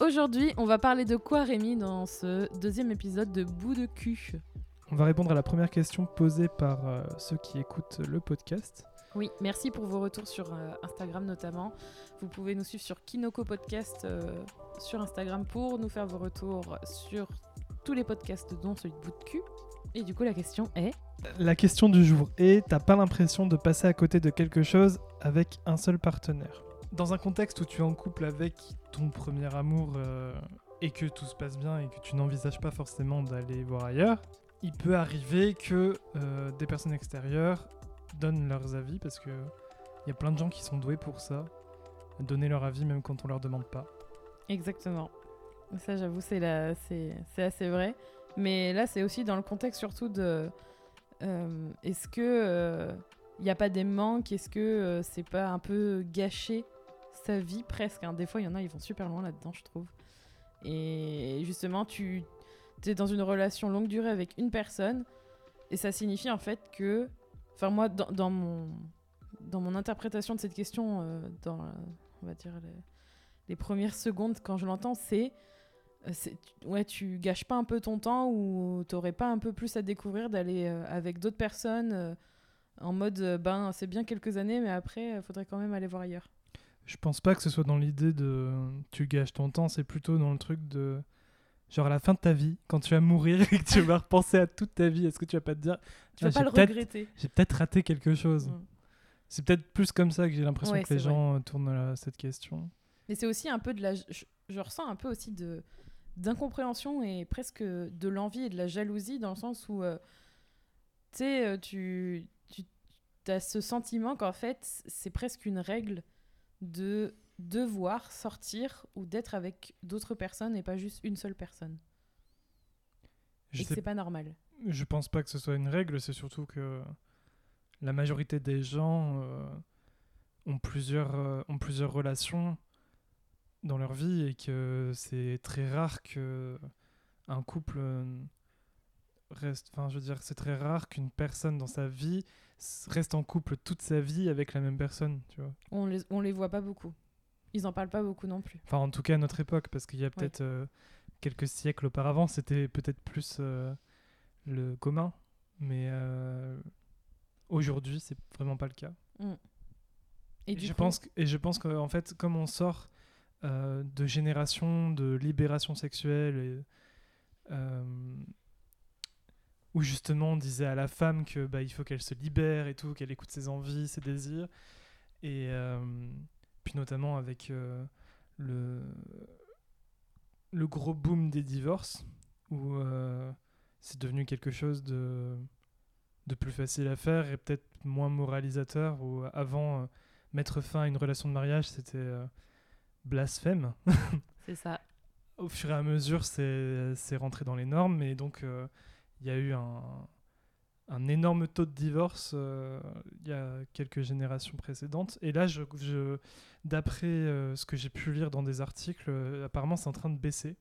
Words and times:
Aujourd'hui, 0.00 0.54
on 0.56 0.64
va 0.64 0.78
parler 0.78 1.04
de 1.04 1.16
quoi 1.16 1.42
Rémi 1.42 1.76
dans 1.76 2.06
ce 2.06 2.48
deuxième 2.60 2.92
épisode 2.92 3.32
de 3.32 3.42
Bout 3.42 3.74
de 3.74 3.86
cul 3.86 4.40
On 4.92 4.96
va 4.96 5.04
répondre 5.04 5.32
à 5.32 5.34
la 5.34 5.42
première 5.42 5.70
question 5.70 6.06
posée 6.06 6.46
par 6.46 6.86
euh, 6.86 7.02
ceux 7.18 7.36
qui 7.36 7.58
écoutent 7.58 7.98
le 8.08 8.20
podcast. 8.20 8.84
Oui, 9.16 9.28
merci 9.40 9.72
pour 9.72 9.86
vos 9.86 9.98
retours 9.98 10.28
sur 10.28 10.54
euh, 10.54 10.70
Instagram 10.84 11.24
notamment. 11.24 11.72
Vous 12.22 12.28
pouvez 12.28 12.54
nous 12.54 12.62
suivre 12.62 12.84
sur 12.84 13.04
Kinoko 13.04 13.42
Podcast 13.42 14.02
euh, 14.04 14.20
sur 14.78 15.00
Instagram 15.00 15.44
pour 15.44 15.80
nous 15.80 15.88
faire 15.88 16.06
vos 16.06 16.18
retours 16.18 16.78
sur 16.84 17.26
tous 17.82 17.92
les 17.92 18.04
podcasts 18.04 18.54
dont 18.62 18.76
celui 18.76 18.94
de 18.94 19.00
Bout 19.00 19.18
de 19.18 19.24
cul. 19.24 19.42
Et 19.96 20.04
du 20.04 20.14
coup, 20.14 20.22
la 20.22 20.34
question 20.34 20.70
est 20.76 20.92
La 21.40 21.56
question 21.56 21.88
du 21.88 22.04
jour 22.04 22.28
est 22.38 22.64
t'as 22.68 22.78
pas 22.78 22.94
l'impression 22.94 23.48
de 23.48 23.56
passer 23.56 23.88
à 23.88 23.94
côté 23.94 24.20
de 24.20 24.30
quelque 24.30 24.62
chose 24.62 25.00
avec 25.20 25.58
un 25.66 25.76
seul 25.76 25.98
partenaire? 25.98 26.67
Dans 26.92 27.12
un 27.12 27.18
contexte 27.18 27.60
où 27.60 27.64
tu 27.64 27.82
es 27.82 27.84
en 27.84 27.94
couple 27.94 28.24
avec 28.24 28.54
ton 28.92 29.10
premier 29.10 29.54
amour 29.54 29.92
euh, 29.96 30.34
et 30.80 30.90
que 30.90 31.06
tout 31.06 31.26
se 31.26 31.34
passe 31.34 31.58
bien 31.58 31.78
et 31.80 31.88
que 31.88 32.00
tu 32.02 32.16
n'envisages 32.16 32.60
pas 32.60 32.70
forcément 32.70 33.22
d'aller 33.22 33.62
voir 33.62 33.84
ailleurs, 33.84 34.20
il 34.62 34.72
peut 34.72 34.96
arriver 34.96 35.54
que 35.54 35.94
euh, 36.16 36.50
des 36.52 36.66
personnes 36.66 36.92
extérieures 36.94 37.68
donnent 38.18 38.48
leurs 38.48 38.74
avis 38.74 38.98
parce 38.98 39.20
que 39.20 39.30
il 40.06 40.08
y 40.08 40.12
a 40.12 40.14
plein 40.14 40.32
de 40.32 40.38
gens 40.38 40.48
qui 40.48 40.62
sont 40.62 40.78
doués 40.78 40.96
pour 40.96 41.20
ça, 41.20 41.44
donner 42.20 42.48
leur 42.48 42.64
avis 42.64 42.84
même 42.86 43.02
quand 43.02 43.24
on 43.24 43.28
leur 43.28 43.40
demande 43.40 43.66
pas. 43.66 43.84
Exactement. 44.48 45.10
Ça, 45.76 45.96
j'avoue, 45.98 46.22
c'est 46.22 46.42
assez 47.36 47.68
vrai. 47.68 47.94
Mais 48.38 48.72
là, 48.72 48.86
c'est 48.86 49.02
aussi 49.02 49.22
dans 49.24 49.36
le 49.36 49.42
contexte 49.42 49.78
surtout 49.78 50.08
de. 50.08 50.48
euh, 51.22 51.68
Est-ce 51.84 52.08
que 52.08 52.88
il 53.38 53.44
n'y 53.44 53.50
a 53.50 53.54
pas 53.54 53.68
des 53.68 53.84
manques? 53.84 54.32
Est-ce 54.32 54.48
que 54.48 55.00
c'est 55.04 55.28
pas 55.28 55.48
un 55.48 55.58
peu 55.58 56.02
gâcher 56.10 56.64
sa 57.28 57.40
vie 57.40 57.62
presque 57.62 58.04
hein 58.04 58.14
Des 58.14 58.24
fois, 58.26 58.40
il 58.40 58.44
y 58.44 58.46
en 58.48 58.54
a, 58.54 58.62
ils 58.62 58.70
vont 58.70 58.78
super 58.78 59.08
loin 59.08 59.20
là-dedans, 59.22 59.52
je 59.52 59.62
trouve. 59.62 59.86
Et 60.64 61.42
justement, 61.44 61.84
tu 61.84 62.24
es 62.86 62.94
dans 62.94 63.06
une 63.06 63.20
relation 63.20 63.68
longue 63.68 63.86
durée 63.86 64.08
avec 64.08 64.34
une 64.38 64.50
personne, 64.50 65.04
et 65.70 65.76
ça 65.76 65.92
signifie 65.92 66.30
en 66.30 66.38
fait 66.38 66.58
que. 66.72 67.08
Enfin, 67.54 67.70
moi, 67.70 67.88
dans, 67.88 68.30
mon, 68.30 68.68
dans 69.40 69.60
mon 69.60 69.74
interprétation 69.74 70.34
de 70.34 70.40
cette 70.40 70.54
question, 70.54 71.00
euh, 71.02 71.20
dans, 71.42 71.60
on 72.22 72.26
va 72.26 72.34
dire, 72.34 72.52
les, 73.48 73.56
premières 73.56 73.94
secondes 73.94 74.38
quand 74.42 74.56
je 74.56 74.66
l'entends, 74.66 74.94
c'est. 74.94 75.32
euh, 76.06 76.12
Ouais, 76.64 76.84
tu 76.84 77.18
gâches 77.18 77.44
pas 77.44 77.56
un 77.56 77.64
peu 77.64 77.80
ton 77.80 77.98
temps 77.98 78.30
ou 78.30 78.84
t'aurais 78.88 79.12
pas 79.12 79.28
un 79.30 79.38
peu 79.38 79.52
plus 79.52 79.76
à 79.76 79.82
découvrir 79.82 80.30
d'aller 80.30 80.66
euh, 80.66 80.84
avec 80.88 81.18
d'autres 81.18 81.36
personnes 81.36 82.16
en 82.80 82.92
mode 82.92 83.20
ben 83.42 83.72
c'est 83.72 83.88
bien 83.88 84.04
quelques 84.04 84.36
années 84.36 84.60
mais 84.60 84.70
après 84.70 85.16
il 85.16 85.22
faudrait 85.22 85.44
quand 85.44 85.58
même 85.58 85.74
aller 85.74 85.88
voir 85.88 86.02
ailleurs. 86.02 86.28
Je 86.88 86.96
pense 86.96 87.20
pas 87.20 87.34
que 87.34 87.42
ce 87.42 87.50
soit 87.50 87.64
dans 87.64 87.76
l'idée 87.76 88.12
de 88.14 88.50
tu 88.90 89.06
gâches 89.06 89.32
ton 89.34 89.50
temps, 89.50 89.68
c'est 89.68 89.84
plutôt 89.84 90.16
dans 90.18 90.32
le 90.32 90.38
truc 90.38 90.66
de 90.68 91.00
genre 91.68 91.84
à 91.86 91.90
la 91.90 91.98
fin 91.98 92.14
de 92.14 92.18
ta 92.18 92.32
vie, 92.32 92.56
quand 92.66 92.80
tu 92.80 92.90
vas 92.94 93.00
mourir 93.00 93.40
et 93.52 93.58
que 93.58 93.64
tu 93.64 93.80
vas 93.82 93.98
repenser 93.98 94.38
à 94.38 94.46
toute 94.46 94.74
ta 94.74 94.88
vie, 94.88 95.06
est-ce 95.06 95.18
que 95.18 95.26
tu 95.26 95.36
vas 95.36 95.42
pas 95.42 95.54
te 95.54 95.60
dire 95.60 95.76
Tu 96.16 96.24
vas 96.24 96.30
Ah, 96.30 96.32
pas 96.32 96.42
le 96.42 96.48
regretter. 96.48 97.06
j'ai 97.16 97.28
peut-être 97.28 97.52
raté 97.52 97.82
quelque 97.82 98.14
chose 98.14 98.48
Mm. 98.48 98.64
C'est 99.30 99.44
peut-être 99.44 99.74
plus 99.74 99.92
comme 99.92 100.10
ça 100.10 100.26
que 100.26 100.34
j'ai 100.34 100.42
l'impression 100.42 100.72
Ouais, 100.74 100.82
que 100.82 100.94
les 100.94 101.00
vrai. 101.00 101.10
gens 101.10 101.36
euh, 101.36 101.40
tournent 101.40 101.68
à 101.68 101.94
cette 101.96 102.16
question. 102.16 102.70
Mais 103.10 103.14
c'est 103.14 103.26
aussi 103.26 103.50
un 103.50 103.58
peu 103.58 103.74
de 103.74 103.82
la 103.82 103.94
je, 103.94 104.02
je 104.48 104.58
ressens 104.60 104.88
un 104.88 104.96
peu 104.96 105.08
aussi 105.10 105.30
de 105.32 105.62
d'incompréhension 106.16 107.02
et 107.02 107.26
presque 107.26 107.62
de 107.62 108.08
l'envie 108.08 108.44
et 108.44 108.48
de 108.48 108.56
la 108.56 108.66
jalousie 108.66 109.18
dans 109.18 109.28
le 109.30 109.36
sens 109.36 109.68
où 109.68 109.82
euh, 109.82 109.98
tu 111.12 111.18
sais 111.18 111.46
euh, 111.46 111.56
tu 111.58 112.26
tu 112.48 113.30
as 113.30 113.40
ce 113.40 113.60
sentiment 113.60 114.16
qu'en 114.16 114.32
fait 114.32 114.58
c'est 114.86 115.10
presque 115.10 115.44
une 115.44 115.58
règle 115.58 116.02
de 116.60 117.14
devoir 117.38 118.10
sortir 118.10 118.86
ou 118.94 119.06
d'être 119.06 119.34
avec 119.34 119.74
d'autres 119.82 120.14
personnes 120.14 120.56
et 120.56 120.62
pas 120.62 120.76
juste 120.76 121.00
une 121.04 121.16
seule 121.16 121.34
personne. 121.34 121.78
Je, 123.50 123.62
et 123.62 123.64
que 123.64 123.74
c'est 123.74 123.82
pas 123.82 123.94
normal. 123.94 124.34
je 124.66 124.84
pense 124.84 125.08
pas 125.08 125.22
que 125.22 125.30
ce 125.30 125.38
soit 125.38 125.54
une 125.54 125.68
règle, 125.68 126.00
c'est 126.00 126.12
surtout 126.12 126.46
que 126.46 126.82
la 127.80 127.92
majorité 127.92 128.40
des 128.40 128.62
gens 128.62 129.22
euh, 129.22 129.46
ont, 130.46 130.58
plusieurs, 130.58 131.14
euh, 131.14 131.42
ont 131.48 131.58
plusieurs 131.58 131.92
relations 131.92 132.58
dans 133.62 133.78
leur 133.78 133.94
vie 133.94 134.26
et 134.26 134.34
que 134.34 134.92
c'est 134.94 135.40
très 135.42 135.68
rare 135.70 136.02
que 136.02 136.58
un 137.28 137.42
couple 137.42 137.78
euh, 137.78 138.04
reste. 139.30 139.70
Enfin, 139.72 139.88
je 139.88 139.94
veux 139.94 140.04
dire, 140.04 140.22
c'est 140.22 140.34
très 140.34 140.56
rare 140.56 140.88
qu'une 140.88 141.10
personne 141.10 141.58
dans 141.58 141.66
sa 141.66 141.88
vie 141.88 142.24
reste 142.88 143.14
en 143.14 143.22
couple 143.22 143.56
toute 143.56 143.82
sa 143.82 144.00
vie 144.00 144.28
avec 144.28 144.52
la 144.52 144.60
même 144.60 144.76
personne, 144.76 145.20
tu 145.28 145.40
vois. 145.40 145.54
On 145.70 145.86
les 145.86 146.00
on 146.10 146.20
les 146.20 146.32
voit 146.32 146.48
pas 146.48 146.60
beaucoup. 146.60 146.92
Ils 147.54 147.66
en 147.66 147.72
parlent 147.72 147.88
pas 147.88 148.02
beaucoup 148.02 148.26
non 148.26 148.42
plus. 148.42 148.60
Enfin, 148.64 148.78
en 148.78 148.90
tout 148.90 149.02
cas, 149.02 149.14
à 149.14 149.18
notre 149.18 149.40
époque, 149.40 149.68
parce 149.68 149.86
qu'il 149.86 150.00
y 150.00 150.04
a 150.04 150.10
peut-être 150.10 150.42
euh, 150.42 150.66
quelques 151.20 151.48
siècles 151.48 151.86
auparavant, 151.86 152.26
c'était 152.26 152.68
peut-être 152.68 153.00
plus 153.00 153.38
euh, 153.40 153.74
le 154.46 154.76
commun, 154.76 155.12
mais 155.58 155.88
euh, 155.90 156.60
aujourd'hui, 157.48 158.00
c'est 158.00 158.18
vraiment 158.36 158.56
pas 158.56 158.68
le 158.68 158.74
cas. 158.74 158.92
Et 160.46 160.52
Et 160.52 160.58
je 160.58 160.72
coup, 160.72 160.78
pense 160.78 160.98
que, 160.98 161.08
et 161.16 161.26
je 161.26 161.36
pense 161.36 161.58
qu'en 161.58 161.88
fait, 161.88 162.14
comme 162.14 162.36
on 162.36 162.46
sort 162.46 162.88
euh, 163.44 163.82
de 163.84 164.06
générations 164.06 164.90
de 164.90 165.14
libération 165.14 165.74
sexuelle, 165.74 166.36
et, 166.36 166.64
où 169.74 169.82
justement 169.82 170.32
on 170.32 170.36
disait 170.36 170.66
à 170.66 170.74
la 170.74 170.88
femme 170.88 171.24
que 171.24 171.46
bah, 171.46 171.62
il 171.62 171.70
faut 171.70 171.84
qu'elle 171.84 172.02
se 172.02 172.14
libère 172.14 172.66
et 172.66 172.74
tout, 172.74 172.94
qu'elle 172.94 173.12
écoute 173.12 173.30
ses 173.30 173.48
envies, 173.48 173.88
ses 173.88 174.00
désirs, 174.00 174.48
et 175.22 175.48
euh, 175.50 175.78
puis 176.64 176.74
notamment 176.76 177.16
avec 177.16 177.50
euh, 177.50 177.84
le 178.36 178.82
le 180.50 180.66
gros 180.66 180.94
boom 180.94 181.28
des 181.28 181.42
divorces, 181.42 182.06
où 182.50 182.76
euh, 182.76 183.30
c'est 183.80 184.00
devenu 184.00 184.24
quelque 184.24 184.50
chose 184.50 184.82
de 184.82 185.36
de 186.26 186.34
plus 186.34 186.52
facile 186.52 186.88
à 186.88 186.96
faire 186.96 187.30
et 187.30 187.36
peut-être 187.36 187.66
moins 187.84 188.08
moralisateur, 188.08 189.02
où 189.02 189.24
avant 189.32 189.88
mettre 190.32 190.60
fin 190.60 190.82
à 190.82 190.86
une 190.86 190.96
relation 190.96 191.28
de 191.28 191.34
mariage, 191.34 191.68
c'était 191.68 192.06
blasphème. 193.04 193.72
c'est 194.46 194.54
ça. 194.54 194.80
Au 195.38 195.48
fur 195.48 195.70
et 195.70 195.74
à 195.74 195.82
mesure, 195.82 196.24
c'est 196.24 197.16
rentré 197.16 197.46
dans 197.46 197.54
les 197.54 197.64
normes, 197.64 198.02
et 198.02 198.14
donc 198.14 198.44
il 199.20 199.26
y 199.26 199.30
a 199.30 199.36
eu 199.36 199.52
un, 199.52 199.82
un 200.88 201.08
énorme 201.08 201.46
taux 201.48 201.66
de 201.66 201.72
divorce 201.72 202.32
euh, 202.34 202.80
il 203.22 203.28
y 203.28 203.32
a 203.32 203.60
quelques 203.72 204.02
générations 204.02 204.56
précédentes. 204.56 205.18
Et 205.22 205.32
là, 205.32 205.46
je, 205.46 205.62
je- 205.76 206.18
d'après 206.64 207.06
euh, 207.06 207.54
ce 207.56 207.66
que 207.66 207.76
j'ai 207.76 207.90
pu 207.90 208.12
lire 208.12 208.30
dans 208.30 208.42
des 208.42 208.60
articles, 208.60 209.04
euh, 209.08 209.44
apparemment 209.46 209.76
c'est 209.76 209.88
en 209.88 209.92
train 209.92 210.10
de 210.10 210.18
baisser. 210.18 210.56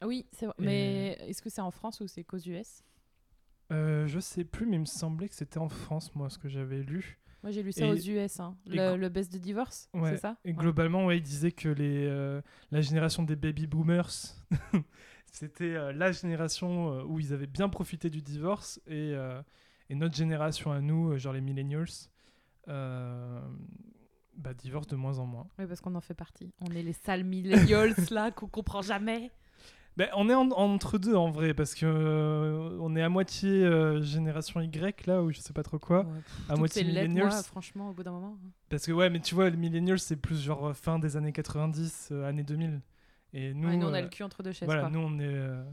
Ah 0.00 0.06
Oui, 0.06 0.26
c'est 0.32 0.46
vrai. 0.46 0.54
Et- 0.60 0.64
Mais 0.64 1.08
est-ce 1.28 1.42
que 1.42 1.50
c'est 1.50 1.60
en 1.62 1.70
France 1.70 2.00
ou 2.00 2.06
c'est 2.06 2.24
qu'aux 2.24 2.38
US 2.38 2.82
je 3.70 4.18
sais 4.20 4.44
plus, 4.44 4.64
mais 4.66 4.76
il 4.76 4.80
me 4.80 4.84
semblait 4.84 5.28
que 5.28 5.34
c'était 5.34 5.58
en 5.58 5.68
France, 5.68 6.14
moi, 6.14 6.30
ce 6.30 6.38
que 6.38 6.48
j'avais 6.48 6.82
lu. 6.84 7.18
Moi, 7.42 7.50
j'ai 7.50 7.62
lu 7.64 7.72
ça 7.72 7.86
Et- 7.86 7.90
aux 7.90 7.96
US. 7.96 8.38
Hein. 8.40 8.56
Le, 8.66 9.08
baisse 9.08 9.28
de 9.28 9.38
divorce, 9.38 9.88
Ouais, 9.92 10.12
c'est 10.12 10.18
ça? 10.18 10.36
Et 10.44 10.52
globalement, 10.52 11.06
ouais, 11.06 11.18
il 11.18 11.22
disait 11.22 11.50
que 11.52 11.68
les, 11.68 12.08
la 12.70 12.80
génération 12.80 13.24
des 13.24 13.34
baby 13.36 13.66
boomers, 13.66 14.36
c'était 15.32 15.74
euh, 15.74 15.92
la 15.92 16.12
génération 16.12 16.92
euh, 16.92 17.02
où 17.04 17.18
ils 17.20 17.32
avaient 17.32 17.46
bien 17.46 17.68
profité 17.68 18.08
du 18.10 18.22
divorce 18.22 18.80
et, 18.86 19.12
euh, 19.14 19.42
et 19.90 19.94
notre 19.94 20.14
génération 20.16 20.72
à 20.72 20.80
nous, 20.80 21.16
genre 21.18 21.32
les 21.32 21.40
millennials, 21.40 21.86
bah, 22.66 24.52
divorce 24.54 24.86
de 24.86 24.96
moins 24.96 25.18
en 25.18 25.26
moins. 25.26 25.46
Oui, 25.58 25.66
parce 25.66 25.80
qu'on 25.80 25.94
en 25.94 26.00
fait 26.00 26.14
partie. 26.14 26.50
On 26.60 26.70
est 26.74 26.82
les 26.82 26.92
sales 26.92 27.24
millennials 27.24 27.94
là 28.10 28.30
qu'on 28.30 28.48
comprend 28.48 28.82
jamais. 28.82 29.30
Ben, 29.96 30.08
on 30.14 30.28
est 30.28 30.34
en- 30.34 30.50
entre 30.50 30.98
deux 30.98 31.14
en 31.14 31.30
vrai, 31.30 31.54
parce 31.54 31.74
que 31.74 31.86
euh, 31.86 32.76
on 32.82 32.94
est 32.96 33.02
à 33.02 33.08
moitié 33.08 33.64
euh, 33.64 34.02
génération 34.02 34.60
Y 34.60 35.06
là, 35.06 35.22
ou 35.22 35.32
je 35.32 35.40
sais 35.40 35.54
pas 35.54 35.62
trop 35.62 35.78
quoi, 35.78 36.00
Ouais, 36.00 36.20
pff, 36.22 36.50
à 36.50 36.56
moitié 36.56 36.84
millennials. 36.84 37.28
moi, 37.28 37.42
franchement, 37.42 37.88
au 37.88 37.92
bout 37.94 38.02
d'un 38.02 38.10
moment. 38.12 38.36
hein. 38.44 38.50
Parce 38.68 38.84
que 38.84 38.92
ouais, 38.92 39.08
mais 39.08 39.20
tu 39.20 39.34
vois, 39.34 39.48
les 39.48 39.56
millennials 39.56 39.98
c'est 39.98 40.16
plus 40.16 40.42
genre 40.42 40.76
fin 40.76 40.98
des 40.98 41.16
années 41.16 41.32
90, 41.32 42.10
euh, 42.12 42.28
années 42.28 42.42
2000. 42.44 42.82
Et 43.32 43.52
nous, 43.54 43.68
Ouais, 43.68 43.76
nous, 43.76 43.86
on 43.86 43.92
a 43.92 43.98
euh, 43.98 44.02
le 44.02 44.08
cul 44.08 44.22
entre 44.22 44.42
deux 44.42 44.52
chaises. 44.52 44.66
Voilà, 44.66 44.82
quoi. 44.82 44.90
nous 44.90 45.00
on 45.00 45.18
est. 45.18 45.24
euh, 45.26 45.64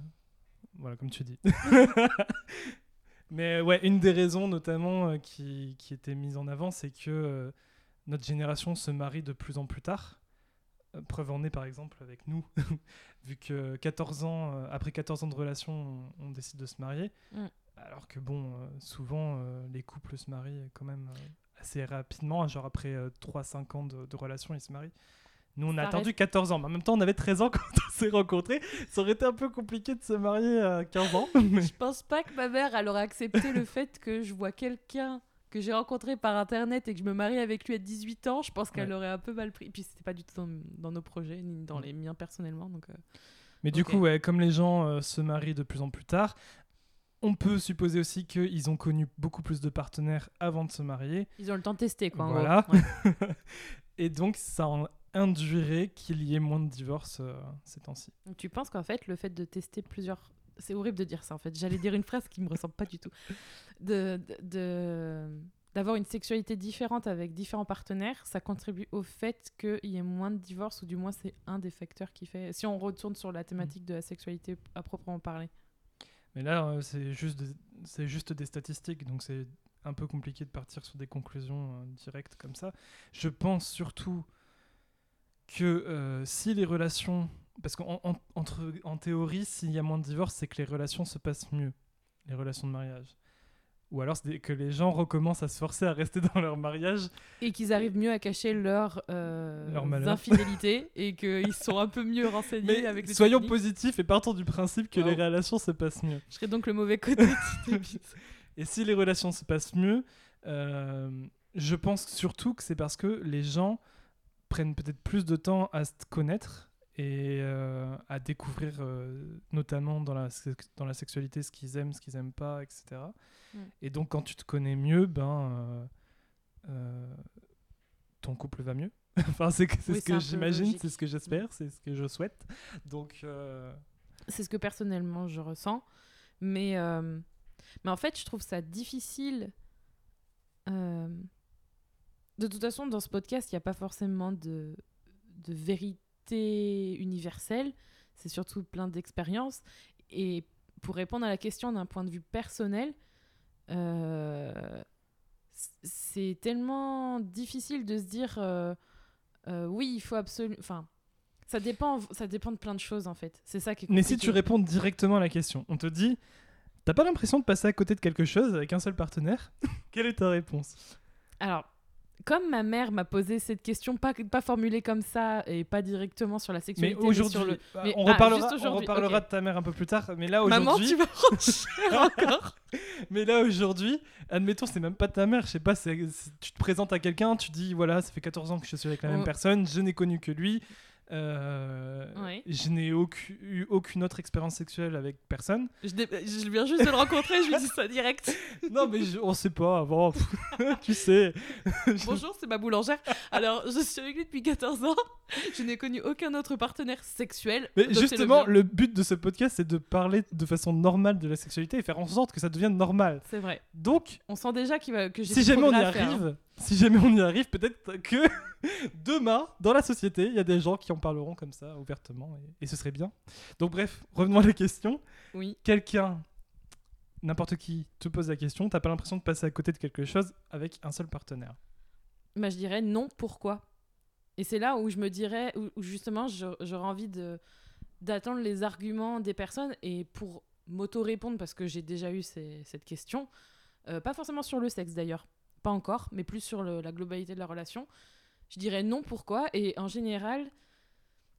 Voilà, 0.76 0.96
comme 0.98 1.10
tu 1.10 1.24
dis. 1.24 1.40
Mais 3.32 3.62
ouais, 3.62 3.80
une 3.86 4.00
des 4.00 4.12
raisons 4.12 4.48
notamment 4.48 5.10
euh, 5.10 5.18
qui, 5.18 5.76
qui 5.80 5.94
était 5.94 6.16
mise 6.16 6.38
en 6.38 6.48
avant, 6.48 6.72
c'est 6.72 6.92
que 6.92 7.52
notre 8.08 8.24
génération 8.26 8.76
se 8.76 8.92
marie 8.92 9.24
de 9.24 9.34
plus 9.34 9.58
en 9.58 9.66
plus 9.66 9.82
tard. 9.82 10.20
Preuve 11.08 11.32
en 11.32 11.44
est 11.44 11.50
par 11.50 11.66
exemple 11.66 11.98
avec 12.02 12.28
nous, 12.28 12.46
vu 13.24 13.36
que 13.38 13.76
14 13.78 14.24
ans, 14.26 14.64
après 14.70 14.92
14 14.92 15.24
ans 15.24 15.28
de 15.28 15.34
relation, 15.34 16.14
on, 16.20 16.26
on 16.28 16.30
décide 16.30 16.60
de 16.60 16.68
se 16.68 16.76
marier. 16.80 17.12
Mm. 17.32 17.46
Alors 17.78 18.08
que 18.08 18.20
bon, 18.20 18.54
souvent 18.80 19.44
les 19.72 19.82
couples 19.82 20.16
se 20.18 20.30
marient 20.30 20.70
quand 20.74 20.86
même 20.86 21.10
assez 21.58 21.84
rapidement, 21.84 22.48
genre 22.48 22.66
après 22.68 22.94
3-5 23.22 23.76
ans 23.78 23.86
de, 23.86 24.06
de 24.06 24.16
relation, 24.16 24.54
ils 24.54 24.62
se 24.62 24.72
marient. 24.72 24.94
Nous, 25.56 25.68
on 25.68 25.78
a 25.78 25.84
Ça 25.84 25.88
attendu 25.90 26.06
reste- 26.06 26.18
14 26.18 26.52
ans, 26.52 26.60
mais 26.60 26.66
en 26.66 26.70
même 26.70 26.82
temps, 26.84 26.94
on 26.94 27.02
avait 27.02 27.14
13 27.14 27.42
ans 27.42 27.50
quand 27.52 27.60
on 27.76 27.92
s'est 27.92 28.10
rencontrés. 28.10 28.62
Ça 28.90 29.02
aurait 29.02 29.12
été 29.12 29.26
un 29.26 29.34
peu 29.34 29.50
compliqué 29.50 29.94
de 29.96 30.02
se 30.04 30.14
marier 30.14 30.60
à 30.62 30.84
15 30.86 31.14
ans. 31.16 31.28
mais- 31.52 31.62
Je 31.62 31.74
pense 31.76 32.02
pas 32.04 32.24
que 32.24 32.34
ma 32.34 32.50
mère, 32.50 32.74
elle 32.76 32.88
aurait 32.88 33.02
accepté 33.04 33.54
le 33.54 33.64
fait 33.66 34.00
que 34.00 34.24
je 34.24 34.34
vois 34.34 34.52
quelqu'un 34.52 35.22
que 35.52 35.62
j'ai 35.62 35.72
rencontré 35.74 36.18
par 36.18 36.36
internet 36.36 36.88
et 36.88 36.94
que 36.94 37.00
je 37.00 37.04
me 37.04 37.14
marie 37.14 37.38
avec 37.38 37.68
lui 37.68 37.76
à 37.76 37.78
18 37.78 38.26
ans. 38.26 38.42
Je 38.42 38.52
pense 38.52 38.72
qu'elle 38.72 38.90
Ouais. 38.90 38.96
aurait 38.96 39.08
un 39.10 39.20
peu 39.20 39.34
mal 39.34 39.52
pris. 39.52 39.70
Puis 39.70 39.84
c'était 39.84 40.04
pas 40.04 40.14
du 40.14 40.24
tout 40.24 40.34
dans, 40.36 40.50
dans 40.80 40.92
nos 40.92 41.04
projets, 41.04 41.44
ni 41.44 41.64
dans 41.64 41.78
Mm. 41.78 41.84
les 41.84 41.94
miens 41.94 42.14
personnellement. 42.16 42.70
Donc, 42.70 42.90
euh, 42.90 42.94
Mais 43.64 43.70
du 43.70 43.84
coup, 43.86 43.98
ouais, 44.00 44.20
comme 44.20 44.42
les 44.42 44.50
gens 44.50 44.88
euh, 44.88 45.02
se 45.02 45.22
marient 45.22 45.54
de 45.54 45.62
plus 45.62 45.82
en 45.84 45.92
plus 45.92 46.06
tard, 46.06 46.34
on 47.22 47.36
peut 47.36 47.60
supposer 47.60 48.00
aussi 48.00 48.26
qu'ils 48.26 48.70
ont 48.72 48.76
connu 48.78 49.08
beaucoup 49.20 49.44
plus 49.44 49.62
de 49.62 49.70
partenaires 49.70 50.28
avant 50.40 50.66
de 50.66 50.72
se 50.72 50.82
marier. 50.82 51.28
ils 51.38 51.52
ont 51.52 51.56
le 51.56 51.62
temps 51.62 51.74
de 51.74 51.78
tester, 51.78 52.10
quoi. 52.10 52.26
Voilà. 52.26 52.66
Ouais. 52.70 52.82
Et 54.00 54.10
donc, 54.10 54.36
ça 54.38 54.68
en 54.68 54.88
induirait 55.13 55.89
qu'il 55.89 56.24
y 56.24 56.36
ait 56.36 56.39
moins 56.39 56.60
de 56.60 56.69
divorces 56.69 57.19
euh, 57.19 57.33
ces 57.63 57.80
temps-ci. 57.80 58.12
Tu 58.38 58.50
penses 58.50 58.69
qu'en 58.69 58.83
fait, 58.83 59.07
le 59.07 59.15
fait 59.15 59.30
de 59.33 59.45
tester 59.45 59.81
plusieurs. 59.81 60.31
C'est 60.60 60.74
horrible 60.75 60.98
de 60.98 61.04
dire 61.04 61.24
ça 61.24 61.33
en 61.36 61.39
fait. 61.39 61.56
J'allais 61.57 61.77
dire 61.80 61.94
une 61.94 62.04
phrase 62.04 62.27
qui 62.27 62.42
me 62.42 62.50
ressemble 62.50 62.74
pas 62.74 62.86
du 62.86 63.00
tout. 63.00 63.10
De. 63.80 64.19
de- 64.27 64.38
de- 64.42 65.39
D'avoir 65.75 65.95
une 65.95 66.06
sexualité 66.06 66.56
différente 66.56 67.07
avec 67.07 67.33
différents 67.33 67.65
partenaires, 67.65 68.27
ça 68.27 68.39
contribue 68.39 68.88
au 68.92 69.01
fait 69.01 69.51
qu'il 69.57 69.80
y 69.81 69.98
ait 69.98 70.04
moins 70.04 70.30
de 70.30 70.38
divorces, 70.38 70.83
ou 70.83 70.86
du 70.86 70.95
moins 70.95 71.12
c'est 71.12 71.33
un 71.48 71.57
des 71.57 71.71
facteurs 71.71 72.13
qui 72.13 72.27
fait. 72.27 72.54
Si 72.54 72.68
on 72.68 72.77
retourne 72.77 73.15
sur 73.15 73.31
la 73.31 73.44
thématique 73.44 73.83
de 73.83 73.95
la 73.95 74.04
sexualité 74.04 74.56
à 74.75 74.83
proprement 74.83 75.18
parler. 75.18 75.50
Mais 76.36 76.44
là, 76.44 76.63
euh, 76.68 76.81
c'est 76.81 77.13
juste, 77.13 77.39
des- 77.39 77.56
c'est 77.86 78.07
juste 78.07 78.33
des 78.33 78.45
statistiques, 78.45 79.04
donc 79.04 79.24
c'est 79.24 79.48
un 79.83 79.94
peu 79.94 80.06
compliqué 80.06 80.45
de 80.45 80.51
partir 80.51 80.86
sur 80.86 80.95
des 80.95 81.07
conclusions 81.07 81.74
euh, 81.81 81.86
directes 82.06 82.36
comme 82.36 82.54
ça. 82.54 82.71
Je 83.12 83.30
pense 83.30 83.68
surtout 83.68 84.24
que 85.48 85.63
euh, 85.63 86.25
si 86.25 86.54
les 86.54 86.66
relations... 86.66 87.30
Parce 87.62 87.75
qu'en 87.75 88.01
en, 88.04 88.16
entre- 88.36 88.74
en 88.84 88.98
théorie, 88.98 89.45
s'il 89.45 89.72
y 89.72 89.80
a 89.80 89.84
moins 89.84 89.98
de 90.00 90.04
divorces, 90.04 90.34
c'est 90.36 90.48
que 90.48 90.57
les 90.57 90.66
relations 90.66 91.06
se 91.06 91.18
passent 91.19 91.51
mieux, 91.51 91.72
les 92.28 92.34
relations 92.36 92.68
de 92.68 92.72
mariage. 92.74 93.16
Ou 93.92 94.01
alors 94.01 94.18
que 94.42 94.54
les 94.54 94.72
gens 94.72 94.90
recommencent 94.92 95.44
à 95.44 95.48
se 95.48 95.60
forcer 95.60 95.86
à 95.86 95.94
rester 95.94 96.19
dans 96.19 96.42
leur 96.42 96.57
mariage. 96.57 97.10
Et 97.42 97.51
qu'ils 97.51 97.72
arrivent 97.72 97.95
mieux 97.95 98.12
à 98.12 98.18
cacher 98.18 98.54
leurs 98.56 99.04
Leur 99.07 99.86
malheur. 99.86 100.10
infidélités 100.10 100.90
et 100.95 101.13
qu'ils 101.16 101.54
sont 101.54 101.78
un 101.78 101.88
peu 101.88 102.04
mieux 102.04 102.28
renseignés 102.28 102.81
Mais 102.81 102.86
avec 102.88 103.07
les 103.07 103.13
soyons 103.13 103.38
techniques. 103.38 103.50
positifs 103.51 104.00
et 104.00 104.04
partons 104.04 104.34
du 104.34 104.46
principe 104.46 104.89
que 104.89 105.00
Wow. 105.00 105.07
les 105.10 105.13
relations 105.13 105.60
se 105.60 105.69
passent 105.69 106.01
mieux. 106.01 106.19
Je 106.30 106.34
serais 106.36 106.48
donc 106.48 106.66
le 106.66 106.74
mauvais 106.74 106.98
côté 106.98 107.28
de. 107.28 107.31
Et 108.57 108.66
si 108.66 108.84
les 108.84 108.96
relations 108.96 109.31
se 109.31 109.46
passent 109.46 109.75
mieux, 109.75 110.04
euh, 110.48 111.10
je 111.54 111.75
pense 111.75 112.07
surtout 112.07 112.56
que 112.56 112.63
c'est 112.63 112.75
parce 112.75 112.98
que 112.98 113.22
les 113.24 113.44
gens 113.44 113.80
prennent 114.54 114.76
peut-être 114.76 115.02
plus 115.02 115.26
de 115.26 115.36
temps 115.36 115.68
à 115.74 115.84
se 115.84 115.94
connaître 116.12 116.70
et 116.96 117.40
euh, 117.42 117.98
à 118.08 118.20
découvrir, 118.20 118.76
euh, 118.82 119.40
notamment 119.52 120.00
dans 120.00 120.14
la, 120.14 120.30
dans 120.78 120.86
la 120.86 120.94
sexualité, 120.94 121.42
ce 121.42 121.52
qu'ils 121.52 121.76
aiment, 121.78 121.92
ce 121.92 122.00
qu'ils 122.00 122.16
aiment 122.16 122.34
pas, 122.34 122.62
etc. 122.62 123.02
Mm. 123.56 123.60
Et 123.82 123.90
donc, 123.90 124.10
quand 124.10 124.22
tu 124.22 124.36
te 124.36 124.44
connais 124.44 124.76
mieux, 124.76 125.08
ben, 125.08 125.90
euh, 126.70 127.16
ton 128.22 128.36
couple 128.36 128.62
va 128.62 128.76
mieux. 128.76 128.92
enfin, 129.28 129.50
c'est 129.50 129.68
Oui, 129.90 130.00
ce 130.00 130.06
que 130.06 130.20
j'imagine, 130.20 130.78
c'est 130.80 130.90
ce 130.90 131.00
que 131.00 131.08
j'espère, 131.08 131.52
c'est 131.52 131.72
ce 131.72 131.82
que 131.82 131.96
je 131.96 132.08
souhaite. 132.08 132.46
Donc, 132.86 133.26
C'est 134.28 134.44
ce 134.44 134.50
que 134.50 134.58
personnellement 134.58 135.28
je 135.28 135.40
ressens. 135.40 135.84
Mais, 136.42 136.76
mais 137.84 137.90
en 137.90 137.98
fait, 137.98 138.20
je 138.20 138.26
trouve 138.26 138.42
ça 138.42 138.62
difficile. 138.62 139.52
De 142.38 142.48
toute 142.48 142.62
façon, 142.62 142.88
dans 142.88 143.00
ce 143.00 143.10
podcast, 143.10 143.52
il 143.52 143.56
n'y 143.56 143.58
a 143.58 143.62
pas 143.62 143.74
forcément 143.74 144.32
de, 144.32 144.76
de 145.46 145.54
vérité 145.54 146.96
universelle. 147.00 147.74
C'est 148.16 148.30
surtout 148.30 148.64
plein 148.64 148.88
d'expériences. 148.88 149.62
Et 150.10 150.46
pour 150.82 150.96
répondre 150.96 151.26
à 151.26 151.30
la 151.30 151.38
question 151.38 151.72
d'un 151.72 151.86
point 151.86 152.04
de 152.04 152.10
vue 152.10 152.22
personnel, 152.22 152.94
euh, 153.70 154.84
c'est 155.84 156.38
tellement 156.42 157.20
difficile 157.20 157.86
de 157.86 157.98
se 157.98 158.04
dire 158.04 158.36
euh, 158.38 158.76
euh, 159.48 159.66
oui, 159.68 159.94
il 159.96 160.00
faut 160.02 160.16
absolument. 160.16 160.56
Enfin, 160.60 160.88
ça 161.48 161.60
dépend, 161.60 162.00
ça 162.12 162.28
dépend 162.28 162.52
de 162.52 162.58
plein 162.58 162.74
de 162.74 162.80
choses 162.80 163.08
en 163.08 163.14
fait. 163.14 163.42
C'est 163.46 163.60
ça 163.60 163.76
qui 163.76 163.86
est 163.86 163.90
Mais 163.90 164.02
compliqué. 164.02 164.20
si 164.22 164.26
tu 164.26 164.32
réponds 164.32 164.60
directement 164.60 165.18
à 165.18 165.20
la 165.20 165.30
question, 165.30 165.66
on 165.70 165.78
te 165.78 165.88
dit 165.88 166.18
T'as 166.86 166.94
pas 166.94 167.06
l'impression 167.06 167.40
de 167.40 167.46
passer 167.46 167.68
à 167.68 167.74
côté 167.74 167.96
de 167.96 168.02
quelque 168.02 168.26
chose 168.26 168.54
avec 168.54 168.74
un 168.74 168.80
seul 168.80 168.96
partenaire? 168.96 169.54
Quelle 169.92 170.06
est 170.06 170.16
ta 170.16 170.30
réponse? 170.30 170.76
Alors, 171.40 171.66
comme 172.25 172.50
ma 172.50 172.64
mère 172.64 172.92
m'a 172.92 173.06
posé 173.06 173.40
cette 173.40 173.62
question, 173.62 173.98
pas, 173.98 174.14
pas 174.14 174.42
formulée 174.42 174.81
comme 174.81 175.02
ça 175.02 175.44
et 175.48 175.64
pas 175.64 175.81
directement 175.81 176.40
sur 176.40 176.54
la 176.54 176.60
Mais 176.60 176.66
sexualité, 176.66 177.00
mais, 177.02 177.08
aujourd'hui, 177.08 177.31
sur 177.40 177.46
le. 177.46 177.60
bah, 177.74 177.81
mais- 177.86 177.94
on 177.96 178.08
ah, 178.08 178.14
reparlera, 178.14 178.50
on 178.66 179.20
de 179.20 179.25
ta 179.25 179.42
mère 179.42 179.58
un 179.58 179.62
peu 179.62 179.72
plus 179.72 179.86
tard. 179.86 180.12
Mais 180.18 180.28
là 180.28 180.44
Maman, 180.46 180.74
aujourd'hui, 180.74 180.96
tu 181.40 181.92
vas 181.92 182.06
encore. 182.06 182.56
mais 183.10 183.25
là 183.25 183.42
aujourd'hui, 183.42 184.02
admettons, 184.30 184.66
c'est 184.66 184.80
même 184.80 184.96
pas 184.96 185.08
ta 185.08 185.25
mère. 185.25 185.46
Je 185.46 185.52
sais 185.52 185.60
pas, 185.60 185.75
tu 185.75 186.52
te 186.52 186.60
présentes 186.60 186.94
à 186.94 187.00
quelqu'un, 187.00 187.36
tu 187.36 187.52
dis 187.52 187.74
voilà, 187.74 188.02
ça 188.02 188.12
fait 188.12 188.22
14 188.22 188.52
ans 188.52 188.60
que 188.60 188.68
je 188.68 188.75
suis 188.75 188.88
avec 188.88 189.02
la 189.02 189.10
même 189.10 189.24
personne, 189.24 189.68
je 189.68 189.81
n'ai 189.81 189.94
connu 189.94 190.20
que 190.20 190.31
lui. 190.31 190.62
Euh, 191.12 192.06
Ouais. 192.24 192.44
Je 192.46 192.70
n'ai 192.70 192.92
aucu- 192.92 193.38
eu 193.42 193.66
aucune 193.70 194.04
autre 194.04 194.20
expérience 194.20 194.56
sexuelle 194.56 194.96
avec 194.96 195.18
personne. 195.28 195.68
Je, 195.84 196.50
viens 196.50 196.66
juste 196.66 196.82
de 196.86 196.90
le 196.90 196.96
rencontrer, 196.96 197.44
je 197.44 197.50
lui 197.50 197.58
dis 197.58 197.68
ça 197.68 197.88
direct. 197.88 198.36
non, 198.72 198.88
mais 198.88 199.04
je- 199.04 199.20
on 199.22 199.34
sait 199.34 199.50
pas 199.50 199.80
avant. 199.80 200.14
tu 200.82 200.94
sais. 200.94 201.34
Bonjour, 202.06 202.36
c'est 202.40 202.48
ma 202.48 202.58
boulangère. 202.58 203.00
Alors, 203.32 203.64
je 203.66 203.80
suis 203.80 204.02
avec 204.02 204.16
lui 204.16 204.26
depuis 204.26 204.42
14 204.44 204.84
ans. 204.84 204.96
Je 205.56 205.64
n'ai 205.64 205.78
connu 205.78 206.02
aucun 206.02 206.34
autre 206.34 206.56
partenaire 206.56 207.04
sexuel. 207.04 207.70
Mais 207.76 207.86
le 207.86 207.94
justement, 207.94 208.46
le, 208.46 208.64
but 208.64 208.94
de 208.96 209.04
ce 209.04 209.14
podcast, 209.16 209.56
c'est 209.58 209.68
de 209.68 209.78
parler 209.78 210.24
de 210.32 210.46
façon 210.46 210.74
normale 210.74 211.20
de 211.20 211.28
la 211.28 211.36
sexualité 211.36 211.78
et 211.78 211.84
faire 211.84 212.00
en 212.00 212.08
sorte 212.08 212.32
que 212.32 212.40
ça 212.40 212.50
devienne 212.50 212.78
normal. 212.78 213.22
C'est 213.30 213.40
vrai. 213.40 213.62
Donc, 213.74 214.20
On 214.30 214.36
sent 214.36 214.54
déjà 214.54 214.80
qu'il 214.80 214.94
va, 214.94 215.10
que 215.10 215.24
j'ai 215.24 215.34
si 215.34 215.44
jamais 215.44 215.64
on 215.64 215.72
y 215.72 215.76
à 215.76 215.92
faire, 215.92 216.10
hein. 216.10 216.38
Si 216.63 216.75
jamais 216.75 216.98
on 216.98 217.13
y 217.15 217.21
arrive, 217.21 217.50
peut-être 217.50 217.98
que 218.01 218.15
demain, 219.05 219.48
dans 219.60 219.74
la 219.74 219.82
société, 219.82 220.25
il 220.25 220.34
y 220.34 220.39
a 220.39 220.43
des 220.43 220.60
gens 220.60 220.77
qui 220.77 220.91
en 220.91 220.98
parleront 220.98 221.36
comme 221.36 221.53
ça, 221.53 221.77
ouvertement, 221.77 222.38
et, 222.38 222.63
et 222.63 222.67
ce 222.67 222.75
serait 222.75 222.91
bien. 222.91 223.12
Donc 223.60 223.72
bref, 223.72 224.03
revenons 224.13 224.39
à 224.39 224.43
la 224.43 224.53
question. 224.53 225.01
Oui. 225.34 225.58
Quelqu'un, 225.63 226.24
n'importe 227.22 227.55
qui, 227.55 227.88
te 228.00 228.08
pose 228.10 228.29
la 228.29 228.36
question, 228.36 228.70
t'as 228.70 228.79
pas 228.79 228.89
l'impression 228.89 229.17
de 229.17 229.22
passer 229.22 229.46
à 229.46 229.51
côté 229.51 229.72
de 229.72 229.77
quelque 229.77 230.05
chose 230.05 230.34
avec 230.50 230.79
un 230.84 230.91
seul 230.91 231.08
partenaire? 231.08 231.55
Bah, 232.36 232.50
je 232.50 232.58
dirais 232.58 232.82
non, 232.82 233.08
pourquoi? 233.17 233.62
Et 234.38 234.43
c'est 234.43 234.60
là 234.60 234.77
où 234.77 234.89
je 234.89 234.98
me 234.98 235.10
dirais, 235.10 235.53
où, 235.55 235.70
où 235.75 235.82
justement 235.84 236.27
j'aurais 236.27 236.88
envie 236.88 237.08
de 237.08 237.39
d'attendre 238.01 238.41
les 238.41 238.63
arguments 238.63 239.22
des 239.22 239.34
personnes 239.34 239.74
et 239.82 240.03
pour 240.03 240.43
m'auto-répondre, 240.67 241.38
parce 241.38 241.53
que 241.53 241.67
j'ai 241.67 241.82
déjà 241.82 242.12
eu 242.12 242.22
ces- 242.22 242.62
cette 242.65 242.84
question, 242.84 243.29
euh, 243.88 244.01
pas 244.01 244.13
forcément 244.13 244.43
sur 244.43 244.60
le 244.60 244.67
sexe 244.67 244.93
d'ailleurs, 244.93 245.25
pas 245.63 245.72
encore, 245.72 246.10
mais 246.12 246.24
plus 246.24 246.41
sur 246.41 246.63
la 246.63 246.91
globalité 246.91 247.34
de 247.34 247.39
la 247.39 247.46
relation, 247.46 247.88
je 248.50 248.60
dirais 248.60 248.84
non, 248.84 249.01
pourquoi? 249.01 249.48
Et 249.53 249.74
en 249.77 249.88
général, 249.88 250.51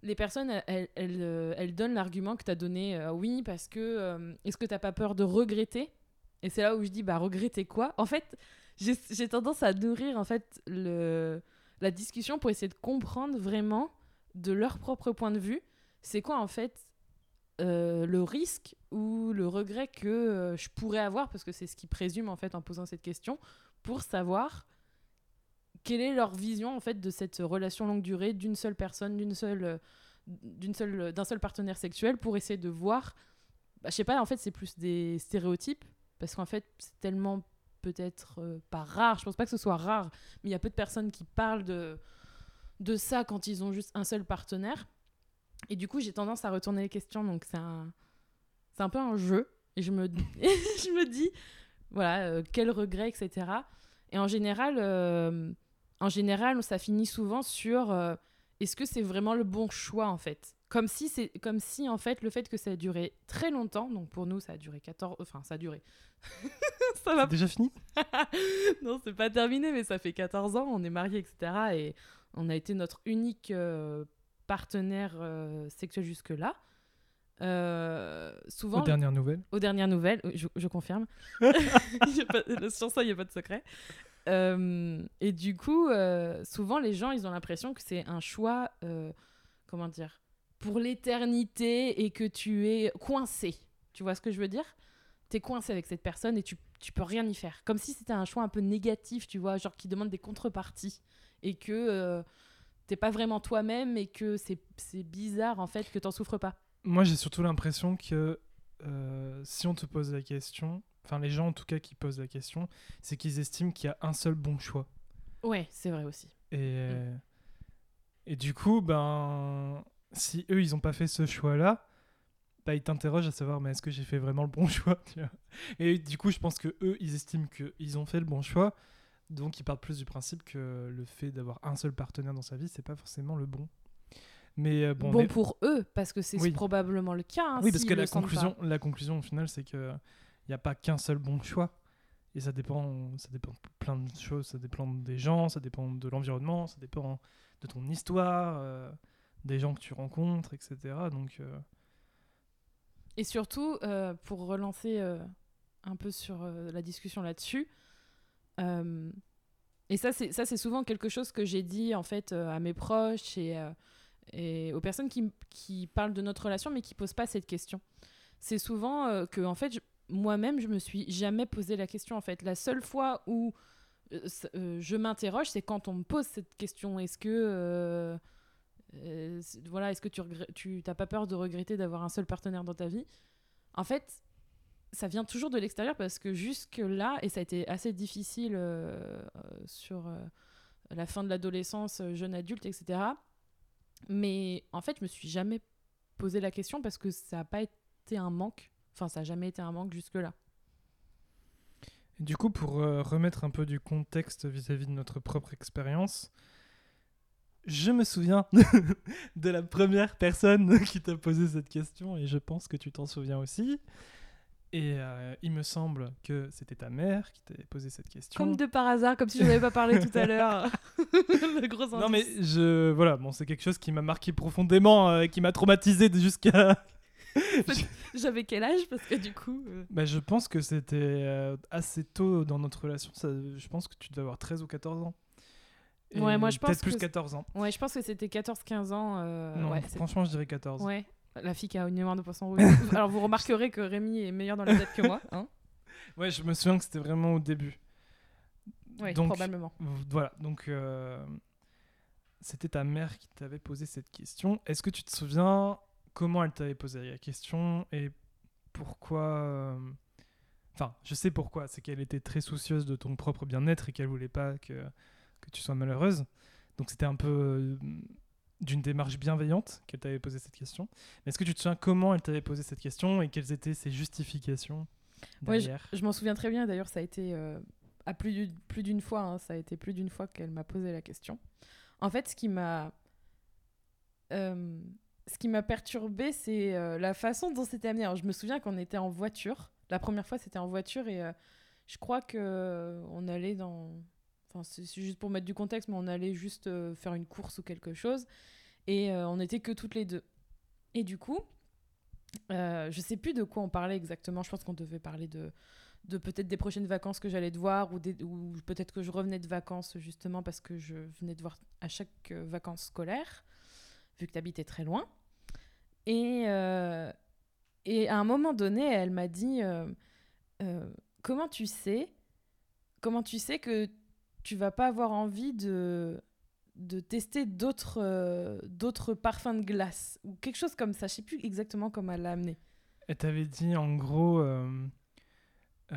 les 0.05 0.15
personnes, 0.15 0.63
elles, 0.67 0.89
elles, 0.95 1.19
euh, 1.21 1.67
donnent 1.69 1.95
l'argument 1.95 2.37
que 2.37 2.45
tu 2.45 2.51
as 2.51 2.55
donné, 2.55 2.97
euh, 2.97 3.13
oui, 3.13 3.43
parce 3.43 3.69
que 3.69 3.81
euh, 3.81 4.35
est-ce 4.45 4.57
que 4.57 4.67
t'as 4.67 4.79
pas 4.79 4.93
peur 4.93 5.15
de 5.15 5.25
regretter? 5.25 5.91
Et 6.43 6.51
c'est 6.51 6.63
là 6.63 6.77
où 6.77 6.85
je 6.85 6.91
dis, 6.91 7.03
bah 7.03 7.17
regretter 7.19 7.65
quoi? 7.65 7.95
En 7.97 8.05
fait, 8.05 8.25
j'ai 8.77 9.29
tendance 9.29 9.63
à 9.63 9.73
nourrir 9.73 10.19
en 10.19 10.25
fait 10.25 10.61
le, 10.67 11.41
la 11.81 11.91
discussion 11.91 12.39
pour 12.39 12.51
essayer 12.51 12.69
de 12.69 12.75
comprendre 12.75 13.39
vraiment 13.39 13.91
de 14.35 14.53
leur 14.53 14.79
propre 14.79 15.13
point 15.13 15.31
de 15.31 15.39
vue, 15.39 15.63
c'est 16.03 16.21
quoi 16.21 16.39
en 16.39 16.49
fait 16.49 16.89
le 17.61 18.21
risque 18.23 18.75
ou 18.91 19.33
le 19.33 19.47
regret 19.47 19.87
que 19.87 20.55
je 20.59 20.69
pourrais 20.69 20.99
avoir, 20.99 21.29
parce 21.29 21.45
que 21.45 21.53
c'est 21.53 21.69
ce 21.69 21.77
qu'ils 21.77 21.89
présument 21.89 22.33
en 22.33 22.37
fait 22.37 22.57
en 22.57 22.61
posant 22.61 22.85
cette 22.85 23.01
question, 23.01 23.39
pour 23.85 24.03
savoir 24.03 24.67
quelle 25.85 26.01
est 26.01 26.15
leur 26.15 26.35
vision 26.35 26.75
en 26.75 26.81
fait 26.81 26.99
de 26.99 27.11
cette 27.11 27.37
relation 27.37 27.87
longue 27.87 28.03
durée 28.03 28.33
d'une 28.33 28.57
seule 28.57 28.75
personne, 28.75 29.17
d'une 29.17 29.35
seule, 29.35 29.79
d'une 30.27 30.75
seule, 30.75 31.13
d'un 31.13 31.25
seul 31.25 31.39
partenaire 31.39 31.77
sexuel, 31.77 32.17
pour 32.17 32.37
essayer 32.37 32.57
de 32.57 32.71
voir. 32.71 33.15
Bah, 33.83 33.91
je 33.91 33.95
sais 33.95 34.05
pas, 34.05 34.21
en 34.21 34.27
fait, 34.27 34.39
c'est 34.39 34.51
plus 34.51 34.77
des 34.79 35.19
stéréotypes, 35.19 35.85
parce 36.19 36.35
qu'en 36.35 36.47
fait, 36.47 36.65
c'est 36.79 36.99
tellement 37.01 37.43
peut-être 37.83 38.41
euh, 38.41 38.59
pas 38.71 38.83
rare. 38.83 39.19
Je 39.19 39.25
pense 39.25 39.37
pas 39.37 39.45
que 39.45 39.51
ce 39.51 39.59
soit 39.59 39.77
rare, 39.77 40.11
mais 40.43 40.49
il 40.49 40.53
y 40.53 40.55
a 40.55 40.59
peu 40.59 40.71
de 40.71 40.75
personnes 40.75 41.13
qui 41.13 41.25
parlent 41.25 41.65
de 41.65 41.99
de 42.81 42.97
ça 42.97 43.23
quand 43.23 43.47
ils 43.47 43.63
ont 43.63 43.73
juste 43.73 43.93
un 43.95 44.05
seul 44.05 44.25
partenaire. 44.25 44.89
Et 45.69 45.77
du 45.77 45.87
coup, 45.87 46.01
j'ai 46.01 46.13
tendance 46.13 46.45
à 46.45 46.51
retourner 46.51 46.83
les 46.83 46.89
questions, 46.89 47.23
donc 47.23 47.45
c'est 47.45 47.59
un 47.59 47.93
c'est 48.73 48.83
un 48.83 48.89
peu 48.89 48.99
un 48.99 49.17
jeu. 49.17 49.49
Et 49.77 49.83
je 49.83 49.91
me 49.93 50.07
je 50.37 50.91
me 50.91 51.09
dis 51.09 51.31
voilà 51.95 52.27
euh, 52.27 52.43
quel 52.53 52.71
regret, 52.71 53.09
etc. 53.09 53.47
Et 54.13 54.19
en 54.19 54.29
général, 54.29 54.77
euh, 54.79 55.53
en 56.01 56.09
général, 56.09 56.63
ça 56.63 56.79
finit 56.79 57.07
souvent 57.07 57.43
sur 57.43 57.91
euh, 57.91 58.17
est-ce 58.61 58.77
que 58.77 58.85
c'est 58.85 59.03
vraiment 59.03 59.35
le 59.35 59.45
bon 59.45 59.71
choix 59.71 60.09
en 60.09 60.19
fait? 60.19 60.55
Comme 60.69 60.89
si 60.89 61.09
c'est 61.09 61.29
comme 61.41 61.61
si 61.61 61.89
en 61.89 61.99
fait 61.99 62.23
le 62.23 62.31
fait 62.31 62.49
que 62.49 62.57
ça 62.57 62.73
a 62.73 62.77
duré 62.77 63.15
très 63.27 63.51
longtemps, 63.51 63.89
donc 63.89 64.11
pour 64.11 64.27
nous 64.27 64.41
ça 64.41 64.55
a 64.55 64.57
duré 64.57 64.81
14 64.81 65.17
enfin 65.21 65.43
ça 65.45 65.55
a 65.55 65.59
duré. 65.59 65.83
ça 67.05 67.15
va 67.15 67.27
déjà 67.27 67.47
fini? 67.47 67.73
Non, 68.83 68.99
c'est 69.03 69.13
pas 69.13 69.31
terminé, 69.31 69.73
mais 69.73 69.85
ça 69.85 69.99
fait 69.99 70.13
14 70.13 70.57
ans, 70.57 70.67
on 70.69 70.83
est 70.83 70.91
mariés, 70.91 71.19
etc. 71.19 71.53
Et 71.75 71.95
on 72.35 72.49
a 72.51 72.55
été 72.55 72.75
notre 72.75 73.01
unique 73.05 73.51
euh, 73.51 74.05
partenaire 74.47 75.17
sexuel 75.69 76.05
jusque-là. 76.05 76.55
Euh, 77.41 78.33
souvent, 78.49 78.81
Aux 78.81 78.85
dernières 78.85 79.13
nouvelles. 79.13 79.43
aux 79.53 79.59
dernières 79.59 79.89
nouvelles, 79.89 80.21
je, 80.35 80.47
je 80.55 80.69
confirme. 80.69 81.07
Pas- 81.41 82.71
sur 82.71 82.91
ça, 82.91 83.03
il 83.03 83.07
n'y 83.07 83.13
a 83.13 83.17
pas 83.17 83.25
de 83.25 83.31
secret. 83.33 83.63
Euh, 84.29 85.03
et 85.21 85.33
du 85.33 85.57
coup, 85.57 85.89
euh, 85.89 86.43
souvent, 86.45 86.79
les 86.79 86.95
gens, 86.95 87.11
ils 87.11 87.27
ont 87.27 87.31
l'impression 87.31 87.75
que 87.75 87.83
c'est 87.83 88.07
un 88.09 88.21
choix, 88.21 88.71
comment 89.67 89.89
dire, 89.89 90.21
pour 90.61 90.79
l'éternité 90.79 92.05
et 92.05 92.11
que 92.11 92.25
tu 92.25 92.69
es 92.69 92.93
coincé. 93.01 93.57
Tu 93.93 94.03
vois 94.03 94.15
ce 94.15 94.21
que 94.21 94.31
je 94.31 94.41
veux 94.41 94.49
dire? 94.49 94.65
Tu 95.31 95.37
es 95.37 95.41
coincé 95.41 95.73
avec 95.73 95.87
cette 95.87 96.03
personne 96.03 96.39
et 96.39 96.43
tu, 96.43 96.57
tu 96.81 96.93
peux 96.93 97.03
rien 97.03 97.25
y 97.27 97.35
faire. 97.35 97.63
Comme 97.65 97.79
si 97.79 97.93
c'était 97.93 98.13
un 98.13 98.25
choix 98.25 98.43
un 98.43 98.49
peu 98.49 98.61
négatif, 98.61 99.27
tu 99.27 99.39
vois, 99.39 99.57
genre 99.59 99.77
qui 99.77 99.89
demande 99.89 100.09
des 100.09 100.19
contreparties. 100.19 101.01
Et 101.43 101.55
que 101.57 102.23
t'es 102.87 102.97
pas 102.97 103.11
vraiment 103.11 103.41
toi-même 103.41 103.99
et 103.99 104.07
que 104.07 104.37
c'est 104.39 104.59
c'est 104.79 105.03
bizarre, 105.03 105.59
en 105.61 105.67
fait, 105.67 105.91
que 105.91 105.99
t'en 105.99 106.11
souffres 106.11 106.39
pas. 106.39 106.57
Moi, 106.85 107.05
j'ai 107.05 107.17
surtout 107.17 107.43
l'impression 107.43 107.97
que 107.97 108.39
euh, 108.85 109.41
si 109.45 109.67
on 109.67 109.75
te 109.75 109.87
pose 109.87 110.13
la 110.13 110.23
question, 110.23 110.83
enfin 111.05 111.19
les 111.19 111.31
gens 111.31 111.49
en 111.49 111.53
tout 111.53 111.65
cas 111.65 111.79
qui 111.79 111.95
posent 111.95 112.19
la 112.19 112.29
question, 112.29 112.69
c'est 113.01 113.17
qu'ils 113.17 113.39
estiment 113.39 113.73
qu'il 113.73 113.89
y 113.89 113.91
a 113.91 113.97
un 114.03 114.13
seul 114.13 114.35
bon 114.35 114.59
choix. 114.59 114.87
Ouais, 115.43 115.67
c'est 115.71 115.91
vrai 115.91 116.05
aussi. 116.05 116.29
Et, 116.53 116.59
euh, 116.61 117.17
et 118.27 118.37
du 118.37 118.55
coup, 118.55 118.81
ben, 118.81 119.85
si 120.13 120.47
eux, 120.51 120.63
ils 120.63 120.71
n'ont 120.71 120.81
pas 120.81 120.93
fait 120.93 121.07
ce 121.07 121.27
choix-là, 121.27 121.87
bah, 122.67 122.75
ils 122.75 122.83
t'interrogent 122.83 123.29
à 123.29 123.33
savoir, 123.33 123.61
mais 123.61 123.71
est-ce 123.71 123.83
que 123.83 123.91
j'ai 123.91 124.05
fait 124.05 124.19
vraiment 124.19 124.43
le 124.43 124.49
bon 124.49 124.67
choix 124.69 124.97
tu 125.13 125.21
vois? 125.21 125.31
Et 125.79 125.99
du 125.99 126.19
coup, 126.19 126.31
je 126.31 126.39
pense 126.39 126.59
que 126.59 126.75
eux, 126.83 126.97
ils 127.01 127.15
estiment 127.15 127.47
qu'ils 127.47 127.99
ont 127.99 128.07
fait 128.07 128.21
le 128.21 128.27
bon 128.27 128.43
choix. 128.43 128.75
Donc, 129.31 129.59
ils 129.59 129.65
partent 129.65 129.83
plus 129.83 129.99
du 129.99 130.05
principe 130.05 130.43
que 130.43 130.93
le 130.95 131.05
fait 131.05 131.31
d'avoir 131.31 131.59
un 131.63 131.77
seul 131.77 131.93
partenaire 131.93 132.35
dans 132.35 132.43
sa 132.43 132.57
vie, 132.57 132.69
c'est 132.69 132.83
pas 132.83 132.97
forcément 132.97 133.37
le 133.37 133.47
bon. 133.47 133.69
Mais 134.57 134.85
euh, 134.85 134.95
bon, 134.95 135.11
Bon, 135.11 135.19
mais- 135.21 135.27
pour 135.27 135.57
eux, 135.63 135.85
parce 135.95 136.13
que 136.13 136.23
c'est 136.23 136.41
Oui. 136.41 136.53
probablement 136.53 137.15
le 137.15 137.23
cas. 137.25 137.45
hein, 137.57 137.61
oui, 137.63 137.73
parce 137.73 137.85
que 137.85 137.95
la 137.95 138.07
conclusion, 138.07 138.57
la 138.63 138.79
conclusion 138.79 139.19
au 139.19 139.23
final, 139.23 139.49
c'est 139.49 139.65
que 139.65 139.93
il 140.47 140.51
n'y 140.51 140.55
a 140.55 140.59
pas 140.59 140.75
qu'un 140.75 140.99
seul 140.99 141.19
bon 141.19 141.41
choix. 141.43 141.73
Et 142.37 142.41
ça 142.41 142.53
dépend, 142.53 143.17
ça 143.17 143.29
dépend 143.31 143.53
de 143.53 143.59
plein 143.79 143.97
de 143.97 144.17
choses. 144.17 144.47
Ça 144.49 144.59
dépend 144.59 144.87
des 144.87 145.17
gens, 145.19 145.49
ça 145.49 145.61
dépend 145.61 145.89
de 145.91 146.09
l'environnement, 146.09 146.67
ça 146.67 146.77
dépend 146.81 147.21
de 147.61 147.67
ton 147.69 147.89
histoire, 147.89 148.59
euh, 148.61 148.91
des 149.45 149.59
gens 149.61 149.73
que 149.75 149.81
tu 149.81 149.95
rencontres, 149.95 150.53
etc. 150.55 150.77
Donc, 151.11 151.37
euh. 151.41 151.59
Et 153.17 153.23
surtout, 153.25 153.79
euh, 153.85 154.15
pour 154.25 154.41
relancer 154.47 154.99
un 155.85 155.97
peu 155.97 156.11
sur 156.11 156.45
la 156.45 156.83
discussion 156.83 157.23
là-dessus, 157.23 157.69
et 158.59 159.97
ça, 159.97 160.13
c'est 160.13 160.33
ça, 160.33 160.47
c'est 160.47 160.57
souvent 160.57 160.83
quelque 160.85 161.09
chose 161.09 161.31
que 161.33 161.45
j'ai 161.45 161.63
dit 161.63 161.95
en 161.95 162.03
fait 162.03 162.33
à 162.33 162.59
mes 162.61 162.75
proches 162.75 163.37
et, 163.39 163.57
et 164.33 164.73
aux 164.73 164.81
personnes 164.81 165.09
qui, 165.09 165.87
parlent 165.89 166.15
de 166.15 166.23
notre 166.23 166.45
relation, 166.45 166.71
mais 166.71 166.83
qui 166.83 166.95
posent 166.95 167.13
pas 167.13 167.27
cette 167.27 167.47
question. 167.47 167.81
C'est 168.41 168.59
souvent 168.59 169.07
euh, 169.07 169.27
que 169.27 169.41
en 169.41 169.55
fait, 169.55 169.81
moi-même, 170.09 170.61
je 170.61 170.69
me 170.69 170.79
suis 170.79 171.11
jamais 171.11 171.47
posé 171.47 171.77
la 171.77 171.87
question. 171.87 172.17
En 172.17 172.21
fait, 172.21 172.43
la 172.43 172.55
seule 172.55 172.83
fois 172.83 173.23
où 173.27 173.55
euh, 174.13 174.29
euh, 174.55 174.81
je 174.81 174.97
m'interroge, 174.97 175.51
c'est 175.51 175.63
quand 175.63 175.89
on 175.89 175.95
me 175.95 176.03
pose 176.03 176.27
cette 176.27 176.57
question. 176.57 176.99
Est-ce 176.99 177.19
que 177.19 178.19
voilà, 179.69 179.91
est-ce 179.91 180.01
que 180.01 180.09
tu 180.09 180.23
tu 180.55 180.83
t'as 180.83 180.95
pas 180.95 181.07
peur 181.07 181.27
de 181.27 181.35
regretter 181.35 181.77
d'avoir 181.77 182.03
un 182.03 182.09
seul 182.09 182.27
partenaire 182.27 182.65
dans 182.65 182.75
ta 182.75 182.87
vie? 182.87 183.07
En 183.75 183.85
fait, 183.85 184.23
ça 184.93 185.09
vient 185.09 185.25
toujours 185.25 185.51
de 185.51 185.59
l'extérieur 185.59 185.97
parce 185.97 186.19
que 186.19 186.33
jusque 186.33 186.79
là, 186.79 187.19
et 187.23 187.29
ça 187.29 187.41
a 187.41 187.43
été 187.43 187.67
assez 187.67 187.93
difficile 187.93 188.59
sur 189.65 190.05
la 190.91 191.07
fin 191.07 191.25
de 191.25 191.29
l'adolescence, 191.29 192.03
jeune 192.13 192.35
adulte, 192.35 192.67
etc. 192.67 193.15
Mais 194.09 194.65
en 194.73 194.81
fait, 194.81 194.99
je 194.99 195.05
me 195.05 195.09
suis 195.09 195.29
jamais 195.29 195.61
posé 196.19 196.41
la 196.41 196.51
question 196.51 196.83
parce 196.83 196.99
que 196.99 197.11
ça 197.11 197.39
n'a 197.39 197.45
pas 197.45 197.63
été 197.63 198.17
un 198.17 198.31
manque. 198.31 198.71
Enfin, 198.93 199.09
ça 199.09 199.21
n'a 199.21 199.25
jamais 199.25 199.49
été 199.49 199.63
un 199.63 199.73
manque 199.73 199.93
jusque-là. 199.93 200.33
du 202.21 202.37
coup, 202.37 202.51
pour 202.51 202.81
euh, 202.81 203.03
remettre 203.03 203.45
un 203.45 203.51
peu 203.51 203.67
du 203.67 203.81
contexte 203.81 204.47
vis-à-vis 204.47 204.87
de 204.87 204.93
notre 204.93 205.21
propre 205.21 205.53
expérience, 205.53 206.33
je 207.67 207.91
me 207.91 208.05
souviens 208.05 208.47
de 209.37 209.51
la 209.51 209.63
première 209.63 210.17
personne 210.17 210.81
qui 210.85 211.01
t'a 211.01 211.17
posé 211.17 211.49
cette 211.49 211.69
question 211.69 212.17
et 212.17 212.27
je 212.27 212.39
pense 212.39 212.69
que 212.69 212.77
tu 212.77 212.93
t'en 212.93 213.07
souviens 213.07 213.39
aussi. 213.39 213.81
Et 214.77 214.95
euh, 214.97 215.35
il 215.43 215.53
me 215.53 215.63
semble 215.63 216.11
que 216.25 216.49
c'était 216.51 216.75
ta 216.75 216.91
mère 216.91 217.31
qui 217.33 217.43
t'avait 217.43 217.63
posé 217.71 217.91
cette 217.91 218.09
question. 218.09 218.37
Comme 218.37 218.57
de 218.57 218.67
par 218.67 218.87
hasard, 218.89 219.17
comme 219.17 219.29
si 219.29 219.39
je 219.39 219.45
n'avais 219.45 219.61
pas 219.61 219.71
parlé 219.71 220.01
tout 220.01 220.19
à 220.19 220.27
l'heure. 220.27 220.67
Le 220.99 221.69
gros 221.69 221.87
Non 221.97 222.09
mais 222.09 222.23
indice. 222.23 222.55
je 222.55 222.91
voilà 222.91 223.17
bon 223.17 223.31
c'est 223.31 223.47
quelque 223.47 223.63
chose 223.63 223.79
qui 223.79 223.93
m'a 223.93 224.03
marqué 224.03 224.33
profondément 224.33 225.11
euh, 225.11 225.27
qui 225.27 225.41
m'a 225.41 225.53
traumatisé 225.53 226.11
jusqu'à 226.13 226.77
J'avais 228.15 228.45
quel 228.45 228.65
âge? 228.65 228.81
Parce 228.91 229.03
que 229.03 229.15
du 229.15 229.33
coup. 229.33 229.65
euh, 229.69 229.85
bah, 229.91 230.05
je 230.05 230.19
pense 230.19 230.49
que 230.49 230.61
c'était 230.61 230.97
euh, 230.97 231.57
assez 231.71 232.05
tôt 232.05 232.45
dans 232.45 232.59
notre 232.59 232.83
relation 232.83 233.13
ça, 233.15 233.29
je 233.57 233.69
pense 233.69 233.87
que 233.89 233.95
tu 233.99 234.09
devais 234.11 234.23
avoir 234.23 234.39
13 234.39 234.63
ou 234.63 234.67
14 234.67 235.03
ans 235.03 235.15
Et 236.11 236.21
Ouais, 236.21 236.39
moi, 236.39 236.51
je 236.51 236.59
pense 236.59 236.69
peut-être 236.71 236.83
plus 236.83 236.95
que- 236.95 237.01
14 237.01 237.35
ans 237.35 237.45
Ouais, 237.55 237.71
je 237.71 237.79
pense 237.79 237.95
que 237.95 238.03
c'était 238.03 238.27
14-15 238.29 238.93
ans. 238.93 239.19
euh, 239.19 239.55
non 239.57 239.71
ouais, 239.71 239.83
c'est- 239.89 239.97
franchement 239.97 240.25
je 240.25 240.31
dirais 240.31 240.47
14 240.47 240.83
ouais. 240.83 241.05
La 241.43 241.55
fille 241.55 241.69
qui 241.69 241.79
a 241.79 241.87
une 241.89 241.95
mémoire 241.95 242.17
de 242.17 242.23
poisson 242.23 242.49
rouge. 242.49 242.63
Alors 242.93 243.09
vous 243.09 243.21
remarquerez 243.21 243.71
que 243.71 243.81
Rémi 243.81 244.21
est 244.21 244.33
meilleur 244.33 244.57
dans 244.57 244.65
la 244.65 244.77
tête 244.77 244.93
que 244.95 245.03
moi. 245.03 245.21
Hein 245.33 245.49
ouais 246.17 246.31
je 246.31 246.43
me 246.43 246.55
souviens 246.55 246.79
que 246.79 246.85
c'était 246.85 246.99
vraiment 246.99 247.35
au 247.35 247.41
début 247.41 247.79
ouais, 249.01 249.15
Donc, 249.15 249.29
probablement. 249.29 249.73
voilà 250.11 250.33
donc 250.39 250.69
euh, 250.69 251.25
c'était 252.41 252.69
ta 252.69 252.85
mère 252.85 253.19
qui 253.19 253.29
t'avait 253.35 253.59
posé 253.59 253.87
cette 253.87 254.11
question 254.11 254.61
est-ce 254.67 254.83
que 254.83 254.91
tu 254.91 255.03
te 255.03 255.11
souviens 255.11 255.79
comment 256.13 256.45
elle 256.45 256.53
t'avait 256.53 256.75
posé 256.75 257.11
la 257.11 257.19
question 257.19 257.87
et 257.91 258.11
pourquoi 258.73 259.23
euh, 259.23 259.79
Enfin, 260.75 260.95
je 261.05 261.15
sais 261.15 261.31
pourquoi. 261.31 261.69
C'est 261.69 261.81
qu'elle 261.81 262.01
était 262.01 262.21
très 262.21 262.41
soucieuse 262.41 262.85
de 262.85 262.97
ton 262.97 263.15
propre 263.17 263.47
bien-être 263.47 263.89
et 263.89 263.93
qu'elle 263.93 264.09
voulait 264.09 264.29
pas 264.29 264.59
que, 264.59 264.85
que 265.41 265.51
tu 265.53 265.63
sois 265.63 265.75
malheureuse. 265.75 266.25
Donc 266.79 266.91
c'était 266.91 267.07
un 267.07 267.15
peu 267.15 267.29
euh, 267.29 267.79
d'une 268.61 268.83
démarche 268.83 269.19
bienveillante 269.19 269.83
qu'elle 269.87 270.01
t'avait 270.01 270.19
posé 270.19 270.39
cette 270.39 270.55
question. 270.57 270.89
Mais 271.25 271.31
est-ce 271.31 271.39
que 271.39 271.45
tu 271.45 271.55
te 271.55 271.61
souviens 271.61 271.77
comment 271.77 272.15
elle 272.15 272.23
t'avait 272.23 272.41
posé 272.41 272.63
cette 272.63 272.81
question 272.81 273.21
et 273.23 273.29
quelles 273.29 273.53
étaient 273.53 273.75
ses 273.75 273.91
justifications 273.91 274.87
Ouais, 275.47 275.61
je, 275.61 275.67
derrière 275.67 275.89
je 275.93 276.03
m'en 276.05 276.13
souviens 276.13 276.35
très 276.35 276.51
bien. 276.51 276.67
D'ailleurs, 276.67 276.89
ça 276.89 277.01
a 277.01 277.03
été 277.03 277.35
euh, 277.35 277.59
à 278.07 278.15
plus 278.15 278.33
d'une- 278.83 279.01
fois. 279.01 279.21
hein, 279.23 279.39
ça 279.39 279.55
a 279.55 279.57
été 279.57 279.77
plus 279.77 279.93
d'une 279.95 280.09
fois 280.11 280.27
qu'elle 280.29 280.51
m'a 280.51 280.65
posé 280.65 280.93
la 280.93 281.03
question. 281.03 281.39
En 282.01 282.11
fait, 282.11 282.29
ce 282.29 282.37
qui 282.37 282.49
m'a 282.49 282.93
euh, 284.33 284.79
ce 285.27 285.39
qui 285.39 285.49
m'a 285.49 285.63
perturbé, 285.63 286.33
c'est 286.33 286.75
euh, 286.75 286.99
la 286.99 287.15
façon 287.15 287.51
dont 287.51 287.65
c'était 287.65 287.89
amené. 287.89 288.05
Alors, 288.05 288.17
je 288.17 288.25
me 288.27 288.33
souviens 288.33 288.61
qu'on 288.61 288.77
était 288.77 288.99
en 288.99 289.09
voiture. 289.09 289.71
La 289.91 289.99
première 289.99 290.27
fois, 290.27 290.39
c'était 290.39 290.59
en 290.59 290.67
voiture 290.69 291.09
et 291.09 291.21
je 291.87 291.97
crois 291.99 292.21
que 292.23 293.03
on 293.11 293.29
allait 293.29 293.55
dans. 293.55 293.91
Enfin, 294.55 294.63
c'est 294.63 294.87
juste 295.03 295.19
pour 295.19 295.31
mettre 295.31 295.47
du 295.47 295.55
contexte, 295.55 295.89
mais 295.89 295.97
on 295.97 296.07
allait 296.07 296.33
juste 296.33 296.69
euh, 296.69 296.95
faire 296.95 297.15
une 297.15 297.27
course 297.27 297.59
ou 297.59 297.63
quelque 297.63 297.93
chose 297.93 298.27
et 298.87 299.11
euh, 299.11 299.29
on 299.29 299.41
était 299.41 299.61
que 299.61 299.73
toutes 299.73 299.95
les 299.95 300.05
deux. 300.05 300.23
Et 300.95 301.05
du 301.05 301.19
coup, 301.19 301.41
euh, 302.53 302.91
je 302.91 303.01
sais 303.01 303.17
plus 303.17 303.33
de 303.33 303.43
quoi 303.43 303.63
on 303.63 303.69
parlait 303.69 303.97
exactement. 303.97 304.43
Je 304.43 304.51
pense 304.51 304.65
qu'on 304.65 304.75
devait 304.75 304.99
parler 304.99 305.27
de, 305.27 305.51
de 306.05 306.19
peut-être 306.19 306.47
des 306.47 306.57
prochaines 306.57 306.87
vacances 306.87 307.19
que 307.19 307.29
j'allais 307.29 307.51
devoir 307.51 307.93
ou, 307.93 308.01
ou 308.23 308.53
peut-être 308.67 308.93
que 308.93 309.03
je 309.03 309.11
revenais 309.11 309.39
de 309.39 309.49
vacances 309.49 309.97
justement 309.99 310.43
parce 310.43 310.61
que 310.61 310.79
je 310.79 310.95
venais 311.21 311.35
de 311.35 311.43
voir 311.43 311.59
à 311.81 311.89
chaque 311.89 312.31
euh, 312.31 312.45
vacances 312.45 312.87
scolaires, 312.87 313.45
vu 314.21 314.27
que 314.27 314.33
tu 314.33 314.39
habitais 314.39 314.65
très 314.65 314.85
loin. 314.85 315.07
Et, 316.07 316.43
et 317.87 318.09
à 318.11 318.19
un 318.19 318.25
moment 318.25 318.53
donné, 318.53 318.85
elle 318.85 319.11
m'a 319.11 319.27
dit 319.27 319.63
Comment 321.23 321.49
tu 321.49 321.65
sais 321.65 322.11
Comment 323.01 323.23
tu 323.23 323.39
sais 323.39 323.59
que 323.59 323.89
tu 324.45 324.55
vas 324.57 324.71
pas 324.71 324.87
avoir 324.87 325.11
envie 325.11 325.53
de, 325.53 326.21
de 326.77 327.01
tester 327.01 327.45
d'autres 327.47 327.99
euh, 328.01 328.61
d'autres 328.69 329.15
parfums 329.15 329.55
de 329.55 329.63
glace 329.63 330.19
ou 330.23 330.35
quelque 330.41 330.57
chose 330.57 330.75
comme 330.77 330.93
ça. 330.93 331.09
Je 331.09 331.15
sais 331.15 331.23
plus 331.23 331.41
exactement 331.45 331.91
comment 331.91 332.13
elle 332.13 332.23
l'a 332.23 332.33
amené. 332.33 332.57
Elle 333.09 333.17
t'avait 333.17 333.45
dit 333.47 333.75
en 333.77 333.97
gros. 333.97 334.39
euh, 334.39 334.69
euh, 335.93 335.97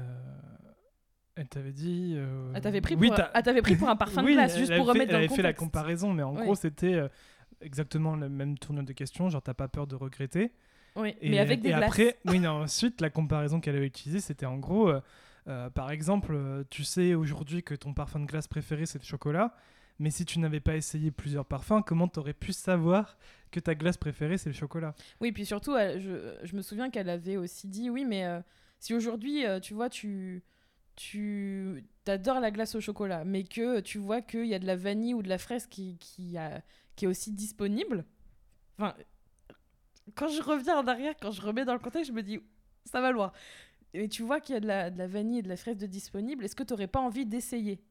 elle 1.35 1.47
t'avait 1.47 1.71
dit. 1.71 2.17
Elle 2.55 2.61
t'avait 2.61 2.81
pris, 2.81 2.95
oui, 2.95 3.09
pour... 3.09 3.19
elle 3.19 3.61
pris 3.61 3.75
un 3.85 3.95
parfum 3.95 4.21
Oui, 4.25 4.31
de 4.31 4.37
glace, 4.37 4.53
elle 4.53 4.59
juste 4.59 4.75
pour 4.75 4.85
fait- 4.85 4.91
remettre 4.91 5.11
dans 5.11 5.17
Elle 5.17 5.23
le 5.23 5.27
avait 5.27 5.35
fait 5.35 5.41
la 5.43 5.49
contexte. 5.53 5.59
comparaison, 5.59 6.13
mais 6.13 6.23
en 6.23 6.35
Oui. 6.35 6.41
gros, 6.43 6.55
c'était 6.55 6.99
exactement 7.61 8.15
le 8.15 8.27
même 8.29 8.57
tournure 8.57 8.83
de 8.83 8.93
question. 8.93 9.29
Genre, 9.29 9.41
t'as 9.41 9.53
pas 9.53 9.67
peur 9.67 9.85
de 9.87 9.95
regretter. 9.95 10.51
Oui, 10.95 11.15
Et, 11.21 11.29
mais 11.29 11.37
avec 11.39 11.61
des 11.61 11.69
et 11.69 11.73
glaces. 11.73 11.83
après, 11.83 12.17
oui, 12.25 12.39
non, 12.39 12.63
ensuite, 12.63 13.01
la 13.01 13.11
comparaison 13.11 13.59
qu'elle 13.59 13.75
avait 13.75 13.85
utilisée, 13.85 14.19
c'était 14.19 14.47
en 14.47 14.57
gros, 14.57 14.91
euh, 15.47 15.69
par 15.69 15.91
exemple, 15.91 16.33
euh, 16.33 16.63
tu 16.69 16.83
sais 16.83 17.13
aujourd'hui 17.15 17.63
que 17.63 17.73
ton 17.75 17.93
parfum 17.93 18.19
de 18.19 18.25
glace 18.25 18.47
préféré, 18.47 18.85
c'est 18.85 18.99
le 18.99 19.05
chocolat, 19.05 19.55
Mais 19.99 20.11
si 20.11 20.25
tu 20.25 20.39
n'avais 20.39 20.59
pas 20.59 20.75
essayé 20.75 21.09
plusieurs 21.11 21.45
parfums, 21.45 21.81
comment 21.85 22.07
t'aurais 22.07 22.33
pu 22.33 22.53
savoir 22.53 23.17
que 23.51 23.59
ta 23.59 23.73
glace 23.75 23.97
préférée 23.97 24.37
c'est 24.37 24.49
le 24.49 24.55
chocolat? 24.55 24.93
Oui, 25.21 25.31
puis 25.31 25.45
surtout, 25.45 25.75
je, 25.75 26.55
me 26.55 26.61
souviens 26.61 26.89
qu'elle 26.91 27.09
avait 27.09 27.37
aussi 27.37 27.67
dit 27.67 27.89
oui, 27.89 28.05
mais 28.05 28.25
euh, 28.25 28.39
si 28.79 28.93
aujourd'hui, 28.93 29.43
tu 29.61 29.73
vois, 29.73 29.89
tu 29.89 30.43
tu 30.95 31.83
adores 32.07 32.39
la 32.39 32.49
glace 32.51 32.73
au 32.75 32.81
chocolat, 32.81 33.23
mais 33.23 33.43
que 33.43 33.79
tu 33.81 33.99
vois 33.99 34.21
qu'il 34.21 34.47
y 34.47 34.55
a 34.55 34.59
de 34.59 34.65
la 34.65 34.75
vanille 34.75 35.13
ou 35.13 35.21
de 35.21 35.29
la 35.29 35.37
fraise 35.37 35.67
qui, 35.67 35.97
qui, 35.99 36.37
a- 36.37 36.61
qui 36.95 37.05
est 37.05 37.07
aussi 37.07 37.31
disponible. 37.33 38.03
Enfin, 38.79 38.95
quand 40.15 40.27
je 40.27 40.41
reviens 40.41 40.77
en 40.79 40.87
arrière, 40.87 41.13
quand 41.21 41.31
je 41.31 41.41
remets 41.41 41.65
dans 41.65 41.73
le 41.73 41.79
contexte, 41.79 42.09
je 42.09 42.15
me 42.15 42.23
dis, 42.23 42.39
ça 42.85 43.01
va 43.01 43.11
loin. 43.11 43.31
Et 43.93 44.07
tu 44.09 44.23
vois 44.23 44.39
qu'il 44.39 44.53
y 44.53 44.57
a 44.57 44.59
de 44.59 44.67
la, 44.67 44.89
de 44.89 44.97
la 44.97 45.07
vanille 45.07 45.39
et 45.39 45.41
de 45.41 45.49
la 45.49 45.55
fraise 45.57 45.77
de 45.77 45.85
disponible, 45.87 46.43
est-ce 46.45 46.55
que 46.55 46.63
tu 46.63 46.73
n'aurais 46.73 46.87
pas 46.87 46.99
envie 46.99 47.25
d'essayer? 47.25 47.81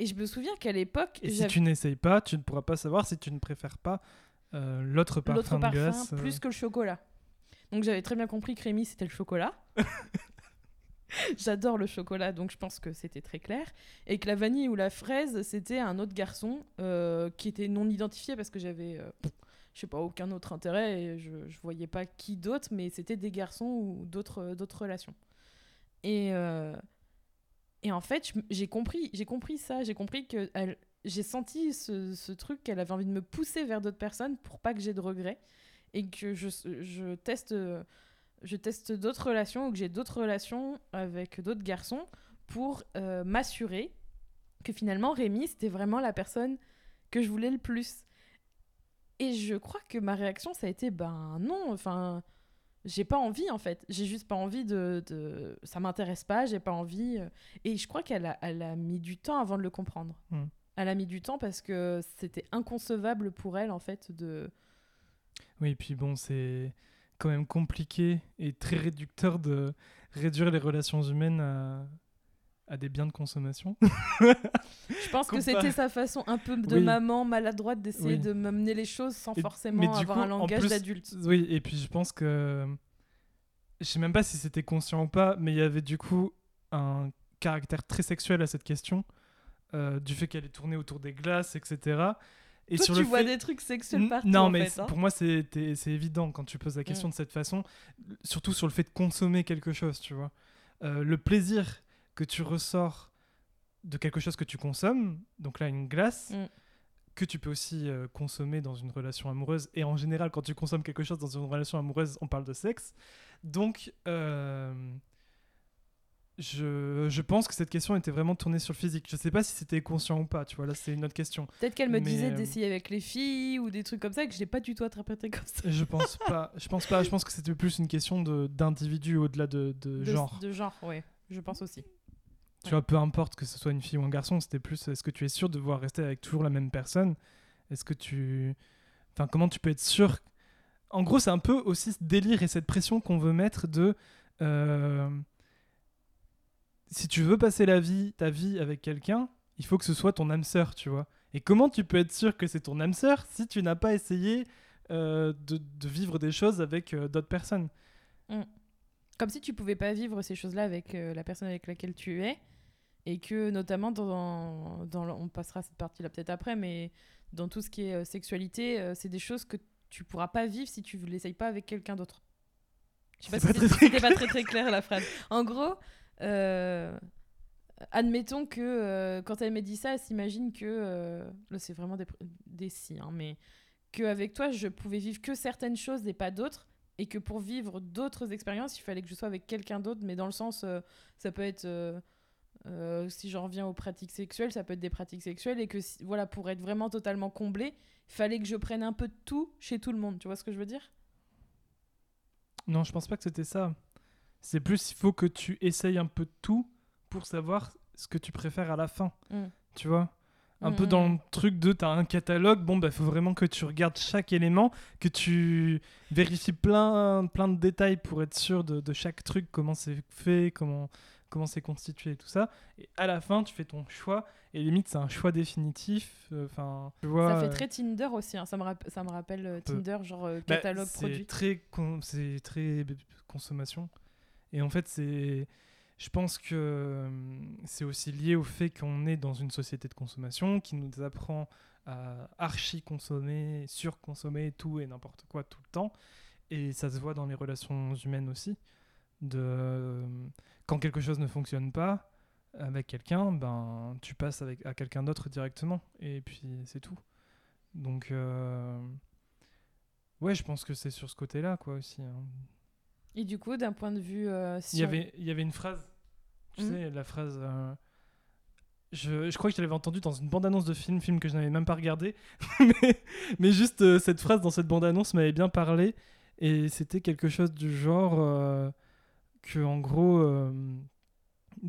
Et 0.00 0.06
je 0.06 0.14
me 0.14 0.26
souviens 0.26 0.54
qu'à 0.56 0.72
l'époque, 0.72 1.18
Et 1.22 1.30
si 1.30 1.46
tu 1.48 1.60
n'essayes 1.60 1.96
pas, 1.96 2.20
tu 2.20 2.36
ne 2.36 2.42
pourras 2.42 2.62
pas 2.62 2.76
savoir 2.76 3.06
si 3.06 3.18
tu 3.18 3.32
ne 3.32 3.38
préfères 3.38 3.78
pas 3.78 4.00
euh, 4.54 4.82
l'autre 4.82 5.20
parfum 5.20 5.58
de 5.58 5.70
glace. 5.70 6.12
euh. 6.12 6.16
plus 6.16 6.38
que 6.38 6.48
le 6.48 6.52
chocolat. 6.52 7.00
Donc 7.72 7.82
j'avais 7.82 8.02
très 8.02 8.14
bien 8.14 8.26
compris 8.26 8.54
que 8.54 8.62
Rémi, 8.62 8.84
c'était 8.84 9.04
le 9.04 9.10
chocolat. 9.10 9.52
J'adore 11.38 11.78
le 11.78 11.86
chocolat, 11.86 12.32
donc 12.32 12.50
je 12.50 12.58
pense 12.58 12.80
que 12.80 12.92
c'était 12.92 13.22
très 13.22 13.38
clair. 13.38 13.66
Et 14.06 14.18
que 14.18 14.26
la 14.26 14.34
vanille 14.34 14.68
ou 14.68 14.74
la 14.74 14.90
fraise, 14.90 15.40
c'était 15.42 15.78
un 15.78 15.98
autre 15.98 16.12
garçon 16.12 16.64
euh, 16.80 17.30
qui 17.36 17.48
était 17.48 17.68
non 17.68 17.88
identifié 17.88 18.36
parce 18.36 18.50
que 18.50 18.58
j'avais, 18.58 19.00
je 19.78 19.82
sais 19.82 19.86
pas, 19.86 20.00
aucun 20.00 20.32
autre 20.32 20.52
intérêt 20.52 21.00
et 21.00 21.18
je, 21.20 21.48
je 21.48 21.58
voyais 21.60 21.86
pas 21.86 22.04
qui 22.04 22.36
d'autre, 22.36 22.66
mais 22.72 22.90
c'était 22.90 23.16
des 23.16 23.30
garçons 23.30 23.64
ou 23.64 24.04
d'autres 24.06 24.42
relations. 24.76 25.14
Et, 26.02 26.32
euh, 26.32 26.74
et 27.84 27.92
en 27.92 28.00
fait, 28.00 28.32
j'ai 28.50 28.66
compris, 28.66 29.08
j'ai 29.12 29.24
compris 29.24 29.56
ça, 29.56 29.84
j'ai 29.84 29.94
compris 29.94 30.26
que 30.26 30.50
j'ai 31.04 31.22
senti 31.22 31.72
ce, 31.72 32.12
ce 32.16 32.32
truc 32.32 32.64
qu'elle 32.64 32.80
avait 32.80 32.90
envie 32.90 33.06
de 33.06 33.12
me 33.12 33.22
pousser 33.22 33.62
vers 33.64 33.80
d'autres 33.80 33.98
personnes 33.98 34.36
pour 34.38 34.58
pas 34.58 34.74
que 34.74 34.80
j'ai 34.80 34.92
de 34.92 35.00
regrets 35.00 35.38
et 35.94 36.10
que 36.10 36.34
je, 36.34 36.48
je 36.48 37.14
teste 37.14 37.54
je 38.42 38.56
teste 38.56 38.90
d'autres 38.90 39.28
relations 39.28 39.68
ou 39.68 39.70
que 39.70 39.78
j'ai 39.78 39.88
d'autres 39.88 40.20
relations 40.20 40.80
avec 40.92 41.40
d'autres 41.40 41.62
garçons 41.62 42.06
pour 42.46 42.82
euh, 42.96 43.22
m'assurer 43.22 43.92
que 44.64 44.72
finalement 44.72 45.12
Rémi 45.12 45.46
c'était 45.46 45.68
vraiment 45.68 46.00
la 46.00 46.12
personne 46.12 46.58
que 47.12 47.22
je 47.22 47.28
voulais 47.28 47.50
le 47.50 47.58
plus 47.58 48.04
et 49.18 49.34
je 49.34 49.54
crois 49.56 49.80
que 49.88 49.98
ma 49.98 50.14
réaction 50.14 50.54
ça 50.54 50.66
a 50.66 50.70
été 50.70 50.90
ben 50.90 51.38
non 51.40 51.72
enfin 51.72 52.22
j'ai 52.84 53.04
pas 53.04 53.18
envie 53.18 53.50
en 53.50 53.58
fait 53.58 53.84
j'ai 53.88 54.06
juste 54.06 54.26
pas 54.28 54.36
envie 54.36 54.64
de, 54.64 55.02
de... 55.06 55.58
ça 55.62 55.80
m'intéresse 55.80 56.24
pas 56.24 56.46
j'ai 56.46 56.60
pas 56.60 56.72
envie 56.72 57.18
euh. 57.18 57.28
et 57.64 57.76
je 57.76 57.86
crois 57.88 58.02
qu'elle 58.02 58.26
a, 58.26 58.38
elle 58.42 58.62
a 58.62 58.76
mis 58.76 59.00
du 59.00 59.16
temps 59.16 59.38
avant 59.38 59.56
de 59.58 59.62
le 59.62 59.70
comprendre 59.70 60.14
Hmm. 60.30 60.44
elle 60.76 60.88
a 60.88 60.94
mis 60.94 61.06
du 61.06 61.20
temps 61.20 61.38
parce 61.38 61.60
que 61.60 62.00
c'était 62.16 62.44
inconcevable 62.52 63.32
pour 63.32 63.58
elle 63.58 63.70
en 63.70 63.80
fait 63.80 64.12
de 64.12 64.50
Oui, 65.60 65.74
puis 65.74 65.94
bon, 65.96 66.14
c'est 66.14 66.72
quand 67.18 67.28
même 67.28 67.46
compliqué 67.46 68.20
et 68.38 68.52
très 68.52 68.76
réducteur 68.76 69.40
de 69.40 69.74
réduire 70.12 70.50
les 70.52 70.58
relations 70.60 71.02
humaines 71.02 71.40
à, 71.40 71.84
à 72.68 72.76
des 72.76 72.88
biens 72.88 73.06
de 73.06 73.12
consommation. 73.12 73.76
Je 74.20 75.10
pense 75.10 75.28
que 75.28 75.40
c'était 75.40 75.72
sa 75.72 75.88
façon 75.88 76.22
un 76.26 76.38
peu 76.38 76.56
de 76.56 76.76
Oui. 76.76 76.82
maman 76.82 77.24
maladroite 77.24 77.80
d'essayer 77.80 78.14
Oui. 78.14 78.18
de 78.18 78.32
m'amener 78.32 78.74
les 78.74 78.84
choses 78.84 79.16
sans 79.16 79.34
Et- 79.34 79.40
forcément 79.40 79.92
avoir 79.94 80.16
coup, 80.18 80.22
un 80.22 80.26
langage 80.26 80.66
d'adulte. 80.66 81.14
Oui, 81.24 81.46
et 81.48 81.60
puis 81.60 81.76
je 81.76 81.88
pense 81.88 82.12
que. 82.12 82.66
Je 83.80 83.86
sais 83.86 84.00
même 84.00 84.12
pas 84.12 84.24
si 84.24 84.36
c'était 84.36 84.62
conscient 84.64 85.04
ou 85.04 85.08
pas, 85.08 85.36
mais 85.38 85.52
il 85.52 85.58
y 85.58 85.62
avait 85.62 85.82
du 85.82 85.98
coup 85.98 86.32
un 86.72 87.10
caractère 87.38 87.84
très 87.84 88.02
sexuel 88.02 88.42
à 88.42 88.46
cette 88.48 88.64
question, 88.64 89.04
euh, 89.72 90.00
du 90.00 90.14
fait 90.14 90.26
qu'elle 90.26 90.44
est 90.44 90.48
tournée 90.48 90.76
autour 90.76 90.98
des 90.98 91.12
glaces, 91.12 91.54
etc. 91.54 92.10
Et 92.66 92.76
Toi, 92.76 92.84
sur 92.86 92.94
tu 92.96 93.02
le 93.02 93.06
vois 93.06 93.18
fait... 93.18 93.24
des 93.26 93.38
trucs 93.38 93.60
sexuels 93.60 94.08
partout 94.08 94.26
non, 94.28 94.40
en 94.40 94.50
mais 94.50 94.66
fait. 94.66 94.80
hein. 94.80 94.86
pour 94.86 94.98
moi, 94.98 95.10
c'est 95.10 95.46
évident 95.86 96.32
quand 96.32 96.44
tu 96.44 96.58
poses 96.58 96.76
la 96.76 96.82
question 96.84 97.06
Mm. 97.08 97.10
de 97.12 97.16
cette 97.16 97.32
façon, 97.32 97.62
surtout 98.24 98.52
sur 98.52 98.66
le 98.66 98.72
fait 98.72 98.82
de 98.82 98.90
consommer 98.90 99.44
quelque 99.44 99.72
chose, 99.72 100.00
tu 100.00 100.12
vois. 100.12 100.32
Euh, 100.82 101.02
le 101.04 101.16
plaisir 101.16 101.64
que 102.18 102.24
tu 102.24 102.42
ressors 102.42 103.12
de 103.84 103.96
quelque 103.96 104.18
chose 104.18 104.34
que 104.34 104.42
tu 104.42 104.58
consommes, 104.58 105.20
donc 105.38 105.60
là, 105.60 105.68
une 105.68 105.86
glace, 105.86 106.30
Mm. 106.32 106.46
que 107.14 107.24
tu 107.24 107.38
peux 107.38 107.48
aussi 107.50 107.88
euh, 107.88 108.08
consommer 108.12 108.60
dans 108.60 108.74
une 108.74 108.90
relation 108.90 109.30
amoureuse, 109.30 109.68
et 109.74 109.84
en 109.84 109.96
général, 109.96 110.32
quand 110.32 110.42
tu 110.42 110.52
consommes 110.52 110.82
quelque 110.82 111.04
chose 111.04 111.18
dans 111.20 111.28
une 111.28 111.44
relation 111.44 111.78
amoureuse, 111.78 112.18
on 112.20 112.26
parle 112.26 112.42
de 112.44 112.52
sexe. 112.52 112.92
Donc, 113.44 113.92
euh, 114.08 114.74
je, 116.38 117.06
je 117.08 117.22
pense 117.22 117.46
que 117.46 117.54
cette 117.54 117.70
question 117.70 117.94
était 117.94 118.10
vraiment 118.10 118.34
tournée 118.34 118.58
sur 118.58 118.72
le 118.72 118.78
physique. 118.78 119.06
Je 119.08 119.14
sais 119.16 119.30
pas 119.30 119.44
si 119.44 119.54
c'était 119.54 119.80
conscient 119.80 120.18
ou 120.18 120.24
pas, 120.26 120.44
tu 120.44 120.56
vois, 120.56 120.66
là, 120.66 120.74
c'est 120.74 120.92
une 120.92 121.04
autre 121.04 121.14
question. 121.14 121.46
Peut-être 121.60 121.76
qu'elle 121.76 121.88
me 121.88 122.00
mais, 122.00 122.10
disait 122.10 122.32
euh, 122.32 122.36
d'essayer 122.36 122.66
avec 122.66 122.90
les 122.90 123.00
filles 123.00 123.60
ou 123.60 123.70
des 123.70 123.84
trucs 123.84 124.00
comme 124.00 124.12
ça 124.12 124.24
et 124.24 124.28
que 124.28 124.34
je 124.34 124.40
l'ai 124.40 124.46
pas 124.46 124.60
du 124.60 124.74
tout 124.74 124.82
interprété 124.82 125.30
comme 125.30 125.46
ça. 125.46 125.70
Je 125.70 125.84
pense 125.84 126.16
pas. 126.26 126.52
Je 126.56 126.66
pense 126.66 126.86
pas. 126.86 127.04
Je 127.04 127.10
pense 127.10 127.22
que 127.22 127.30
c'était 127.30 127.54
plus 127.54 127.78
une 127.78 127.86
question 127.86 128.22
d'individu 128.48 129.16
au-delà 129.18 129.46
de, 129.46 129.72
de 129.80 129.98
De, 129.98 130.04
genre. 130.04 130.38
De 130.40 130.50
genre, 130.50 130.74
ouais. 130.82 131.04
Je 131.30 131.40
pense 131.40 131.62
aussi. 131.62 131.84
Tu 132.64 132.70
vois, 132.70 132.82
peu 132.82 132.96
importe 132.96 133.34
que 133.36 133.46
ce 133.46 133.58
soit 133.58 133.72
une 133.72 133.80
fille 133.82 133.98
ou 133.98 134.04
un 134.04 134.08
garçon, 134.08 134.40
c'était 134.40 134.58
plus 134.58 134.88
est-ce 134.88 135.02
que 135.02 135.10
tu 135.10 135.24
es 135.24 135.28
sûr 135.28 135.48
de 135.48 135.54
devoir 135.58 135.80
rester 135.80 136.02
avec 136.02 136.20
toujours 136.20 136.42
la 136.42 136.50
même 136.50 136.70
personne? 136.70 137.14
Est-ce 137.70 137.84
que 137.84 137.94
tu. 137.94 138.54
Enfin, 139.14 139.26
comment 139.28 139.48
tu 139.48 139.60
peux 139.60 139.70
être 139.70 139.80
sûr? 139.80 140.18
En 140.90 141.02
gros, 141.02 141.18
c'est 141.20 141.30
un 141.30 141.38
peu 141.38 141.54
aussi 141.54 141.92
ce 141.92 141.98
délire 142.02 142.42
et 142.42 142.48
cette 142.48 142.66
pression 142.66 143.00
qu'on 143.00 143.18
veut 143.18 143.32
mettre 143.32 143.68
de. 143.68 143.96
euh, 144.42 145.08
Si 146.90 147.06
tu 147.08 147.22
veux 147.22 147.36
passer 147.38 147.66
la 147.66 147.80
vie, 147.80 148.12
ta 148.14 148.30
vie 148.30 148.58
avec 148.58 148.80
quelqu'un, 148.80 149.28
il 149.58 149.66
faut 149.66 149.76
que 149.78 149.84
ce 149.84 149.94
soit 149.94 150.12
ton 150.14 150.30
âme 150.30 150.44
sœur, 150.44 150.74
tu 150.74 150.88
vois. 150.88 151.06
Et 151.34 151.40
comment 151.40 151.68
tu 151.68 151.84
peux 151.84 151.98
être 151.98 152.12
sûr 152.12 152.36
que 152.36 152.46
c'est 152.46 152.60
ton 152.60 152.80
âme 152.80 152.94
sœur 152.94 153.24
si 153.30 153.46
tu 153.46 153.62
n'as 153.62 153.74
pas 153.76 153.92
essayé 153.94 154.46
euh, 154.90 155.34
de, 155.46 155.60
vivre 155.88 156.18
des 156.18 156.32
choses 156.32 156.62
avec 156.62 156.94
euh, 156.94 157.08
d'autres 157.08 157.28
personnes? 157.28 157.68
Comme 159.18 159.28
si 159.30 159.40
tu 159.40 159.52
pouvais 159.52 159.76
pas 159.76 159.92
vivre 159.92 160.22
ces 160.22 160.34
choses-là 160.36 160.62
avec 160.62 160.94
euh, 160.94 161.12
la 161.12 161.24
personne 161.24 161.48
avec 161.48 161.66
laquelle 161.66 161.94
tu 161.94 162.24
es. 162.24 162.38
Et 163.06 163.18
que 163.20 163.50
notamment 163.50 163.90
dans, 163.90 164.84
dans 164.84 165.04
le- 165.04 165.12
on 165.12 165.28
passera 165.28 165.62
cette 165.62 165.76
partie-là 165.76 166.08
peut-être 166.10 166.30
après, 166.30 166.56
mais 166.56 166.92
dans 167.32 167.48
tout 167.48 167.62
ce 167.62 167.70
qui 167.70 167.84
est 167.84 167.94
euh, 167.94 168.04
sexualité, 168.04 168.80
euh, 168.80 168.94
c'est 168.94 169.08
des 169.08 169.18
choses 169.18 169.44
que 169.44 169.56
tu 169.88 170.04
pourras 170.04 170.28
pas 170.28 170.46
vivre 170.46 170.68
si 170.68 170.82
tu 170.82 170.98
l'essayes 170.98 171.32
pas 171.32 171.46
avec 171.48 171.64
quelqu'un 171.66 171.96
d'autre. 171.96 172.22
Je 173.20 173.26
sais 173.26 173.30
pas 173.30 173.40
si 173.40 173.68
c'était 173.80 174.00
pas 174.00 174.14
très 174.14 174.26
très 174.26 174.44
clair 174.44 174.70
la 174.70 174.82
phrase. 174.82 175.02
En 175.30 175.42
gros, 175.42 175.74
admettons 177.90 178.46
que 178.46 179.20
quand 179.24 179.40
elle 179.42 179.52
m'a 179.52 179.60
dit 179.60 179.76
ça, 179.76 179.94
elle 179.94 179.98
s'imagine 179.98 180.52
que 180.52 181.24
là 181.50 181.58
c'est 181.58 181.72
vraiment 181.72 181.96
des, 181.96 182.06
des 182.46 182.68
si, 182.68 182.98
hein, 183.00 183.10
mais 183.12 183.36
qu'avec 183.90 184.34
toi 184.34 184.50
je 184.50 184.68
pouvais 184.68 184.98
vivre 184.98 185.20
que 185.20 185.34
certaines 185.34 185.76
choses 185.76 186.06
et 186.06 186.12
pas 186.12 186.30
d'autres, 186.30 186.67
et 186.98 187.06
que 187.06 187.18
pour 187.18 187.40
vivre 187.40 187.80
d'autres 187.80 188.32
expériences, 188.32 188.78
il 188.78 188.82
fallait 188.82 189.02
que 189.02 189.08
je 189.08 189.14
sois 189.14 189.28
avec 189.28 189.46
quelqu'un 189.46 189.80
d'autre, 189.80 190.00
mais 190.02 190.16
dans 190.16 190.26
le 190.26 190.32
sens, 190.32 190.64
euh, 190.64 190.80
ça 191.16 191.30
peut 191.32 191.42
être, 191.42 191.64
euh, 191.64 192.00
euh, 192.66 193.08
si 193.08 193.30
j'en 193.30 193.44
reviens 193.44 193.66
aux 193.66 193.72
pratiques 193.72 194.10
sexuelles, 194.10 194.52
ça 194.52 194.64
peut 194.64 194.72
être 194.74 194.80
des 194.80 194.90
pratiques 194.90 195.22
sexuelles, 195.22 195.60
et 195.60 195.68
que 195.68 195.80
si- 195.80 196.02
voilà, 196.04 196.26
pour 196.26 196.50
être 196.50 196.60
vraiment 196.60 196.90
totalement 196.90 197.30
comblé, 197.30 197.74
il 198.08 198.12
fallait 198.14 198.38
que 198.38 198.46
je 198.46 198.56
prenne 198.56 198.82
un 198.82 198.92
peu 198.92 199.08
de 199.08 199.14
tout 199.24 199.52
chez 199.60 199.78
tout 199.78 199.92
le 199.92 199.98
monde. 199.98 200.18
Tu 200.18 200.28
vois 200.28 200.36
ce 200.36 200.44
que 200.44 200.52
je 200.52 200.58
veux 200.58 200.66
dire? 200.66 200.90
Non, 202.66 202.84
je 202.84 202.92
pense 202.92 203.06
pas 203.06 203.16
que 203.16 203.22
c'était 203.22 203.44
ça. 203.44 203.74
C'est 204.40 204.60
plus, 204.60 204.90
il 204.90 204.94
faut 204.94 205.12
que 205.12 205.26
tu 205.26 205.56
essayes 205.60 205.98
un 205.98 206.06
peu 206.06 206.24
de 206.24 206.32
tout 206.42 206.70
pour 207.08 207.26
savoir 207.26 207.72
ce 207.94 208.06
que 208.08 208.18
tu 208.18 208.32
préfères 208.32 208.70
à 208.70 208.76
la 208.76 208.88
fin. 208.88 209.12
Mm. 209.30 209.46
Tu 209.74 209.88
vois? 209.88 210.10
Un 210.60 210.70
Mm, 210.70 210.74
peu 210.74 210.84
mm, 210.84 210.86
dans 210.86 211.08
mm. 211.08 211.12
le 211.12 211.18
truc 211.30 211.58
de, 211.58 211.72
t'as 211.72 211.88
un 211.90 212.04
catalogue, 212.04 212.60
bon, 212.64 212.78
bah, 212.78 212.90
faut 212.90 213.04
vraiment 213.04 213.32
que 213.34 213.44
tu 213.46 213.64
regardes 213.64 213.96
chaque 213.96 214.32
élément, 214.32 214.72
que 215.00 215.08
tu 215.08 215.80
vérifies 216.10 216.52
plein, 216.52 217.26
plein 217.32 217.46
de 217.48 217.56
détails 217.58 217.96
pour 217.96 218.22
être 218.22 218.34
sûr 218.36 218.64
de, 218.64 218.80
de 218.80 218.92
chaque 218.92 219.22
truc, 219.22 219.46
comment 219.52 219.74
c'est 219.74 219.98
fait, 220.10 220.52
comment 220.54 220.90
comment 221.30 221.46
c'est 221.46 221.60
constitué 221.60 222.12
et 222.12 222.16
tout 222.16 222.26
ça. 222.26 222.48
Et 222.78 222.88
à 222.96 223.06
la 223.06 223.20
fin, 223.20 223.44
tu 223.44 223.54
fais 223.54 223.64
ton 223.66 223.84
choix, 223.88 224.26
et 224.54 224.62
limite, 224.62 224.88
c'est 224.88 224.96
un 224.96 225.08
choix 225.08 225.30
définitif. 225.30 226.10
euh, 226.32 226.46
Enfin, 226.46 226.90
vois... 227.02 227.34
Ça 227.34 227.40
fait 227.40 227.46
euh, 227.46 227.50
très 227.50 227.68
Tinder 227.68 228.08
aussi, 228.12 228.38
hein. 228.38 228.46
ça, 228.46 228.56
me 228.56 228.64
ça 228.88 229.04
me 229.04 229.10
rappelle 229.10 229.46
euh. 229.46 229.60
Tinder, 229.60 229.98
genre 230.02 230.24
euh, 230.26 230.40
Bah, 230.48 230.56
catalogue 230.56 230.88
c'est 230.88 230.98
produit. 230.98 231.26
Très 231.26 231.62
con- 231.70 232.00
c'est 232.02 232.40
très 232.42 232.86
consommation. 233.26 233.90
Et 234.52 234.62
en 234.62 234.70
fait, 234.70 234.88
c'est. 234.88 235.46
Je 235.98 236.08
pense 236.10 236.38
que 236.38 236.54
euh, 236.54 237.10
c'est 237.64 237.84
aussi 237.84 238.12
lié 238.12 238.36
au 238.36 238.44
fait 238.44 238.70
qu'on 238.70 239.06
est 239.06 239.16
dans 239.16 239.34
une 239.34 239.50
société 239.50 239.88
de 239.88 239.94
consommation 239.94 240.60
qui 240.60 240.76
nous 240.76 241.02
apprend 241.02 241.48
à 241.86 242.28
archi-consommer, 242.38 243.66
surconsommer 243.66 244.52
tout 244.52 244.78
et 244.80 244.86
n'importe 244.86 245.24
quoi 245.28 245.42
tout 245.44 245.60
le 245.64 245.68
temps. 245.70 245.92
Et 246.50 246.72
ça 246.72 246.90
se 246.90 246.98
voit 246.98 247.14
dans 247.14 247.26
les 247.26 247.34
relations 247.34 247.94
humaines 247.96 248.28
aussi. 248.28 248.56
Euh, 249.34 250.06
quand 250.66 250.78
quelque 250.78 251.00
chose 251.00 251.18
ne 251.18 251.26
fonctionne 251.26 251.72
pas 251.72 252.10
avec 252.58 252.86
quelqu'un, 252.86 253.32
ben, 253.32 253.96
tu 254.02 254.14
passes 254.14 254.42
avec, 254.42 254.64
à 254.66 254.74
quelqu'un 254.74 255.02
d'autre 255.02 255.28
directement. 255.28 255.80
Et 256.00 256.20
puis 256.20 256.42
c'est 256.64 256.80
tout. 256.80 256.98
Donc. 257.74 258.10
euh, 258.12 258.78
Ouais, 260.20 260.34
je 260.34 260.42
pense 260.42 260.64
que 260.64 260.74
c'est 260.74 260.90
sur 260.90 261.08
ce 261.08 261.14
côté-là, 261.16 261.56
quoi, 261.56 261.74
aussi. 261.74 262.02
hein. 262.02 262.24
Et 263.18 263.24
du 263.24 263.36
coup, 263.38 263.56
d'un 263.56 263.72
point 263.72 263.90
de 263.90 263.98
vue. 264.00 264.28
euh, 264.28 264.60
si 264.60 264.76
Il, 264.76 264.80
y 264.80 264.84
on- 264.84 264.88
avait, 264.88 265.12
il 265.18 265.24
y 265.24 265.30
avait 265.30 265.42
une 265.42 265.52
phrase, 265.52 265.88
tu 266.56 266.62
Mhm. 266.62 266.70
sais, 266.70 266.90
la 266.90 267.02
phrase 267.04 267.38
euh, 267.42 267.74
je, 268.92 269.28
je 269.30 269.36
crois 269.36 269.50
que 269.50 269.56
je 269.56 269.60
l'avais 269.62 269.74
entendu 269.74 270.00
dans 270.00 270.12
une 270.12 270.28
bande-annonce 270.28 270.64
de 270.64 270.72
film, 270.72 271.00
film 271.00 271.18
que 271.18 271.28
je 271.28 271.34
n'avais 271.34 271.50
même 271.50 271.64
pas 271.64 271.74
regardé. 271.74 272.14
mais, 272.60 273.02
mais 273.40 273.50
juste 273.52 273.82
euh, 273.82 273.98
cette 273.98 274.20
phrase 274.20 274.40
dans 274.40 274.50
cette 274.50 274.66
bande-annonce 274.68 275.14
m'avait 275.14 275.32
bien 275.32 275.48
parlé. 275.48 275.94
Et 276.38 276.68
c'était 276.68 277.00
quelque 277.00 277.28
chose 277.28 277.52
du 277.52 277.76
genre 277.76 278.72
que, 279.42 279.58
en 279.64 279.78
gros, 279.80 280.20
de 280.22 280.54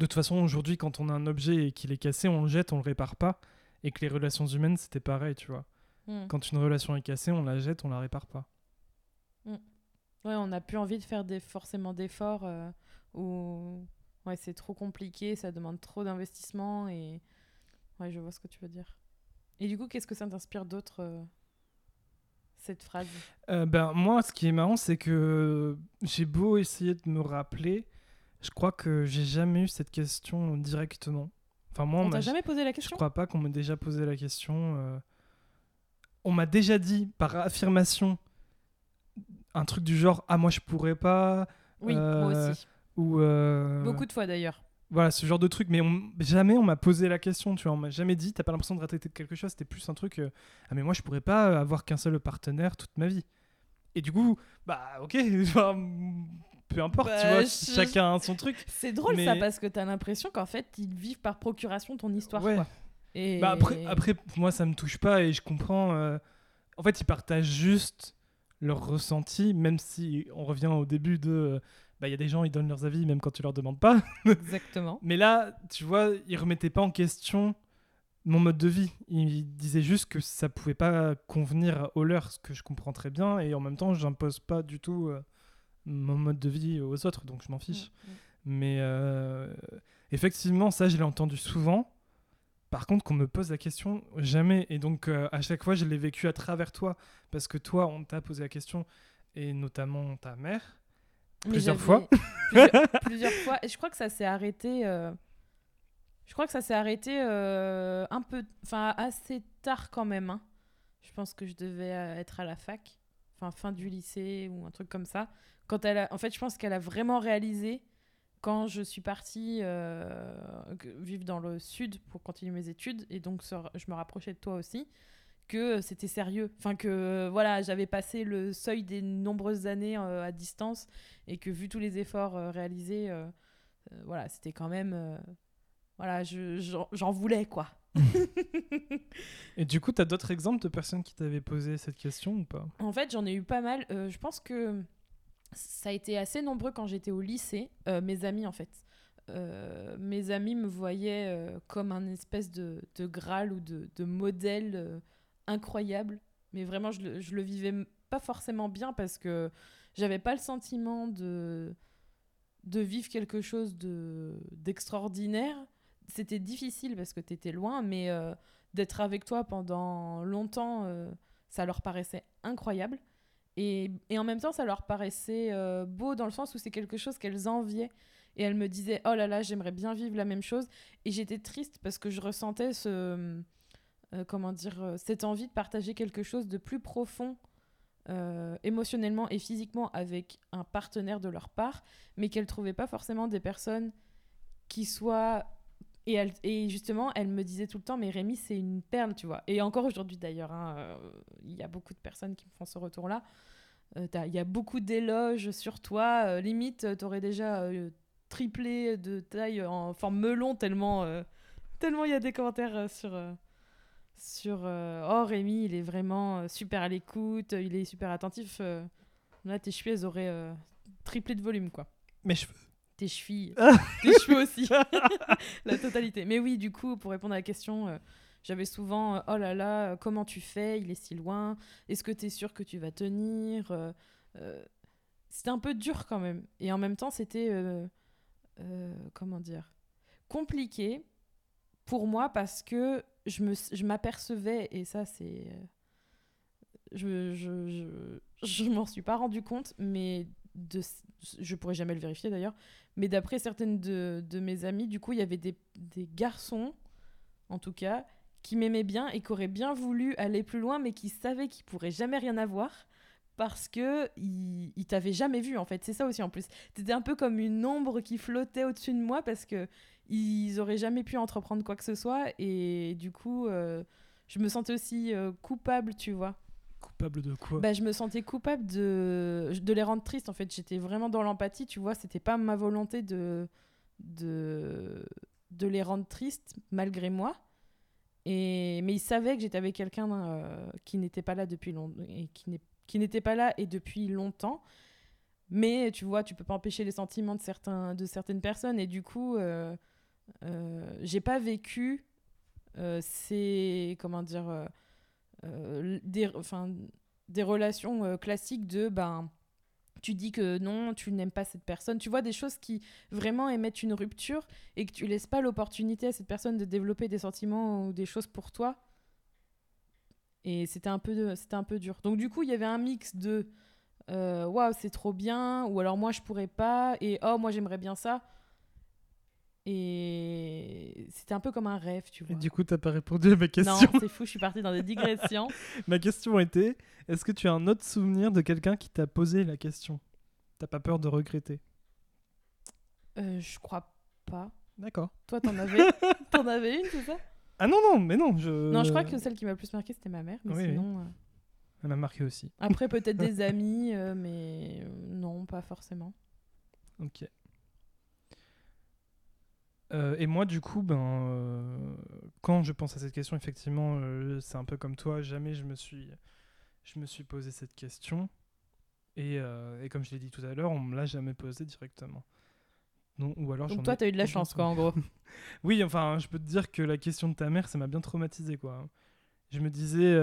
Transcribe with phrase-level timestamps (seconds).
[0.06, 2.72] toute façon, aujourd'hui, quand on a un objet et qu'il est cassé, on le jette,
[2.72, 3.42] on le répare pas.
[3.84, 5.66] Et que les relations humaines, c'était pareil, tu vois.
[6.06, 6.28] Hmm.
[6.28, 8.46] Quand une relation est cassée, on la jette, on la répare pas.
[10.26, 12.70] Ouais, on n'a plus envie de faire des, forcément d'efforts euh,
[13.14, 13.86] ou
[14.26, 17.22] ouais, c'est trop compliqué, ça demande trop d'investissement et
[18.00, 18.98] ouais, je vois ce que tu veux dire.
[19.62, 21.24] Et du coup, qu'est-ce que ça t'inspire d'autre euh,
[22.58, 23.08] cette phrase?
[23.50, 27.86] Euh, ben, moi, ce qui est marrant, c'est que j'ai beau essayer de me rappeler,
[28.42, 31.30] je crois que j'ai jamais eu cette question directement.
[31.72, 32.96] Enfin, moi, on On t'a jamais posé la Je question?
[32.98, 35.02] crois pas qu'on m'ait déjà posé la question.
[36.26, 38.18] On m'a déjà dit par affirmation
[39.54, 41.48] un truc du genre Ah, moi je pourrais pas.
[41.82, 42.68] Oui, moi Euh, aussi.
[42.98, 43.20] Ou.
[43.20, 44.62] euh, Beaucoup de fois d'ailleurs.
[44.92, 45.68] Voilà, ce genre de truc.
[45.70, 47.74] Mais on- jamais on m'a posé la question, tu vois.
[47.74, 50.20] On m'a jamais dit T'as pas l'impression de rater quelque chose C'était plus un truc
[50.20, 50.30] euh,
[50.70, 53.24] Ah, mais moi je pourrais pas avoir qu'un seul partenaire toute ma vie.
[53.96, 55.16] Et du coup, bah ok,
[56.70, 58.64] peu importe, tu Bah, vois, je- chacun a son truc.
[58.68, 62.14] C'est drôle Mais- ça parce que t'as l'impression qu'en fait ils vivent par procuration ton
[62.14, 62.44] histoire.
[62.44, 62.56] Ouais.
[62.56, 62.68] Quoi.
[63.16, 63.40] Et...
[63.40, 65.94] Bah après, après, moi, ça me touche pas et je comprends.
[65.94, 66.18] euh,
[66.78, 68.16] En fait, ils partagent juste
[68.62, 71.62] leur ressenti, même si on revient au début de.
[72.00, 73.80] Bah, il y a des gens, ils donnent leurs avis même quand tu leur demandes
[73.80, 74.02] pas.
[74.26, 75.00] Exactement.
[75.02, 77.56] Mais là, tu vois, ils remettaient pas en question
[78.26, 78.92] mon mode de vie.
[79.08, 83.10] Ils disaient juste que ça pouvait pas convenir aux leurs, ce que je comprends très
[83.10, 83.40] bien.
[83.40, 85.22] Et en même temps, j'impose pas du tout euh,
[85.86, 87.90] mon mode de vie aux autres, donc je m'en fiche.
[87.90, 88.16] Mm, mm.
[88.46, 89.54] Mais euh,
[90.12, 91.92] effectivement, ça, je l'ai entendu souvent.
[92.70, 94.68] Par contre, qu'on me pose la question, jamais.
[94.70, 96.96] Et donc, euh, à chaque fois, je l'ai vécu à travers toi.
[97.32, 98.86] Parce que toi, on t'a posé la question,
[99.36, 100.78] et notamment ta mère.
[101.46, 102.08] Mais Plusieurs fois.
[102.52, 103.58] plusieurs, plusieurs fois.
[103.64, 104.86] Et je crois que ça s'est arrêté.
[104.86, 105.12] euh,
[106.26, 108.44] Je crois que ça s'est arrêté euh, un peu.
[108.64, 110.30] Enfin, assez tard quand même.
[110.30, 110.42] hein.
[111.02, 113.00] Je pense que je devais être à la fac.
[113.38, 115.30] Enfin, fin du lycée ou un truc comme ça.
[115.66, 116.08] Quand elle a...
[116.14, 117.82] En fait, je pense qu'elle a vraiment réalisé
[118.42, 120.34] quand je suis partie euh,
[121.00, 123.06] vivre dans le sud pour continuer mes études.
[123.10, 124.88] Et donc, je me rapprochais de toi aussi
[125.48, 126.52] que c'était sérieux.
[126.60, 130.88] Enfin, que euh, voilà, j'avais passé le seuil des nombreuses années euh, à distance
[131.28, 133.12] et que vu tous les efforts euh, réalisés,
[134.06, 135.18] voilà, c'était quand même.
[135.98, 136.60] voilà, je-
[136.92, 137.68] j'en voulais quoi.
[139.58, 142.46] Et du coup, tu as d'autres exemples de personnes qui t'avaient posé cette question ou
[142.46, 142.68] pas?
[142.80, 143.86] En fait, j'en ai eu pas mal.
[143.90, 144.82] Je pense que
[145.54, 147.70] ça a été assez nombreux quand j'étais au lycée.
[147.88, 148.70] Euh, mes amis, en fait.
[149.30, 155.02] Euh, mes amis me voyaient euh, comme un espèce de, Graal ou de, modèle
[155.48, 156.20] incroyable.
[156.54, 157.74] Mais vraiment, je le, le vivais
[158.10, 159.52] pas forcément bien parce que
[159.94, 161.76] j'avais pas le sentiment de,
[162.64, 165.56] de vivre quelque chose de- d'extraordinaire.
[166.08, 168.10] C'était difficile parce que tu étais loin, mais
[168.74, 170.92] d'être avec toi pendant longtemps,
[171.50, 172.98] ça leur paraissait incroyable.
[173.62, 176.96] Et, en même temps, ça leur paraissait euh, beau dans le sens où c'est quelque
[176.96, 177.92] chose qu'elles enviaient.
[178.38, 180.66] Et elles me disaient, oh là là, j'aimerais bien vivre la même chose.
[181.04, 183.42] Et j'étais triste parce que je ressentais ce, euh,
[184.14, 187.38] euh, cette envie de partager quelque chose de plus profond
[188.64, 191.84] émotionnellement et physiquement avec un partenaire de leur part,
[192.18, 193.92] mais qu'elles trouvaient pas forcément des personnes
[194.68, 195.46] qui soient
[196.44, 199.44] et, justement, elle me disait tout le temps, mais Rémi, c'est une perle, tu vois.
[199.48, 200.96] Et encore aujourd'hui, d'ailleurs, hein, euh,
[201.44, 203.24] il y a beaucoup de personnes qui me font ce retour-là.
[203.98, 206.24] Euh, Il y a beaucoup d'éloges sur toi.
[206.26, 207.90] euh, limite, tu aurais déjà euh,
[208.30, 211.24] triplé de taille en forme melon, tellement euh,
[211.80, 213.14] tellement il y a des commentaires euh, sur.
[213.14, 213.34] euh,
[214.22, 218.58] sur euh, oh Rémi il est vraiment euh, super à l'écoute il est super attentif
[218.60, 218.84] euh.
[219.46, 220.54] là tes chevilles elles auraient euh,
[221.06, 221.88] triplé de volume quoi
[222.26, 222.54] Mes cheveux.
[223.00, 223.56] Tes chevilles,
[224.04, 224.68] tes cheveux aussi,
[225.66, 226.26] la totalité.
[226.26, 227.98] Mais oui, du coup, pour répondre à la question, euh,
[228.44, 230.80] j'avais souvent euh, oh là là, euh, comment tu fais?
[230.80, 231.58] Il est si loin.
[231.88, 234.64] Est-ce que tu es sûr que tu vas tenir Euh,
[235.30, 236.46] C'était un peu dur quand même.
[236.60, 237.50] Et en même temps, c'était
[239.14, 239.72] comment dire
[240.28, 241.06] compliqué
[241.86, 245.48] pour moi parce que je me je m'apercevais et ça c'est
[246.92, 250.28] je, je, je, je m'en suis pas rendu compte mais
[250.68, 250.82] de
[251.40, 252.54] je pourrais jamais le vérifier d'ailleurs
[252.96, 255.56] mais d'après certaines de, mes amies du coup il y avait des,
[256.16, 256.74] garçons
[257.50, 258.06] en tout cas
[258.42, 261.66] qui m'aimaient bien et qui auraient bien voulu aller plus loin mais qui savaient qu'ils
[261.66, 262.88] pourraient jamais rien avoir
[263.40, 265.82] parce que ils, t'avaient jamais vu en fait.
[265.86, 266.46] C'est ça aussi en plus.
[266.74, 269.66] T'étais un peu comme une ombre qui flottait au-dessus de moi parce que
[270.10, 273.84] ils auraient jamais pu entreprendre quoi que ce soit et du coup euh,
[274.28, 276.36] je me sentais aussi euh, coupable tu vois
[276.82, 280.54] Coupable de quoi bah, je me sentais coupable de, de les rendre tristes en fait
[280.54, 283.48] j'étais vraiment dans l'empathie tu vois c'était pas ma volonté de
[284.00, 285.06] de
[285.52, 287.36] de les rendre tristes malgré moi.
[288.26, 292.04] Et, mais il savait que j'étais avec quelqu'un euh, qui n'était pas là depuis longtemps
[292.08, 294.62] et qui n'était pas là et depuis longtemps.
[295.50, 298.80] Mais tu vois, tu peux pas empêcher les sentiments de, certains, de certaines personnes.
[298.80, 299.76] Et du coup, euh,
[300.44, 302.06] euh, j'ai pas vécu
[302.78, 303.98] euh, ces.
[304.00, 304.68] Comment dire.
[305.44, 306.30] Euh, des,
[307.30, 308.90] des relations euh, classiques de.
[308.90, 309.30] Ben,
[310.02, 311.98] tu dis que non, tu n'aimes pas cette personne.
[311.98, 314.48] Tu vois, des choses qui vraiment émettent une rupture
[314.78, 318.06] et que tu laisses pas l'opportunité à cette personne de développer des sentiments ou des
[318.06, 318.78] choses pour toi.
[320.46, 322.00] Et c'était un peu, c'était un peu dur.
[322.04, 323.50] Donc du coup, il y avait un mix de
[324.10, 327.78] euh, waouh, c'est trop bien, ou alors moi je pourrais pas, et oh, moi j'aimerais
[327.78, 328.24] bien ça.
[329.72, 332.36] Et c'était un peu comme un rêve, tu Et vois.
[332.38, 333.74] du coup, t'as pas répondu à ma question.
[333.74, 335.48] Non, c'est fou, je suis partie dans des digressions.
[335.88, 336.76] ma question était
[337.08, 340.00] est-ce que tu as un autre souvenir de quelqu'un qui t'a posé la question?
[340.58, 341.60] T'as pas peur de regretter?
[343.18, 343.94] Euh, je crois
[344.26, 344.52] pas.
[344.78, 345.10] D'accord.
[345.28, 345.78] Toi, t'en avais,
[346.32, 347.18] t'en avais une, c'est ça?
[347.60, 348.38] Ah non, non, mais non.
[348.38, 348.72] Je...
[348.72, 350.40] Non, je crois que celle qui m'a le plus marqué, c'était ma mère.
[350.46, 350.70] Mais Oui, oui.
[350.70, 351.04] sinon, euh,
[351.84, 352.52] Elle m'a marqué aussi.
[352.60, 356.14] après peut-être des amis, euh, mais non, pas forcément.
[357.00, 357.26] Ok.
[359.92, 361.96] Euh, et moi, du coup, ben, euh,
[362.42, 365.22] quand je pense à cette question, effectivement, euh, c'est un peu comme toi.
[365.22, 366.10] Jamais je me suis,
[366.84, 368.30] je me suis posé cette question.
[369.18, 372.24] Et, et comme je l'ai dit tout à l'heure, on me l'a jamais posé directement.
[373.18, 374.94] Non, ou alors Donc toi, ai t'as eu de la chance, quoi, en gros.
[375.64, 378.00] Oui, enfin, je peux te dire que la question de ta mère, ça m'a bien
[378.00, 378.90] traumatisé, quoi.
[379.52, 380.18] Je me disais,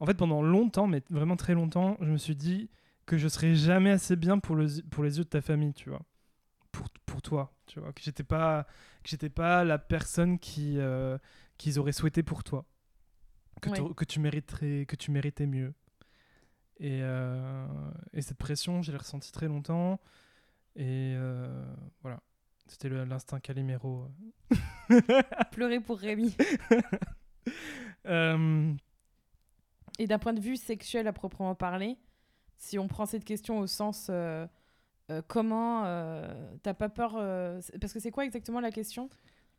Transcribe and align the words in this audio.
en 0.00 0.06
fait, 0.06 0.14
pendant 0.14 0.40
longtemps, 0.40 0.86
mais 0.86 1.02
vraiment 1.10 1.36
très 1.36 1.52
longtemps, 1.52 1.98
je 2.00 2.10
me 2.10 2.16
suis 2.16 2.36
dit 2.36 2.70
que 3.04 3.18
je 3.18 3.28
serais 3.28 3.54
jamais 3.54 3.90
assez 3.90 4.16
bien 4.16 4.38
pour, 4.38 4.56
le, 4.56 4.66
pour 4.90 5.04
les 5.04 5.18
yeux 5.18 5.24
de 5.24 5.28
ta 5.28 5.42
famille, 5.42 5.74
tu 5.74 5.90
vois. 5.90 6.02
Toi, 7.26 7.52
tu 7.66 7.80
vois. 7.80 7.92
Que 7.92 8.02
j'étais 8.02 8.22
pas, 8.22 8.64
que 9.02 9.08
j'étais 9.08 9.28
pas 9.30 9.64
la 9.64 9.78
personne 9.78 10.38
qui, 10.38 10.78
euh, 10.78 11.18
qu'ils 11.58 11.80
auraient 11.80 11.90
souhaité 11.92 12.22
pour 12.22 12.44
toi. 12.44 12.64
Que, 13.60 13.70
Ouais. 13.70 13.94
que 13.96 14.04
tu 14.04 14.20
mériterais, 14.20 14.86
que 14.86 14.94
tu 14.94 15.10
méritais 15.10 15.46
mieux. 15.46 15.74
Et, 16.78 17.00
euh, 17.02 17.66
et 18.12 18.22
cette 18.22 18.38
pression, 18.38 18.82
je 18.82 18.92
l'ai 18.92 18.98
ressentie 18.98 19.32
très 19.32 19.48
longtemps. 19.48 19.98
Et 20.76 21.14
euh, 21.16 21.64
voilà. 22.02 22.20
C'était 22.68 22.88
l'instinct 22.90 23.40
Calimero. 23.40 24.08
Pleurer 25.52 25.80
pour 25.80 25.98
Rémi. 25.98 26.36
Et 29.98 30.06
d'un 30.06 30.18
point 30.18 30.32
de 30.34 30.40
vue 30.40 30.56
sexuel 30.56 31.06
à 31.08 31.12
proprement 31.12 31.54
parler, 31.54 31.96
si 32.58 32.78
on 32.78 32.86
prend 32.86 33.06
cette 33.06 33.24
question 33.24 33.58
au 33.58 33.66
sens 33.66 34.10
euh, 35.10 35.22
comment 35.26 35.84
euh, 35.84 36.26
t'as 36.62 36.74
pas 36.74 36.88
peur 36.88 37.14
euh, 37.16 37.60
parce 37.80 37.92
que 37.92 38.00
c'est 38.00 38.10
quoi 38.10 38.24
exactement 38.24 38.60
la 38.60 38.70
question? 38.70 39.08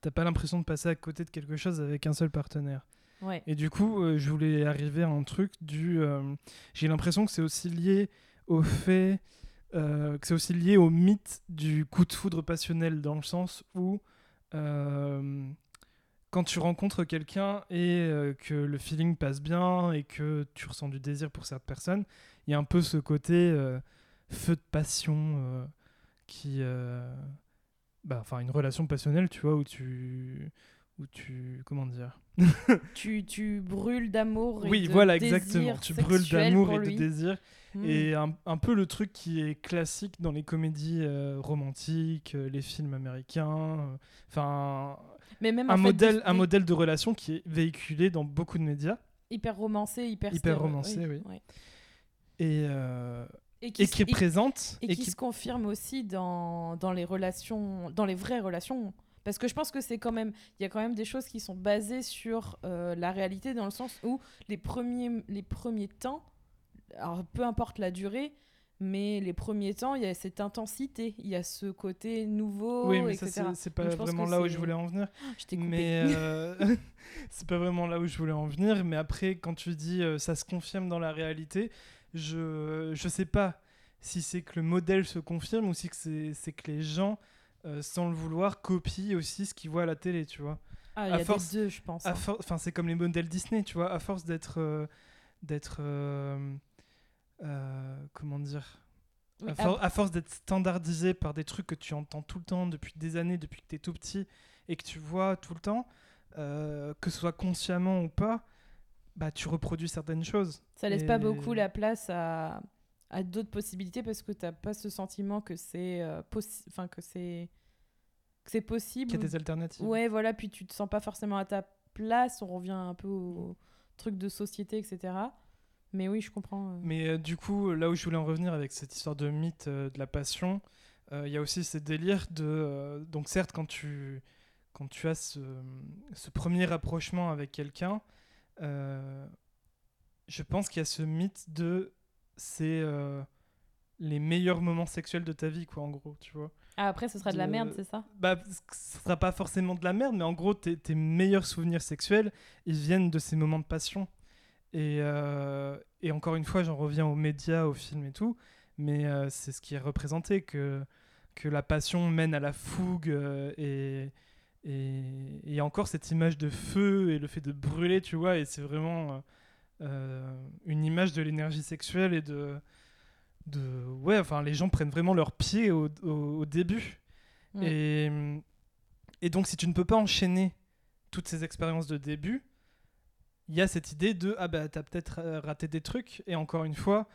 T'as 0.01 0.11
pas 0.11 0.23
l'impression 0.23 0.59
de 0.59 0.63
passer 0.63 0.89
à 0.89 0.95
côté 0.95 1.23
de 1.23 1.29
quelque 1.29 1.55
chose 1.55 1.81
avec 1.81 2.05
un 2.05 2.13
seul 2.13 2.29
partenaire? 2.29 2.85
Ouais. 3.21 3.41
Et 3.47 3.55
du 3.55 3.69
coup, 3.69 4.17
je 4.17 4.29
voulais 4.29 4.65
arriver 4.65 5.01
à 5.03 5.09
un 5.09 5.23
truc 5.23 5.51
du. 5.59 5.99
J'ai 6.75 6.87
l'impression 6.87 7.25
que 7.25 7.31
c'est 7.31 7.41
aussi 7.41 7.67
lié 7.67 8.09
au 8.45 8.61
fait. 8.61 9.19
que 9.73 10.19
c'est 10.21 10.35
aussi 10.35 10.53
lié 10.53 10.77
au 10.77 10.91
mythe 10.91 11.41
du 11.49 11.85
coup 11.85 12.05
de 12.05 12.13
foudre 12.13 12.43
passionnel, 12.43 13.01
dans 13.01 13.15
le 13.15 13.23
sens 13.23 13.63
où. 13.73 13.99
quand 16.29 16.43
tu 16.43 16.59
rencontres 16.59 17.03
quelqu'un 17.03 17.63
et 17.69 17.99
euh, 17.99 18.33
que 18.33 18.53
le 18.53 18.77
feeling 18.77 19.15
passe 19.15 19.41
bien 19.41 19.91
et 19.91 20.03
que 20.03 20.45
tu 20.53 20.67
ressens 20.67 20.89
du 20.89 20.99
désir 20.99 21.31
pour 21.31 21.45
cette 21.45 21.63
personne, 21.63 22.05
il 22.45 22.51
y 22.51 22.53
a 22.53 22.57
un 22.57 22.63
peu 22.63 22.81
ce 22.81 22.97
côté 22.97 23.33
euh, 23.33 23.79
feu 24.29 24.55
de 24.55 24.61
passion 24.71 25.15
euh, 25.37 25.65
qui. 26.27 26.57
euh, 26.61 27.13
bah, 28.03 28.17
Enfin, 28.21 28.39
une 28.39 28.51
relation 28.51 28.87
passionnelle, 28.87 29.29
tu 29.29 29.41
vois, 29.41 29.55
où 29.55 29.63
tu. 29.63 30.51
Où 30.99 31.05
tu. 31.07 31.61
Comment 31.65 31.85
dire 31.85 32.19
Tu, 32.93 33.23
tu 33.25 33.61
brûles 33.61 34.11
d'amour 34.11 34.65
et 34.65 34.69
Oui, 34.69 34.87
de 34.87 34.91
voilà, 34.91 35.15
exactement. 35.15 35.77
Tu 35.77 35.93
brûles 35.93 36.27
d'amour 36.29 36.71
et 36.73 36.79
de 36.79 36.97
désir. 36.97 37.37
Hmm. 37.75 37.83
Et 37.85 38.13
un, 38.15 38.33
un 38.45 38.57
peu 38.57 38.73
le 38.73 38.85
truc 38.85 39.11
qui 39.13 39.41
est 39.41 39.55
classique 39.55 40.15
dans 40.21 40.31
les 40.31 40.43
comédies 40.43 41.01
euh, 41.01 41.37
romantiques, 41.39 42.35
les 42.35 42.61
films 42.61 42.93
américains. 42.93 43.79
euh, 43.79 43.97
Enfin, 44.29 44.97
Mais 45.41 45.51
même 45.51 45.69
un, 45.69 45.73
en 45.73 45.77
fait, 45.77 45.83
modèle, 45.83 46.21
un 46.25 46.33
modèle 46.33 46.65
de 46.65 46.73
relation 46.73 47.13
qui 47.13 47.35
est 47.35 47.43
véhiculé 47.45 48.09
dans 48.09 48.23
beaucoup 48.23 48.57
de 48.57 48.63
médias 48.63 48.97
hyper 49.29 49.57
romancé, 49.57 50.05
hyper 50.05 50.33
Hyper 50.33 50.59
romancé, 50.59 51.05
oui. 51.05 51.21
ouais. 51.25 51.41
et, 52.39 52.65
euh, 52.69 53.25
Et 53.61 53.71
qui, 53.71 53.81
et 53.83 53.85
se- 53.87 53.91
qui 53.91 54.01
est 54.03 54.05
présente. 54.05 54.77
et 54.81 54.95
qui 54.95 55.05
se 55.09 55.15
confirme 55.15 55.65
aussi 55.65 56.03
dans, 56.03 56.75
dans 56.77 56.91
les 56.91 57.05
relations, 57.05 57.89
dans 57.91 58.05
les 58.05 58.15
vraies 58.15 58.39
relations. 58.39 58.93
Parce 59.23 59.37
que 59.37 59.47
je 59.47 59.53
pense 59.53 59.71
que 59.71 59.81
c'est 59.81 59.97
quand 59.97 60.11
même, 60.11 60.31
il 60.59 60.63
y 60.63 60.65
a 60.65 60.69
quand 60.69 60.79
même 60.79 60.95
des 60.95 61.03
choses 61.05 61.25
qui 61.25 61.39
sont 61.39 61.55
basées 61.55 62.01
sur 62.01 62.57
euh, 62.63 62.95
la 62.95 63.11
réalité 63.11 63.53
dans 63.53 63.65
le 63.65 63.71
sens 63.71 63.99
où 64.03 64.19
les 64.47 64.57
premiers, 64.57 65.23
les 65.27 65.41
premiers 65.43 65.87
temps, 65.89 66.23
alors 66.97 67.25
peu 67.33 67.43
importe 67.43 67.79
la 67.79 67.91
durée, 67.91 68.33
mais 68.79 69.19
les 69.19 69.33
premiers 69.33 69.73
temps, 69.73 69.95
il 69.95 70.03
y 70.03 70.05
a 70.05 70.13
cette 70.13 70.39
intensité, 70.39 71.15
il 71.17 71.27
y 71.27 71.35
a 71.35 71.41
ce 71.43 71.65
côté 71.71 72.27
nouveau, 72.27 72.87
oui, 72.87 73.01
mais 73.01 73.15
ça, 73.15 73.25
etc. 73.25 73.41
c'est- 73.49 73.55
c'est 73.63 73.69
pas 73.71 73.89
je 73.89 73.95
vraiment 73.95 74.25
là 74.25 74.39
où 74.39 74.47
je 74.47 74.57
voulais 74.57 74.71
en 74.73 74.85
venir. 74.85 75.07
Je 75.37 75.45
t'ai 75.45 75.57
coupé. 75.57 75.67
Mais 75.67 76.03
euh, 76.15 76.55
c'est 77.31 77.47
pas 77.47 77.57
vraiment 77.57 77.87
là 77.87 77.99
où 77.99 78.05
je 78.05 78.17
voulais 78.17 78.31
en 78.33 78.45
venir. 78.47 78.85
Mais 78.85 78.95
après, 78.95 79.35
quand 79.37 79.55
tu 79.55 79.75
dis 79.75 80.03
euh, 80.03 80.19
ça 80.19 80.35
se 80.35 80.45
confirme 80.45 80.87
dans 80.89 80.99
la 80.99 81.11
réalité, 81.11 81.71
je 82.13 82.91
je 82.93 83.07
sais 83.07 83.25
pas 83.25 83.61
si 83.99 84.21
c'est 84.21 84.41
que 84.41 84.53
le 84.57 84.61
modèle 84.63 85.05
se 85.05 85.19
confirme 85.19 85.67
ou 85.69 85.73
si 85.73 85.89
c'est 85.93 86.33
c'est 86.33 86.53
que 86.53 86.71
les 86.71 86.81
gens, 86.81 87.19
euh, 87.65 87.81
sans 87.81 88.07
le 88.09 88.15
vouloir, 88.15 88.61
copient 88.61 89.17
aussi 89.17 89.45
ce 89.45 89.53
qu'ils 89.53 89.69
voient 89.69 89.83
à 89.83 89.85
la 89.87 89.95
télé, 89.95 90.25
tu 90.25 90.41
vois. 90.41 90.59
Ah, 90.95 91.07
il 91.07 91.11
y 91.11 91.13
à 91.13 91.17
a 91.17 91.25
force- 91.25 91.51
des 91.51 91.57
deux, 91.63 91.69
je 91.69 91.81
pense. 91.81 92.05
Hein. 92.05 92.13
Enfin, 92.39 92.57
c'est 92.57 92.71
comme 92.71 92.87
les 92.87 92.95
modèles 92.95 93.27
Disney, 93.29 93.63
tu 93.63 93.75
vois. 93.75 93.91
À 93.91 93.99
force 93.99 94.25
d'être 94.25 94.55
euh, 94.59 94.87
d'être 95.43 95.77
euh, 97.43 97.97
comment 98.13 98.39
dire 98.39 98.79
Oui, 99.41 99.49
à, 99.49 99.53
ah, 99.57 99.63
for- 99.63 99.83
à 99.83 99.89
force 99.89 100.11
d'être 100.11 100.29
standardisé 100.33 101.13
par 101.13 101.33
des 101.33 101.43
trucs 101.43 101.67
que 101.67 101.75
tu 101.75 101.93
entends 101.93 102.21
tout 102.23 102.39
le 102.39 102.43
temps 102.45 102.65
depuis 102.67 102.93
des 102.95 103.15
années, 103.17 103.37
depuis 103.37 103.61
que 103.61 103.67
tu 103.67 103.75
es 103.75 103.79
tout 103.79 103.93
petit 103.93 104.27
et 104.67 104.75
que 104.75 104.83
tu 104.83 104.99
vois 104.99 105.37
tout 105.37 105.53
le 105.53 105.59
temps, 105.59 105.87
euh, 106.37 106.93
que 107.01 107.09
ce 107.09 107.19
soit 107.19 107.31
consciemment 107.33 108.01
ou 108.01 108.09
pas, 108.09 108.43
bah 109.17 109.31
tu 109.31 109.47
reproduis 109.49 109.89
certaines 109.89 110.23
choses. 110.23 110.61
Ça 110.75 110.87
laisse 110.89 111.03
pas 111.03 111.17
beaucoup 111.17 111.53
la 111.53 111.69
place 111.69 112.09
à, 112.09 112.61
à 113.09 113.23
d'autres 113.23 113.49
possibilités 113.49 114.03
parce 114.03 114.21
que 114.21 114.31
t'as 114.31 114.51
pas 114.51 114.73
ce 114.73 114.89
sentiment 114.89 115.41
que 115.41 115.55
c'est 115.55 116.01
euh, 116.01 116.21
enfin 116.69 116.87
que 116.87 117.01
c'est 117.01 117.49
que 118.43 118.51
c'est 118.51 118.61
possible. 118.61 119.11
Qu'il 119.11 119.19
y 119.19 119.23
a 119.23 119.27
des 119.27 119.35
alternatives. 119.35 119.85
Ouais, 119.85 120.07
voilà, 120.07 120.33
puis 120.33 120.49
tu 120.49 120.65
te 120.65 120.73
sens 120.73 120.87
pas 120.87 121.01
forcément 121.01 121.37
à 121.37 121.45
ta 121.45 121.67
place, 121.93 122.41
on 122.41 122.47
revient 122.47 122.71
un 122.71 122.93
peu 122.93 123.07
au 123.07 123.57
truc 123.97 124.17
de 124.17 124.29
société, 124.29 124.77
etc. 124.77 125.13
Mais 125.93 126.07
oui, 126.07 126.21
je 126.21 126.29
comprends. 126.29 126.73
euh. 126.73 126.79
Mais 126.83 127.07
euh, 127.07 127.17
du 127.17 127.35
coup, 127.37 127.73
là 127.73 127.89
où 127.89 127.95
je 127.95 128.03
voulais 128.05 128.17
en 128.17 128.25
revenir 128.25 128.53
avec 128.53 128.71
cette 128.71 128.95
histoire 128.95 129.15
de 129.15 129.29
mythe 129.29 129.67
euh, 129.67 129.89
de 129.89 129.97
la 129.99 130.07
passion, 130.07 130.61
il 131.13 131.29
y 131.29 131.37
a 131.37 131.41
aussi 131.41 131.63
ces 131.63 131.79
délires 131.79 132.25
de... 132.31 133.05
donc 133.09 133.29
certes, 133.29 133.53
quand 133.53 133.65
tu, 133.65 134.21
quand 134.73 134.89
tu 134.89 135.07
as 135.07 135.15
ce, 135.15 135.39
ce 136.13 136.29
premier 136.29 136.65
rapprochement 136.65 137.31
avec 137.31 137.53
quelqu'un, 137.53 138.01
euh, 138.61 139.27
je 140.27 140.43
pense 140.43 140.69
qu'il 140.69 140.79
y 140.79 140.81
a 140.81 140.85
ce 140.85 141.03
mythe 141.03 141.45
de... 141.49 141.93
C'est 142.35 142.81
euh, 142.81 143.23
les 143.99 144.19
meilleurs 144.19 144.61
moments 144.61 144.85
sexuels 144.85 145.23
de 145.23 145.33
ta 145.33 145.47
vie, 145.49 145.65
quoi, 145.65 145.83
en 145.83 145.89
gros, 145.89 146.15
tu 146.19 146.33
vois. 146.33 146.51
Ah, 146.75 146.87
après, 146.87 147.09
ce 147.09 147.17
sera 147.17 147.31
de 147.31 147.37
la 147.37 147.47
de- 147.47 147.51
merde, 147.51 147.73
c'est 147.75 147.83
ça? 147.83 148.05
Bah, 148.19 148.39
ce 148.71 148.99
sera 148.99 149.17
pas 149.17 149.31
forcément 149.31 149.73
de 149.73 149.83
la 149.83 149.93
merde, 149.93 150.15
mais 150.15 150.23
en 150.23 150.33
gros, 150.33 150.53
tes, 150.53 150.77
tes 150.77 150.93
meilleurs 150.93 151.45
souvenirs 151.47 151.81
sexuels, 151.81 152.31
ils 152.67 152.75
viennent 152.75 153.09
de 153.09 153.17
ces 153.19 153.35
moments 153.35 153.57
de 153.59 153.65
passion. 153.65 154.07
Et, 154.73 154.99
euh, 155.01 155.77
et 156.01 156.11
encore 156.11 156.35
une 156.35 156.43
fois, 156.45 156.61
j'en 156.61 156.75
reviens 156.75 157.05
aux 157.07 157.15
médias, 157.15 157.65
aux 157.65 157.73
films 157.73 158.05
et 158.05 158.11
tout, 158.11 158.37
mais 158.77 159.05
c'est 159.31 159.51
ce 159.51 159.61
qui 159.61 159.73
est 159.73 159.79
représenté, 159.79 160.43
que, 160.43 160.83
que 161.33 161.49
la 161.49 161.63
passion 161.63 162.09
mène 162.11 162.35
à 162.35 162.39
la 162.39 162.53
fougue 162.53 163.07
et, 163.57 164.11
et 164.63 165.01
il 165.43 165.53
y 165.53 165.59
a 165.59 165.65
encore 165.65 165.87
cette 165.87 166.11
image 166.11 166.37
de 166.37 166.49
feu 166.49 167.11
et 167.11 167.19
le 167.19 167.27
fait 167.27 167.41
de 167.41 167.51
brûler, 167.51 168.01
tu 168.01 168.15
vois, 168.15 168.37
et 168.37 168.45
c'est 168.45 168.61
vraiment 168.61 169.13
euh, 169.13 169.19
euh, 169.81 170.47
une 170.65 170.83
image 170.85 171.13
de 171.13 171.21
l'énergie 171.21 171.63
sexuelle 171.63 172.13
et 172.13 172.21
de, 172.21 172.57
de... 173.45 173.85
Ouais, 174.01 174.17
enfin, 174.19 174.41
les 174.43 174.53
gens 174.53 174.69
prennent 174.69 174.89
vraiment 174.89 175.13
leur 175.13 175.31
pied 175.31 175.71
au, 175.71 175.89
au- 176.03 176.39
au 176.39 176.45
début. 176.45 176.99
Et, 177.61 178.11
et 179.21 179.29
donc, 179.29 179.47
si 179.47 179.55
tu 179.57 179.67
ne 179.67 179.73
peux 179.73 179.85
pas 179.85 179.95
enchaîner 179.95 180.53
toutes 181.11 181.27
ces 181.27 181.43
expériences 181.43 181.87
de 181.87 181.97
début, 181.97 182.43
il 183.49 183.55
y 183.55 183.61
a 183.61 183.67
cette 183.67 183.91
idée 183.93 184.13
de 184.13 184.35
ah 184.37 184.49
bah 184.49 184.67
t'as 184.67 184.83
peut-être 184.83 185.19
euh, 185.19 185.39
raté 185.39 185.69
des 185.69 185.79
trucs 185.79 186.21
et 186.27 186.35
encore 186.35 186.65
une 186.65 186.75
fois 186.75 187.07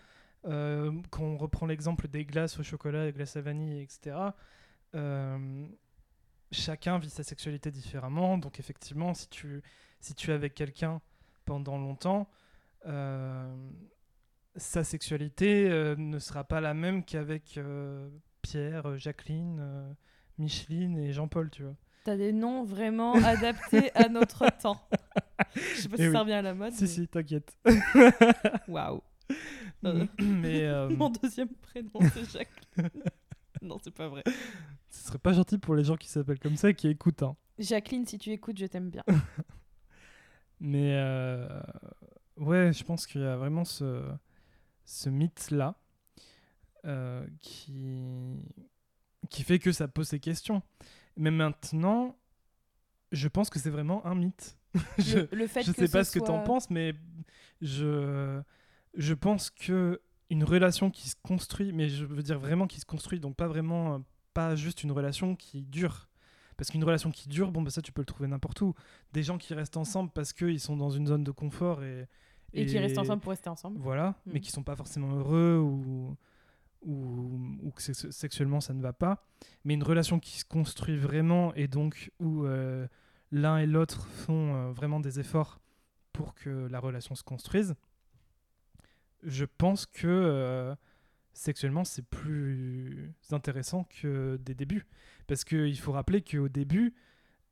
euh, 0.47 0.91
quand 1.11 1.23
on 1.25 1.37
reprend 1.37 1.67
l'exemple 1.67 2.09
des 2.09 2.25
glaces 2.25 2.59
au 2.59 2.63
chocolat 2.63 3.05
des 3.05 3.13
glaces 3.13 3.37
à 3.37 3.43
vanille 3.43 3.81
etc 3.83 4.17
euh, 4.95 5.67
chacun 6.53 6.99
vit 6.99 7.11
sa 7.11 7.23
sexualité 7.23 7.71
différemment 7.71 8.39
donc 8.39 8.61
effectivement 8.61 9.15
si 9.15 9.29
tu 9.29 9.63
si 10.01 10.15
tu 10.15 10.31
es 10.31 10.35
avec 10.35 10.55
quelqu'un 10.55 11.01
pendant 11.45 11.79
longtemps 11.79 12.29
euh, 12.87 13.53
sa 14.57 14.85
sexualité 14.85 15.69
euh, 15.71 15.97
ne 15.97 16.19
sera 16.19 16.45
pas 16.45 16.61
la 16.61 16.75
même 16.75 17.05
qu'avec 17.05 17.57
euh, 17.59 18.09
Pierre 18.43 18.97
Jacqueline 18.99 19.95
Micheline 20.39 20.99
et 20.99 21.13
Jean-Paul 21.13 21.51
tu 21.51 21.63
vois 21.65 21.77
T'as 22.05 22.17
des 22.17 22.33
noms 22.33 22.65
vraiment 22.65 23.13
adaptés 23.25 23.93
à 23.95 24.09
notre 24.09 24.47
temps. 24.61 24.81
Je 25.55 25.61
sais 25.83 25.89
pas 25.89 25.97
si 25.97 26.07
oui. 26.09 26.13
ça 26.13 26.21
revient 26.21 26.33
à 26.33 26.43
la 26.43 26.53
mode. 26.53 26.73
si 26.73 26.89
si 26.89 27.07
t'inquiète 27.07 27.57
mais- 27.65 28.13
Waouh. 28.67 29.01
Mais 30.21 30.69
Mon 30.97 31.11
deuxième 31.11 31.49
prénom, 31.49 32.01
c'est 32.13 32.29
Jacqueline. 32.31 32.91
non, 33.67 33.79
c'est 33.83 33.91
pas 33.95 34.09
vrai. 34.09 34.23
ce 34.91 35.07
serait 35.09 35.19
pas 35.19 35.33
gentil 35.33 35.59
pour 35.59 35.75
les 35.75 35.85
gens 35.85 35.97
qui 35.97 36.09
s'appellent 36.09 36.39
comme 36.41 36.57
ça 36.57 36.71
et 36.71 36.75
qui 36.75 36.89
écoutent 36.89 37.23
hein. 37.23 37.37
Jacqueline, 37.59 38.07
si 38.07 38.19
tu 38.19 38.31
écoutes, 38.31 38.59
je 38.59 38.67
t'aime 38.67 38.91
bien. 38.91 39.05
Mais 40.61 40.95
euh, 40.97 41.61
ouais, 42.37 42.73
je 42.73 42.85
pense 42.85 43.07
qu'il 43.07 43.21
y 43.21 43.25
a 43.25 43.37
vraiment 43.37 43.65
ce, 43.65 44.09
ce 44.85 45.09
mythe-là 45.09 45.75
euh, 46.85 47.27
qui, 47.41 48.37
qui 49.29 49.43
fait 49.43 49.59
que 49.59 49.73
ça 49.73 49.89
pose 49.89 50.09
ces 50.09 50.21
questions. 50.21 50.63
Mais 51.17 51.31
maintenant, 51.31 52.17
je 53.11 53.29
pense 53.29 53.51
que 53.51 53.59
c'est 53.59 53.71
vraiment 53.71 54.05
un 54.07 54.15
mythe. 54.15 54.57
je 54.99 55.19
Le, 55.35 55.47
fait 55.47 55.63
je 55.63 55.73
que 55.73 55.77
sais 55.87 55.89
pas 55.89 56.05
ce 56.05 56.13
ce 56.13 56.19
que 56.19 56.25
t'en 56.25 56.37
soit- 56.39 56.45
penses, 56.45 56.71
mais 56.71 56.95
je, 57.61 58.41
je 58.95 59.15
pense 59.15 59.51
que 59.51 60.01
une 60.33 60.45
relation 60.45 60.91
qui 60.91 61.09
se 61.09 61.17
construit, 61.23 61.73
mais 61.73 61.89
je 61.89 62.05
veux 62.05 62.23
dire 62.23 62.39
vraiment 62.39 62.67
qui 62.67 62.81
se 62.81 62.85
construit, 62.87 63.21
donc 63.21 63.37
pas 63.37 63.47
vraiment, 63.49 63.95
euh, 63.95 63.99
pas 64.35 64.57
juste 64.57 64.83
une 64.83 64.93
relation 64.93 65.37
qui 65.37 65.63
dure. 65.63 66.09
Parce 66.57 66.71
qu'une 66.71 66.85
relation 66.85 67.11
qui 67.11 67.29
dure, 67.29 67.51
bon, 67.51 67.63
bah 67.63 67.71
ça 67.71 67.81
tu 67.83 67.93
peux 67.93 68.03
le 68.03 68.07
trouver 68.07 68.29
n'importe 68.29 68.61
où. 68.61 68.75
Des 69.13 69.23
gens 69.23 69.39
qui 69.39 69.55
restent 69.55 69.77
ensemble 69.77 70.11
parce 70.15 70.33
qu'ils 70.33 70.61
sont 70.61 70.77
dans 70.77 70.91
une 70.91 71.07
zone 71.07 71.25
de 71.25 71.31
confort 71.31 71.83
et. 71.83 72.07
Et 72.55 72.67
qui 72.67 72.79
restent 72.79 72.99
ensemble 72.99 73.21
pour 73.23 73.31
rester 73.31 73.49
ensemble. 73.49 73.79
Voilà, 73.81 74.11
Mm. 74.27 74.31
mais 74.35 74.41
qui 74.41 74.51
sont 74.51 74.63
pas 74.63 74.77
forcément 74.77 75.11
heureux 75.17 75.59
ou, 75.59 76.15
ou, 76.83 77.41
ou 77.63 77.71
que 77.71 77.81
sex- 77.83 78.11
sexuellement 78.11 78.61
ça 78.61 78.75
ne 78.75 78.83
va 78.83 78.93
pas. 78.93 79.25
Mais 79.65 79.75
une 79.75 79.83
relation 79.83 80.19
qui 80.21 80.39
se 80.39 80.45
construit 80.45 80.97
vraiment 80.97 81.55
et 81.55 81.67
donc 81.69 82.11
où 82.21 82.45
euh, 82.45 82.87
l'un 83.31 83.57
et 83.59 83.67
l'autre 83.67 84.07
font 84.07 84.55
euh, 84.55 84.73
vraiment 84.73 85.01
des 85.01 85.19
efforts 85.21 85.61
pour 86.13 86.35
que 86.35 86.51
la 86.71 86.79
relation 86.79 87.15
se 87.15 87.23
construise, 87.23 87.75
je 89.23 89.45
pense 89.59 89.87
que 89.87 90.07
euh, 90.07 90.75
sexuellement 91.33 91.85
c'est 91.85 92.05
plus 92.05 93.13
intéressant 93.31 93.87
que 94.03 94.37
des 94.45 94.55
débuts. 94.55 94.87
Parce 95.27 95.45
qu'il 95.45 95.79
faut 95.79 95.93
rappeler 95.93 96.23
qu'au 96.23 96.49
début, 96.49 96.95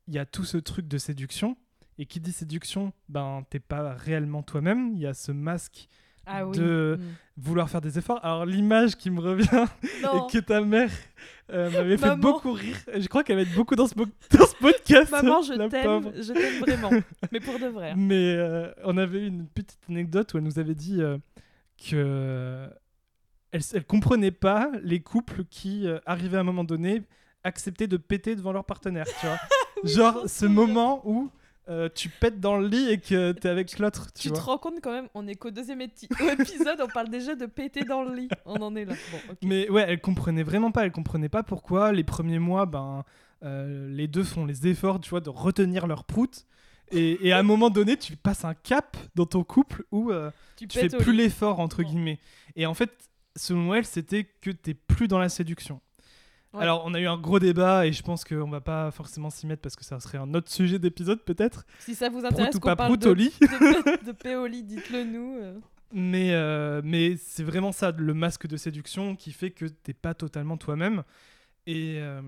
il 0.07 0.13
y 0.13 0.19
a 0.19 0.25
tout 0.25 0.43
ce 0.43 0.57
truc 0.57 0.87
de 0.87 0.97
séduction. 0.97 1.57
Et 1.97 2.05
qui 2.05 2.19
dit 2.19 2.31
séduction, 2.31 2.93
ben 3.09 3.45
t'es 3.49 3.59
pas 3.59 3.93
réellement 3.93 4.41
toi-même. 4.43 4.91
Il 4.93 4.99
y 4.99 5.05
a 5.05 5.13
ce 5.13 5.31
masque 5.31 5.87
Ah 6.25 6.47
oui. 6.47 6.57
de 6.57 6.97
Mm. 6.99 7.03
vouloir 7.37 7.69
faire 7.69 7.81
des 7.81 7.99
efforts. 7.99 8.19
Alors 8.23 8.45
l'image 8.45 8.95
qui 8.95 9.11
me 9.11 9.19
revient 9.19 9.65
Non. 10.03 10.27
et 10.27 10.31
que 10.31 10.39
ta 10.39 10.61
mère 10.61 10.89
euh, 11.51 11.69
m'avait 11.69 11.97
fait 11.97 12.15
beaucoup 12.15 12.53
rire. 12.53 12.77
Je 12.97 13.07
crois 13.07 13.23
qu'elle 13.23 13.35
va 13.35 13.41
être 13.43 13.53
beaucoup 13.53 13.75
dans 13.75 13.87
ce, 13.87 13.93
dans 13.95 14.05
ce 14.45 14.55
podcast. 14.59 15.11
Maman, 15.11 15.41
je 15.43 15.53
t'aime, 15.69 16.11
je 16.21 16.33
t'aime 16.33 16.59
vraiment. 16.61 16.89
Mais 17.31 17.39
pour 17.39 17.59
de 17.59 17.67
vrai. 17.67 17.91
hein. 17.91 17.95
Mais 17.97 18.35
euh, 18.35 18.71
on 18.83 18.97
avait 18.97 19.27
une 19.27 19.45
petite 19.47 19.79
anecdote 19.89 20.33
où 20.33 20.37
elle 20.37 20.43
nous 20.43 20.57
avait 20.59 20.75
dit 20.75 21.01
euh, 21.01 21.17
que 21.89 22.69
elle, 23.51 23.61
elle 23.73 23.85
comprenait 23.85 24.31
pas 24.31 24.69
les 24.83 25.01
couples 25.01 25.43
qui 25.49 25.87
euh, 25.87 25.99
arrivaient 26.05 26.37
à 26.37 26.41
un 26.41 26.43
moment 26.43 26.63
donné 26.63 27.03
acceptaient 27.43 27.87
de 27.87 27.97
péter 27.97 28.35
devant 28.35 28.51
leur 28.51 28.65
partenaire, 28.65 29.05
tu 29.19 29.25
vois. 29.25 29.39
Genre 29.83 30.29
ce 30.29 30.45
moment 30.45 31.01
où 31.05 31.31
euh, 31.69 31.89
tu 31.93 32.09
pètes 32.09 32.39
dans 32.39 32.57
le 32.57 32.67
lit 32.67 32.89
et 32.89 32.99
que 32.99 33.31
t'es 33.31 33.49
avec 33.49 33.77
l'autre, 33.79 34.07
tu, 34.13 34.23
Tu 34.23 34.29
vois. 34.29 34.37
te 34.37 34.43
rends 34.43 34.57
compte 34.57 34.75
quand 34.81 34.91
même, 34.91 35.07
on 35.13 35.27
est 35.27 35.35
qu'au 35.35 35.51
deuxième 35.51 35.81
épisode, 35.81 36.81
on 36.81 36.87
parle 36.87 37.09
déjà 37.09 37.35
de 37.35 37.45
péter 37.45 37.83
dans 37.83 38.03
le 38.03 38.15
lit. 38.15 38.29
On 38.45 38.61
en 38.61 38.75
est 38.75 38.85
là. 38.85 38.93
Bon. 39.11 39.35
Mais 39.43 39.69
ouais, 39.69 39.85
elle 39.87 40.01
comprenait 40.01 40.43
vraiment 40.43 40.71
pas. 40.71 40.85
Elle 40.85 40.91
comprenait 40.91 41.29
pas 41.29 41.43
pourquoi 41.43 41.91
les 41.91 42.03
premiers 42.03 42.39
mois, 42.39 42.65
ben, 42.65 43.03
euh, 43.43 43.89
les 43.89 44.07
deux 44.07 44.23
font 44.23 44.45
les 44.45 44.67
efforts, 44.67 44.99
tu 44.99 45.11
vois, 45.11 45.21
de 45.21 45.29
retenir 45.29 45.87
leur 45.87 46.03
prout. 46.03 46.45
Et, 46.91 47.27
et 47.27 47.31
à 47.31 47.37
un 47.39 47.43
moment 47.43 47.69
donné, 47.69 47.97
tu 47.97 48.15
passes 48.15 48.45
un 48.45 48.53
cap 48.53 48.97
dans 49.15 49.25
ton 49.25 49.43
couple 49.43 49.85
où 49.91 50.11
euh, 50.11 50.29
tu 50.57 50.67
tu 50.67 50.79
fais 50.79 50.89
plus 50.89 51.13
l'effort 51.13 51.59
entre 51.59 51.83
guillemets. 51.83 52.19
Et 52.55 52.65
en 52.65 52.73
fait, 52.73 52.91
selon 53.35 53.73
elle, 53.73 53.85
c'était 53.85 54.25
que 54.25 54.51
t'es 54.51 54.73
plus 54.73 55.07
dans 55.07 55.19
la 55.19 55.29
séduction. 55.29 55.79
Ouais. 56.53 56.63
Alors, 56.63 56.83
on 56.85 56.93
a 56.93 56.99
eu 56.99 57.07
un 57.07 57.17
gros 57.17 57.39
débat 57.39 57.87
et 57.87 57.93
je 57.93 58.03
pense 58.03 58.25
qu'on 58.25 58.49
va 58.49 58.59
pas 58.59 58.91
forcément 58.91 59.29
s'y 59.29 59.47
mettre 59.47 59.61
parce 59.61 59.77
que 59.77 59.85
ça 59.85 60.01
serait 60.01 60.17
un 60.17 60.33
autre 60.33 60.51
sujet 60.51 60.79
d'épisode 60.79 61.21
peut-être. 61.23 61.65
Si 61.79 61.95
ça 61.95 62.09
vous 62.09 62.25
intéresse 62.25 62.53
qu'on 62.55 62.59
pas 62.59 62.75
parle 62.75 62.97
de, 62.97 63.13
de, 63.13 64.05
de 64.07 64.11
péoli, 64.11 64.61
dites-le 64.63 65.05
nous. 65.05 65.37
euh. 65.39 65.57
Mais, 65.93 66.33
euh, 66.33 66.81
mais 66.83 67.15
c'est 67.17 67.43
vraiment 67.43 67.71
ça, 67.71 67.91
le 67.91 68.13
masque 68.13 68.47
de 68.47 68.57
séduction 68.57 69.15
qui 69.15 69.31
fait 69.31 69.51
que 69.51 69.65
t'es 69.65 69.93
pas 69.93 70.13
totalement 70.13 70.57
toi-même. 70.57 71.03
Et, 71.67 71.99
euh, 71.99 72.21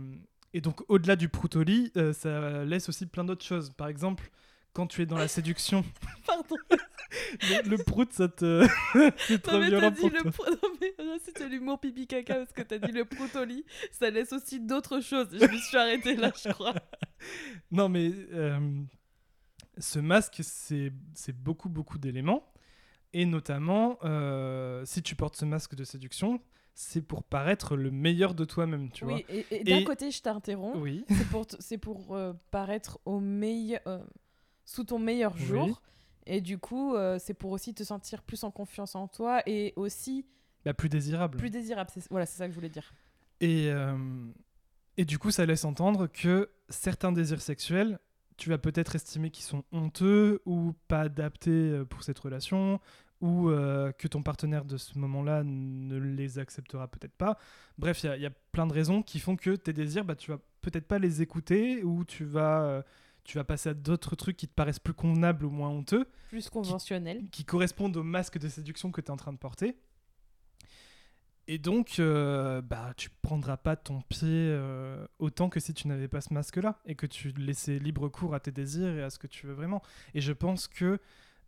et 0.54 0.62
donc, 0.62 0.84
au-delà 0.90 1.18
du 1.18 1.28
proutoli, 1.28 1.92
euh, 1.98 2.14
ça 2.14 2.64
laisse 2.64 2.88
aussi 2.88 3.06
plein 3.06 3.26
d'autres 3.26 3.44
choses. 3.46 3.72
Par 3.72 3.88
exemple, 3.90 4.30
quand 4.74 4.88
tu 4.88 5.02
es 5.02 5.06
dans 5.06 5.18
la 5.18 5.28
séduction, 5.28 5.84
Pardon. 6.28 6.56
le, 7.42 7.70
le 7.70 7.78
prout, 7.78 8.12
ça 8.12 8.28
te. 8.28 8.66
c'est 9.28 9.42
trop 9.42 9.54
Non 9.54 9.60
mais 9.60 9.70
t'as 9.70 9.78
violent 9.80 9.92
dit 9.92 10.02
pour 10.02 10.10
le 10.10 10.32
toi. 10.32 10.46
Non 10.50 10.70
mais 10.82 10.94
là, 11.06 11.16
c'est 11.24 11.40
de 11.40 11.46
l'humour 11.46 11.80
pipi 11.80 12.08
caca 12.08 12.36
parce 12.36 12.52
que 12.54 12.62
t'as 12.64 12.80
dit 12.80 12.92
le 12.92 13.06
protoli. 13.06 13.66
Ça 13.92 14.10
laisse 14.10 14.34
aussi 14.34 14.60
d'autres 14.60 15.00
choses. 15.00 15.28
Je 15.32 15.46
me 15.46 15.58
suis 15.58 15.78
arrêtée 15.78 16.16
là, 16.16 16.32
je 16.44 16.50
crois. 16.50 16.74
Non, 17.72 17.88
mais 17.90 18.12
euh, 18.34 18.60
ce 19.78 20.00
masque, 20.00 20.40
c'est 20.42 20.92
c'est 21.14 21.36
beaucoup, 21.38 21.70
beaucoup 21.70 21.98
d'éléments. 22.00 22.52
Et 23.16 23.26
notamment, 23.28 24.00
euh, 24.04 24.84
si 24.86 25.04
tu 25.04 25.16
portes 25.16 25.36
ce 25.36 25.46
masque 25.46 25.76
de 25.76 25.84
séduction, 25.84 26.42
c'est 26.74 27.04
pour 27.04 27.24
paraître 27.24 27.76
le 27.76 27.92
meilleur 27.92 28.34
de 28.34 28.44
toi-même, 28.44 28.90
tu 28.92 29.06
oui, 29.06 29.24
et, 29.30 29.46
et 29.52 29.64
d'un 29.64 29.78
Et- 29.78 29.84
côté, 29.84 30.10
je 30.10 30.20
t'interromps. 30.24 30.74
vois. 30.74 30.82
Oui. 30.82 31.06
C'est 31.60 31.78
pour, 31.78 32.06
pour 32.06 32.16
euh, 32.16 32.34
paraître 32.50 32.98
au 33.06 33.20
meilleur, 33.20 33.82
euh, 33.86 34.00
sous 34.66 34.84
ton 34.84 35.00
meilleur 35.00 35.34
Oui. 35.36 35.46
jour. 35.46 35.82
Et 36.26 36.40
du 36.42 36.58
coup, 36.58 36.96
euh, 36.96 37.18
c'est 37.20 37.34
pour 37.34 37.52
aussi 37.52 37.74
te 37.74 37.84
sentir 37.84 38.22
plus 38.22 38.44
en 38.44 38.52
confiance 38.52 38.96
en 38.96 39.08
toi 39.08 39.42
et 39.46 39.74
aussi 39.76 40.26
La 40.66 40.74
plus 40.74 40.88
désirable. 40.90 41.38
plus 41.38 41.50
désirable. 41.50 41.90
Voilà, 42.10 42.26
c'est 42.26 42.38
ça 42.38 42.46
que 42.48 42.52
je 42.52 42.56
voulais 42.56 42.70
dire. 42.70 42.94
Et, 43.42 43.70
euh, 43.70 43.98
et 44.98 45.04
du 45.06 45.20
coup, 45.20 45.32
ça 45.32 45.46
laisse 45.46 45.66
entendre 45.66 46.08
que 46.08 46.50
certains 46.70 47.12
désirs 47.12 47.42
sexuels, 47.42 48.00
tu 48.38 48.50
vas 48.50 48.58
peut-être 48.58 48.96
estimer 48.96 49.32
qu'ils 49.32 49.44
sont 49.46 49.64
honteux 49.74 50.42
ou 50.46 50.74
pas 50.88 51.02
adaptés 51.02 51.52
euh, 51.52 51.84
pour 51.86 52.04
cette 52.04 52.20
relation, 52.20 52.80
ou 53.22 53.50
euh, 53.50 53.92
que 53.92 54.08
ton 54.08 54.24
partenaire 54.24 54.66
de 54.66 54.78
ce 54.78 54.98
moment-là 55.00 55.44
ne 55.44 55.98
les 55.98 56.40
acceptera 56.40 56.88
peut-être 56.88 57.14
pas. 57.16 57.38
Bref, 57.78 58.04
il 58.04 58.16
y 58.16 58.22
y, 58.22 58.26
a 58.26 58.32
plein 58.52 58.66
de 58.68 58.74
raisons 58.74 59.02
qui 59.04 59.20
font 59.20 59.36
que 59.36 59.56
tes 59.56 59.72
désirs, 59.74 60.04
bah, 60.06 60.16
tu 60.16 60.32
vas 60.32 60.40
peut-être 60.62 60.88
pas 60.88 61.00
les 61.00 61.22
écouter, 61.22 61.84
ou 61.84 62.04
tu 62.06 62.24
vas, 62.26 62.84
tu 63.24 63.38
vas 63.38 63.44
passer 63.44 63.70
à 63.70 63.74
d'autres 63.74 64.16
trucs 64.16 64.38
qui 64.38 64.48
te 64.48 64.54
paraissent 64.54 64.80
plus 64.80 64.94
convenables 64.94 65.46
ou 65.46 65.50
moins 65.50 65.70
honteux 65.70 66.08
Plus 66.30 66.50
conventionnel. 66.50 67.24
qui 67.32 67.46
correspondent 67.46 67.96
au 67.98 68.04
masque 68.04 68.38
de 68.38 68.50
séduction 68.50 68.92
que 68.92 69.02
tu 69.02 69.08
es 69.08 69.12
en 69.12 69.18
train 69.18 69.34
de 69.34 69.38
porter. 69.38 69.76
Et 71.48 71.58
donc, 71.58 72.00
euh, 72.00 72.62
bah, 72.62 72.94
tu 72.96 73.10
prendras 73.22 73.58
pas 73.58 73.76
ton 73.76 74.02
pied 74.02 74.30
euh, 74.32 75.06
autant 75.20 75.50
que 75.50 75.60
si 75.60 75.74
tu 75.74 75.90
n'avais 75.90 76.08
pas 76.08 76.22
ce 76.22 76.34
masque-là 76.34 76.80
et 76.86 76.96
que 76.96 77.06
tu 77.06 77.34
laissais 77.34 77.80
libre 77.80 78.08
cours 78.08 78.34
à 78.34 78.40
tes 78.40 78.52
désirs 78.52 78.96
et 78.96 79.04
à 79.04 79.10
ce 79.10 79.20
que 79.20 79.28
tu 79.28 79.46
veux 79.48 79.54
vraiment. 79.54 79.82
Et 80.14 80.22
je 80.22 80.32
pense 80.32 80.70
que 80.70 81.00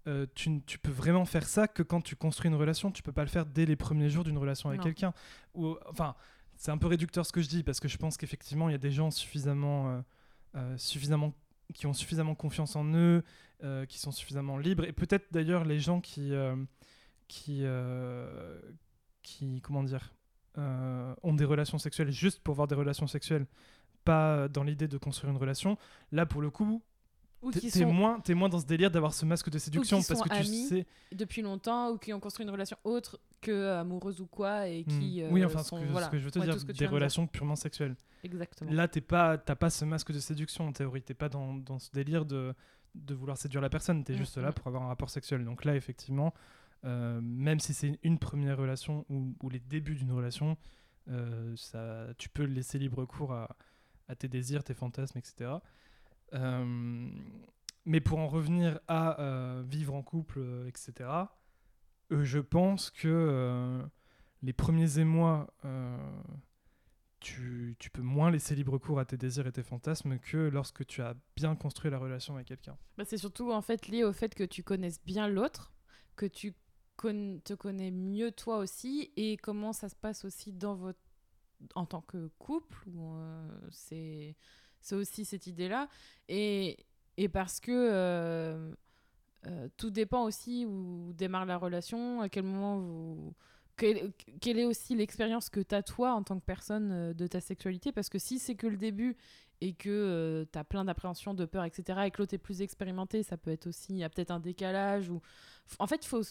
euh, 0.08 0.28
tu, 0.36 0.62
tu 0.68 0.78
peux 0.80 0.92
vraiment 0.92 1.26
faire 1.26 1.48
ça 1.48 1.68
que 1.68 1.82
quand 1.82 2.02
tu 2.02 2.16
construis 2.16 2.50
une 2.50 2.56
relation. 2.58 2.92
Tu 2.92 3.02
peux 3.04 3.14
pas 3.14 3.24
le 3.24 3.30
faire 3.30 3.46
dès 3.46 3.66
les 3.66 3.76
premiers 3.78 4.10
jours 4.10 4.24
d'une 4.26 4.38
relation 4.38 4.70
avec 4.70 4.82
quelqu'un. 4.82 5.14
Ou, 5.54 5.78
enfin, 5.88 6.14
c'est 6.58 6.72
un 6.72 6.78
peu 6.78 6.88
réducteur 6.88 7.26
ce 7.26 7.32
que 7.32 7.42
je 7.42 7.48
dis 7.48 7.64
parce 7.64 7.80
que 7.80 7.88
je 7.88 7.98
pense 7.98 8.18
qu'effectivement, 8.18 8.70
il 8.70 8.74
y 8.74 8.76
a 8.76 8.80
des 8.80 8.92
gens 8.92 9.12
suffisamment, 9.12 9.90
euh, 9.90 10.02
euh, 10.56 10.78
suffisamment 10.78 11.34
qui 11.74 11.88
ont 11.88 11.94
suffisamment 11.94 12.36
confiance 12.36 12.76
en 12.76 12.86
eux, 12.94 13.24
euh, 13.64 13.86
qui 13.86 13.98
sont 14.00 14.12
suffisamment 14.12 14.58
libres. 14.58 14.86
Et 14.86 14.92
peut-être 14.94 15.26
d'ailleurs 15.32 15.66
les 15.66 15.80
gens 15.80 16.00
qui, 16.02 16.34
euh, 16.34 16.56
qui, 17.28 17.62
euh, 17.64 18.60
qui 19.24 19.62
comment 19.62 19.84
dire, 19.84 20.14
ont 20.58 21.34
des 21.34 21.44
relations 21.46 21.78
sexuelles 21.78 22.12
juste 22.12 22.40
pour 22.42 22.54
avoir 22.54 22.68
des 22.68 22.76
relations 22.76 23.08
sexuelles 23.08 23.46
pas 24.06 24.48
dans 24.48 24.64
l'idée 24.64 24.88
de 24.88 24.98
construire 24.98 25.32
une 25.32 25.38
relation, 25.40 25.78
là 26.12 26.26
pour 26.28 26.42
le 26.42 26.50
coup, 26.52 26.82
Ou 27.42 27.52
t'es 27.52 27.70
sont 27.72 27.92
moins, 27.92 28.22
moins 28.30 28.50
dans 28.50 28.60
ce 28.60 28.66
délire 28.68 28.92
d'avoir 28.92 29.14
ce 29.16 29.26
masque 29.26 29.50
de 29.50 29.58
séduction 29.58 29.98
parce 29.98 30.20
sont 30.20 30.24
que 30.24 30.30
tu 30.30 30.36
amis. 30.36 30.68
sais. 30.68 30.86
depuis 31.12 31.42
longtemps 31.42 31.90
ou 31.92 31.98
qui 31.98 32.14
ont 32.14 32.20
construit 32.20 32.46
une 32.46 32.52
relation 32.52 32.78
autre 32.84 33.20
que 33.42 33.72
amoureuse 33.72 34.22
ou 34.22 34.28
quoi 34.28 34.68
et 34.68 34.84
qui 34.84 35.22
euh, 35.24 35.30
oui, 35.32 35.44
enfin, 35.44 35.64
sont, 35.64 35.80
ce, 35.80 35.86
que, 35.94 36.02
ce 36.04 36.10
que 36.10 36.18
je 36.20 36.24
veux 36.26 36.32
te 36.32 36.40
Ouais, 36.40 36.46
dire, 36.46 36.56
des 36.66 36.74
dire. 36.74 36.92
relations 36.92 37.26
purement 37.28 37.56
sexuelles. 37.56 37.96
Exactement. 38.26 38.72
Là, 38.72 38.88
t'es 38.88 39.02
pas, 39.02 39.38
t'as 39.38 39.56
pas 39.56 39.70
ce 39.70 39.86
masque 39.86 40.12
de 40.12 40.20
séduction 40.20 40.68
en 40.68 40.72
théorie. 40.72 41.02
T'es 41.02 41.14
pas 41.14 41.30
dans, 41.30 41.54
dans 41.54 41.80
ce 41.80 41.92
délire 41.92 42.26
de, 42.26 42.54
de 42.96 43.14
vouloir 43.14 43.38
séduire 43.38 43.62
la 43.62 43.70
personne. 43.70 44.04
T'es 44.04 44.14
Mm, 44.14 44.18
juste 44.18 44.38
là 44.38 44.50
mm. 44.50 44.54
pour 44.54 44.68
avoir 44.68 44.84
un 44.84 44.88
rapport 44.88 45.10
sexuel. 45.10 45.46
Donc 45.46 45.64
là, 45.64 45.76
effectivement, 45.76 46.34
euh, 46.86 47.20
même 47.22 47.60
si 47.60 47.74
c'est 47.74 48.00
une 48.04 48.18
première 48.18 48.58
relation 48.58 49.06
ou, 49.10 49.36
ou 49.42 49.50
les 49.50 49.60
débuts 49.60 49.96
d'une 49.96 50.12
relation, 50.12 50.58
euh, 51.10 51.56
ça, 51.56 52.08
tu 52.18 52.30
peux 52.30 52.44
laisser 52.44 52.80
libre 52.80 53.06
cours 53.06 53.34
à, 53.34 53.56
à 54.08 54.16
tes 54.16 54.28
désirs, 54.28 54.64
tes 54.64 54.74
fantasmes, 54.74 55.20
etc. 55.20 55.52
Euh, 56.34 57.10
mais 57.86 58.02
pour 58.02 58.18
en 58.18 58.28
revenir 58.28 58.80
à 58.88 59.62
vivre 59.64 59.94
en 59.94 60.02
couple, 60.02 60.40
etc., 60.68 61.08
je 62.10 62.40
pense 62.40 62.90
que 62.90 63.84
les 64.42 64.54
premiers 64.54 64.98
émois, 64.98 65.54
tu, 67.26 67.76
tu 67.80 67.90
peux 67.90 68.04
moins 68.04 68.30
laisser 68.30 68.54
libre 68.56 68.78
cours 68.78 69.00
à 69.00 69.06
tes 69.06 69.18
désirs 69.18 69.48
et 69.48 69.52
tes 69.52 69.64
fantasmes 69.64 70.20
que 70.20 70.38
lorsque 70.38 70.86
tu 70.86 71.02
as 71.02 71.16
bien 71.36 71.56
construit 71.56 71.90
la 71.90 71.98
relation 71.98 72.36
avec 72.36 72.48
quelqu'un. 72.48 72.78
Bah, 72.98 73.04
c'est 73.06 73.18
surtout 73.18 73.52
en 73.52 73.62
fait 73.62 73.88
lié 73.88 74.04
au 74.04 74.14
fait 74.14 74.36
que 74.36 74.44
tu 74.44 74.62
connaisses 74.62 75.04
bien 75.04 75.28
l'autre, 75.28 75.74
que 76.16 76.28
tu 76.28 76.54
con- 76.98 77.40
te 77.44 77.54
connais 77.56 77.90
mieux 77.90 78.32
toi 78.32 78.58
aussi 78.60 79.12
et 79.16 79.38
comment 79.38 79.74
ça 79.74 79.90
se 79.90 79.96
passe 79.96 80.24
aussi 80.24 80.54
dans 80.54 80.76
votre 80.76 81.00
en 81.74 81.86
tant 81.86 82.02
que 82.02 82.28
couple 82.38 82.86
euh, 82.96 83.48
c'est 83.72 84.36
c'est 84.82 84.96
aussi 84.96 85.26
cette 85.26 85.48
idée 85.48 85.68
là 85.70 85.88
et, 86.28 86.78
et 87.18 87.28
parce 87.30 87.60
que 87.60 87.72
euh, 87.72 88.76
euh, 89.48 89.68
tout 89.78 89.90
dépend 89.90 90.26
aussi 90.26 90.66
où 90.68 91.12
démarre 91.14 91.46
la 91.46 91.58
relation 91.58 92.22
à 92.22 92.30
quel 92.30 92.44
moment 92.44 92.78
vous 92.80 93.34
quelle, 93.78 94.12
quelle 94.42 94.60
est 94.60 94.66
aussi 94.66 94.96
l'expérience 94.96 95.50
que 95.50 95.60
tu 95.60 95.76
as 95.76 95.84
toi 95.84 96.14
en 96.14 96.24
tant 96.24 96.40
que 96.40 96.46
personne 96.46 96.92
euh, 96.92 97.14
de 97.14 97.28
ta 97.28 97.42
sexualité? 97.42 97.92
Parce 97.92 98.10
que 98.10 98.20
si 98.20 98.40
c'est 98.40 98.56
que 98.56 98.68
le 98.68 98.78
début 98.78 99.18
et 99.62 99.74
que 99.74 100.46
tu 100.52 100.60
as 100.60 100.64
plein 100.64 100.86
d'appréhension, 100.86 101.34
de 101.34 101.46
peur, 101.46 101.64
etc., 101.64 102.00
et 102.06 102.12
que 102.12 102.22
l'autre 102.22 102.34
est 102.34 102.40
plus 102.40 102.62
expérimenté, 102.62 103.24
ça 103.24 103.38
peut 103.38 103.52
être 103.52 103.68
aussi, 103.68 103.94
il 103.94 103.98
y 103.98 104.04
a 104.04 104.10
peut-être 104.10 104.32
un 104.32 104.40
décalage. 104.40 105.10
ou 105.10 105.22
En 105.80 105.88
fait, 105.88 106.04
faut, 106.06 106.22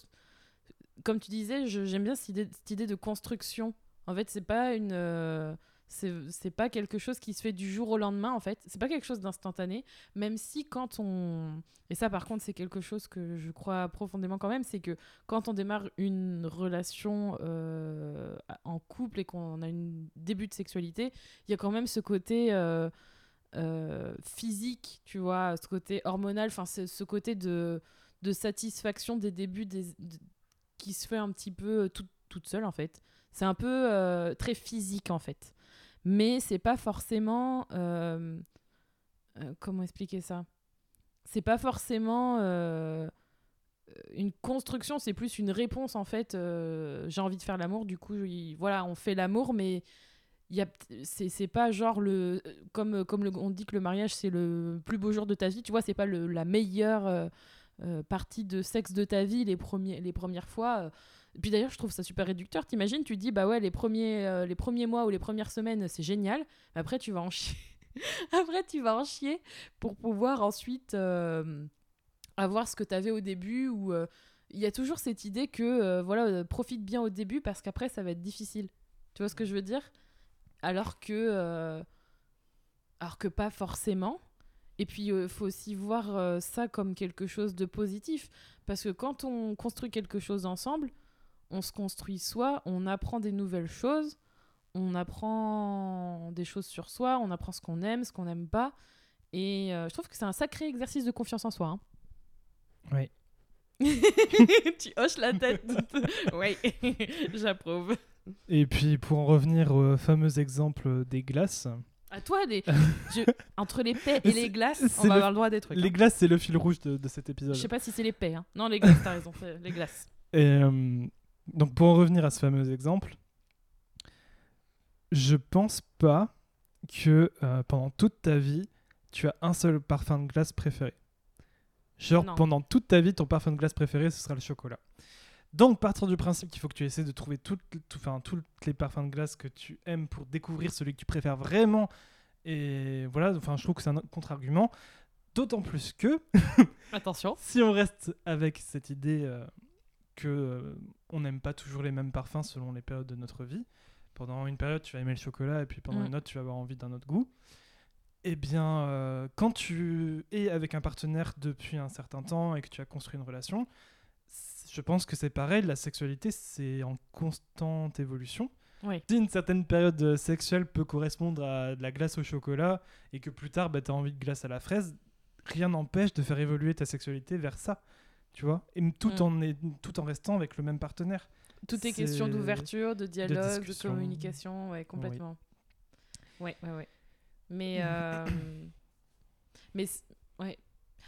comme 1.05 1.21
tu 1.21 1.31
disais, 1.31 1.67
j'aime 1.67 2.05
bien 2.05 2.15
cette 2.15 2.29
idée, 2.29 2.49
cette 2.53 2.71
idée 2.71 2.87
de 2.87 2.95
construction. 2.95 3.75
En 4.07 4.15
fait, 4.15 4.29
c'est 4.31 4.43
pas 4.43 4.75
une... 4.75 4.93
euh, 4.93 5.55
c'est 5.95 6.51
pas 6.51 6.69
quelque 6.69 6.99
chose 6.99 7.19
qui 7.19 7.33
se 7.35 7.43
fait 7.43 7.53
du 7.53 7.71
jour 7.73 7.89
au 7.91 7.99
lendemain, 7.99 8.33
en 8.33 8.41
fait. 8.41 8.59
C'est 8.67 8.81
pas 8.81 8.89
quelque 8.89 9.05
chose 9.07 9.21
d'instantané, 9.21 9.85
même 10.15 10.37
si 10.37 10.65
quand 10.69 10.99
on... 10.99 11.63
Et 11.91 11.95
ça, 11.95 12.09
par 12.09 12.25
contre, 12.25 12.43
c'est 12.43 12.55
quelque 12.55 12.81
chose 12.81 13.07
que 13.07 13.37
je 13.37 13.51
crois 13.51 13.89
profondément 13.91 14.39
quand 14.39 14.49
même, 14.49 14.65
c'est 14.65 14.81
que 14.81 14.97
quand 15.27 15.49
on 15.49 15.53
démarre 15.53 15.91
une 15.99 16.47
relation 16.47 17.37
euh, 17.41 18.35
en 18.65 18.79
couple 18.79 19.21
et 19.21 19.25
qu'on 19.27 19.61
a 19.61 19.67
un 19.69 19.93
début 20.17 20.49
de 20.49 20.55
sexualité, 20.55 21.13
il 21.47 21.51
y 21.51 21.55
a 21.55 21.59
quand 21.59 21.71
même 21.71 21.87
ce 21.87 22.01
côté 22.01 22.55
euh, 22.55 22.89
euh, 23.55 24.15
physique, 24.23 25.03
tu 25.05 25.19
vois, 25.19 25.57
ce 25.61 25.69
côté 25.69 26.01
hormonal, 26.05 26.49
enfin 26.49 26.65
ce, 26.67 27.05
côté 27.05 27.35
de, 27.35 27.83
de 28.23 28.33
satisfaction 28.33 29.19
des 29.19 29.31
débuts 29.31 29.69
qui 30.79 30.93
se 30.95 31.07
fait 31.07 31.19
un 31.19 31.31
petit 31.33 31.51
peu 31.53 31.91
tout- 31.91 32.09
toute 32.31 32.49
seule 32.49 32.65
en 32.65 32.73
fait. 32.73 33.03
C'est 33.31 33.45
un 33.45 33.55
peu 33.55 34.35
très 34.39 34.55
physique 34.55 35.11
en 35.11 35.19
fait. 35.19 35.54
Mais 36.05 36.41
c'est 36.41 36.59
pas 36.59 36.77
forcément... 36.77 37.67
euh, 37.73 38.39
euh, 39.41 39.55
comment 39.61 39.83
expliquer 39.83 40.21
ça? 40.21 40.45
C'est 41.25 41.43
pas 41.43 41.59
forcément... 41.59 42.39
euh, 42.41 43.09
une 44.13 44.33
construction, 44.33 44.99
c'est 44.99 45.13
plus 45.13 45.39
une 45.39 45.51
réponse 45.51 45.95
en 45.97 46.05
fait. 46.05 46.37
J'ai 47.09 47.21
envie 47.21 47.37
de 47.37 47.43
faire 47.43 47.59
l'amour, 47.59 47.85
du 47.85 47.99
coup, 47.99 48.15
il- 48.25 48.57
voilà, 48.57 48.85
on 48.85 48.95
fait 48.95 49.15
l'amour, 49.15 49.55
mais 49.55 49.83
c'est 51.05 51.49
pas 51.49 51.73
genre 51.73 52.01
le 52.01 52.41
comme 52.73 53.05
comme 53.05 53.27
on 53.37 53.51
dit 53.51 53.67
que 53.67 53.75
le 53.75 53.81
mariage 53.81 54.15
c'est 54.15 54.31
le 54.31 54.81
plus 54.85 54.99
beau 54.99 55.11
jour 55.13 55.27
de 55.27 55.35
ta 55.35 55.49
vie 55.49 55.63
tu 55.63 55.73
vois 55.73 55.83
c'est 55.83 55.95
pas 55.95 56.07
le, 56.07 56.27
la 56.29 56.45
meilleure 56.45 57.31
partie 58.09 58.45
de 58.45 58.63
sexe 58.63 58.93
de 58.93 59.05
ta 59.05 59.25
vie 59.25 59.45
les 59.45 59.57
premiers 59.57 60.01
les 60.01 60.13
premières 60.13 60.49
fois 60.49 60.91
puis 61.41 61.51
d'ailleurs 61.51 61.70
je 61.70 61.78
trouve 61.78 61.91
ça 61.91 62.03
super 62.03 62.26
réducteur. 62.26 62.66
T'imagines 62.66 63.05
tu 63.05 63.16
dis 63.16 63.32
bah 63.32 63.47
ouais 63.47 63.61
les 63.61 63.70
premiers 63.70 64.26
euh, 64.26 64.47
les 64.47 64.55
premiers 64.55 64.87
mois 64.87 65.05
ou 65.05 65.11
les 65.11 65.18
premières 65.18 65.51
semaines 65.51 65.89
c'est 65.89 66.03
génial. 66.03 66.45
Après 66.74 66.99
tu 66.99 67.12
vas 67.12 67.20
en 67.20 67.30
chier. 67.30 67.57
Après 68.32 68.64
tu 68.64 68.80
vas 68.80 68.97
en 68.97 69.05
chier 69.05 69.41
pour 69.80 69.97
pouvoir 69.97 70.43
ensuite 70.43 70.95
euh, 70.95 71.66
avoir 72.37 72.68
ce 72.68 72.76
que 72.76 72.85
tu 72.85 72.95
avais 72.95 73.11
au 73.11 73.20
début 73.20 73.68
ou 73.68 73.93
euh, 73.93 74.07
il 74.51 74.61
y 74.61 74.66
a 74.66 74.72
toujours 74.72 74.99
cette 74.99 75.24
idée 75.24 75.49
que 75.49 76.01
voilà 76.03 76.45
profite 76.45 76.85
bien 76.85 77.01
au 77.01 77.09
début 77.09 77.41
parce 77.41 77.61
qu'après 77.62 77.89
ça 77.89 78.03
va 78.03 78.12
être 78.12 78.20
difficile. 78.20 78.68
Tu 79.14 79.22
vois 79.22 79.28
ce 79.28 79.35
que 79.35 79.45
je 79.45 79.55
veux 79.55 79.62
dire? 79.62 79.82
Alors 80.62 81.01
que 81.01 81.82
alors 83.01 83.18
que 83.18 83.26
pas 83.28 83.51
forcément. 83.51 84.20
Et 84.78 84.87
puis 84.87 85.07
il 85.07 85.28
faut 85.28 85.47
aussi 85.47 85.74
voir 85.74 86.41
ça 86.41 86.68
comme 86.68 86.95
quelque 86.95 87.26
chose 87.26 87.57
de 87.57 87.64
positif. 87.64 88.28
Parce 88.66 88.85
que 88.85 88.91
quand 88.91 89.24
on 89.24 89.57
construit 89.57 89.91
quelque 89.91 90.20
chose 90.20 90.47
ensemble 90.47 90.93
on 91.55 91.63
se 91.63 91.73
construit 91.73 92.19
soi 92.19 92.63
on 92.67 92.87
apprend 92.87 93.21
des 93.21 93.33
nouvelles 93.33 93.69
choses 93.71 94.19
on 94.75 94.95
apprend 94.95 96.31
des 96.33 96.45
choses 96.45 96.67
sur 96.67 96.91
soi 96.91 97.19
on 97.23 97.31
apprend 97.31 97.53
ce 97.53 97.61
qu'on 97.61 97.81
aime 97.83 98.05
ce 98.05 98.13
qu'on 98.13 98.25
n'aime 98.25 98.49
pas 98.49 98.73
et 99.33 99.75
euh, 99.75 99.89
je 99.89 99.95
trouve 99.95 100.09
que 100.09 100.17
c'est 100.17 100.25
un 100.25 100.33
sacré 100.33 100.67
exercice 100.67 101.05
de 101.05 101.11
confiance 101.11 101.45
en 101.45 101.51
soi 101.51 101.69
hein. 101.69 101.81
Oui. 102.93 103.11
tu 104.79 104.93
hoches 104.97 105.17
la 105.19 105.33
tête 105.33 105.65
oui 106.33 106.57
j'approuve 107.35 107.97
Et 108.49 108.67
puis 108.67 108.99
pour 108.99 109.19
en 109.19 109.25
revenir 109.27 109.75
au 109.75 109.97
fameux 109.97 110.39
exemple 110.39 111.05
des 111.07 111.23
glaces, 111.23 111.67
À 112.11 112.21
toi, 112.21 112.45
les... 112.47 112.63
je- 113.15 113.31
entre 113.57 113.83
les 113.83 113.95
paix 113.95 114.21
et 114.25 114.33
les 114.33 114.49
glaces, 114.51 114.83
on 114.99 115.03
va 115.03 115.09
le- 115.09 115.13
avoir 115.15 115.31
le 115.31 115.35
droit 115.35 115.51
des 115.51 115.61
trucs. 115.61 115.77
les 115.79 115.89
hein. 115.89 115.91
glaces 115.91 116.15
c'est 116.15 116.29
le 116.29 116.39
fil 116.39 116.57
rouge 116.57 116.81
de, 116.81 116.97
de 116.97 117.09
cet 117.09 117.29
épisode. 117.31 117.55
Je 117.55 117.61
sais 117.61 117.69
pas 117.69 117.81
si 117.81 117.91
c'est 117.91 118.03
les 118.05 118.13
paix. 118.13 118.35
Hein. 118.35 118.45
Non, 118.55 118.69
les 118.69 118.79
glaces, 118.81 119.03
t'as 119.03 119.11
raison, 119.13 119.33
les 119.63 119.71
glaces. 119.71 120.07
Et 120.33 120.45
euh, 120.47 121.07
donc 121.47 121.75
pour 121.75 121.89
en 121.89 121.95
revenir 121.95 122.25
à 122.25 122.31
ce 122.31 122.41
fameux 122.41 122.73
exemple, 122.73 123.17
je 125.13 125.37
pense 125.37 125.81
pas 125.99 126.35
que 126.89 127.33
euh, 127.43 127.63
pendant 127.65 127.91
toute 127.91 128.21
ta 128.23 128.37
vie, 128.37 128.69
tu 129.11 129.29
as 129.29 129.37
un 129.43 129.53
seul 129.53 129.81
parfum 129.81 130.19
de 130.21 130.27
glace 130.27 130.53
préféré. 130.53 130.95
Genre 131.99 132.25
Non. 132.25 132.35
pendant 132.35 132.61
toute 132.61 132.89
ta 132.89 133.01
vie, 133.01 133.15
ton 133.15 133.27
parfum 133.27 133.53
de 133.53 133.57
glace 133.57 133.73
préféré, 133.75 134.11
ce 134.11 134.21
sera 134.21 134.35
le 134.35 134.41
chocolat. 134.41 134.79
Donc 135.53 135.79
partir 135.79 136.09
du 136.09 136.17
principe 136.17 136.51
qu'il 136.51 136.61
faut 136.61 136.67
que 136.67 136.75
tu 136.75 136.85
essaies 136.85 137.05
de 137.05 137.13
trouver 137.13 137.39
toutes, 137.39 137.61
tout, 137.89 137.99
enfin, 137.99 138.21
tous 138.21 138.43
les 138.67 138.75
parfums 138.75 139.05
de 139.05 139.11
glace 139.11 139.37
que 139.37 139.47
tu 139.47 139.79
aimes 139.87 140.09
pour 140.09 140.27
découvrir 140.27 140.73
celui 140.73 140.93
que 140.95 140.99
tu 140.99 141.07
préfères 141.07 141.37
vraiment. 141.37 141.89
Et 142.45 143.07
voilà, 143.07 143.33
enfin, 143.37 143.57
je 143.57 143.63
trouve 143.63 143.77
que 143.77 143.83
c'est 143.83 143.91
un 143.91 144.03
contre-argument. 144.11 144.73
D'autant 145.37 145.63
plus 145.63 145.93
que 145.93 146.21
Attention. 146.93 147.37
si 147.41 147.63
on 147.63 147.71
reste 147.73 148.15
avec 148.27 148.59
cette 148.59 148.91
idée 148.91 149.23
euh, 149.25 149.47
que 150.15 150.29
euh, 150.29 150.75
on 151.11 151.21
n'aime 151.21 151.41
pas 151.41 151.55
toujours 151.55 151.83
les 151.83 151.93
mêmes 151.93 152.12
parfums 152.12 152.43
selon 152.43 152.73
les 152.73 152.83
périodes 152.83 153.07
de 153.07 153.17
notre 153.17 153.45
vie, 153.45 153.65
pendant 154.15 154.47
une 154.47 154.57
période 154.57 154.83
tu 154.83 154.97
vas 154.97 155.03
aimer 155.03 155.12
le 155.12 155.19
chocolat 155.19 155.62
et 155.62 155.67
puis 155.67 155.81
pendant 155.81 156.05
une 156.05 156.15
autre 156.15 156.27
tu 156.27 156.35
vas 156.35 156.43
avoir 156.43 156.57
envie 156.57 156.77
d'un 156.77 156.93
autre 156.93 157.07
goût, 157.07 157.29
eh 158.25 158.37
bien 158.37 158.81
euh, 158.89 159.29
quand 159.35 159.53
tu 159.53 160.25
es 160.33 160.49
avec 160.49 160.75
un 160.75 160.81
partenaire 160.81 161.35
depuis 161.37 161.77
un 161.77 161.89
certain 161.89 162.23
temps 162.23 162.57
et 162.57 162.62
que 162.62 162.69
tu 162.69 162.81
as 162.81 162.87
construit 162.87 163.19
une 163.19 163.27
relation, 163.27 163.67
je 164.71 164.81
pense 164.81 165.07
que 165.07 165.17
c'est 165.17 165.31
pareil, 165.31 165.62
la 165.62 165.77
sexualité 165.77 166.31
c'est 166.31 166.83
en 166.83 166.99
constante 167.12 168.01
évolution. 168.01 168.51
Oui. 168.83 169.03
Si 169.09 169.17
une 169.17 169.29
certaine 169.29 169.65
période 169.65 170.01
euh, 170.03 170.17
sexuelle 170.17 170.67
peut 170.67 170.85
correspondre 170.85 171.43
à 171.43 171.75
de 171.75 171.83
la 171.83 171.91
glace 171.91 172.19
au 172.19 172.23
chocolat 172.23 172.83
et 173.12 173.21
que 173.21 173.31
plus 173.31 173.51
tard 173.51 173.71
tu 173.73 173.91
as 173.91 173.95
envie 173.95 174.12
de 174.12 174.19
glace 174.19 174.45
à 174.45 174.49
la 174.49 174.61
fraise, 174.61 174.95
rien 175.47 175.69
n'empêche 175.69 176.12
de 176.12 176.23
faire 176.23 176.39
évoluer 176.39 176.75
ta 176.75 176.87
sexualité 176.87 177.37
vers 177.37 177.59
ça, 177.59 177.83
tu 178.35 178.45
vois, 178.45 178.66
et 178.76 178.93
tout, 178.99 179.11
Mm. 179.11 179.22
en 179.22 179.43
est, 179.43 179.57
tout 179.80 179.99
en 180.01 180.05
restant 180.05 180.35
avec 180.37 180.57
le 180.59 180.62
même 180.64 180.78
partenaire. 180.78 181.28
Tout 181.66 181.87
est 181.87 181.93
question 181.93 182.28
d'ouverture, 182.28 182.95
de 182.95 183.07
dialogue, 183.07 183.64
de, 183.64 183.82
communication, 183.82 184.70
ouais, 184.70 184.85
complètement. 184.85 185.39
Ouais, 186.41 186.57
ouais, 186.62 186.70
ouais. 186.72 186.89
Mais. 187.49 187.78
euh, 187.82 188.26
mais. 189.72 189.87
Ouais. 190.39 190.59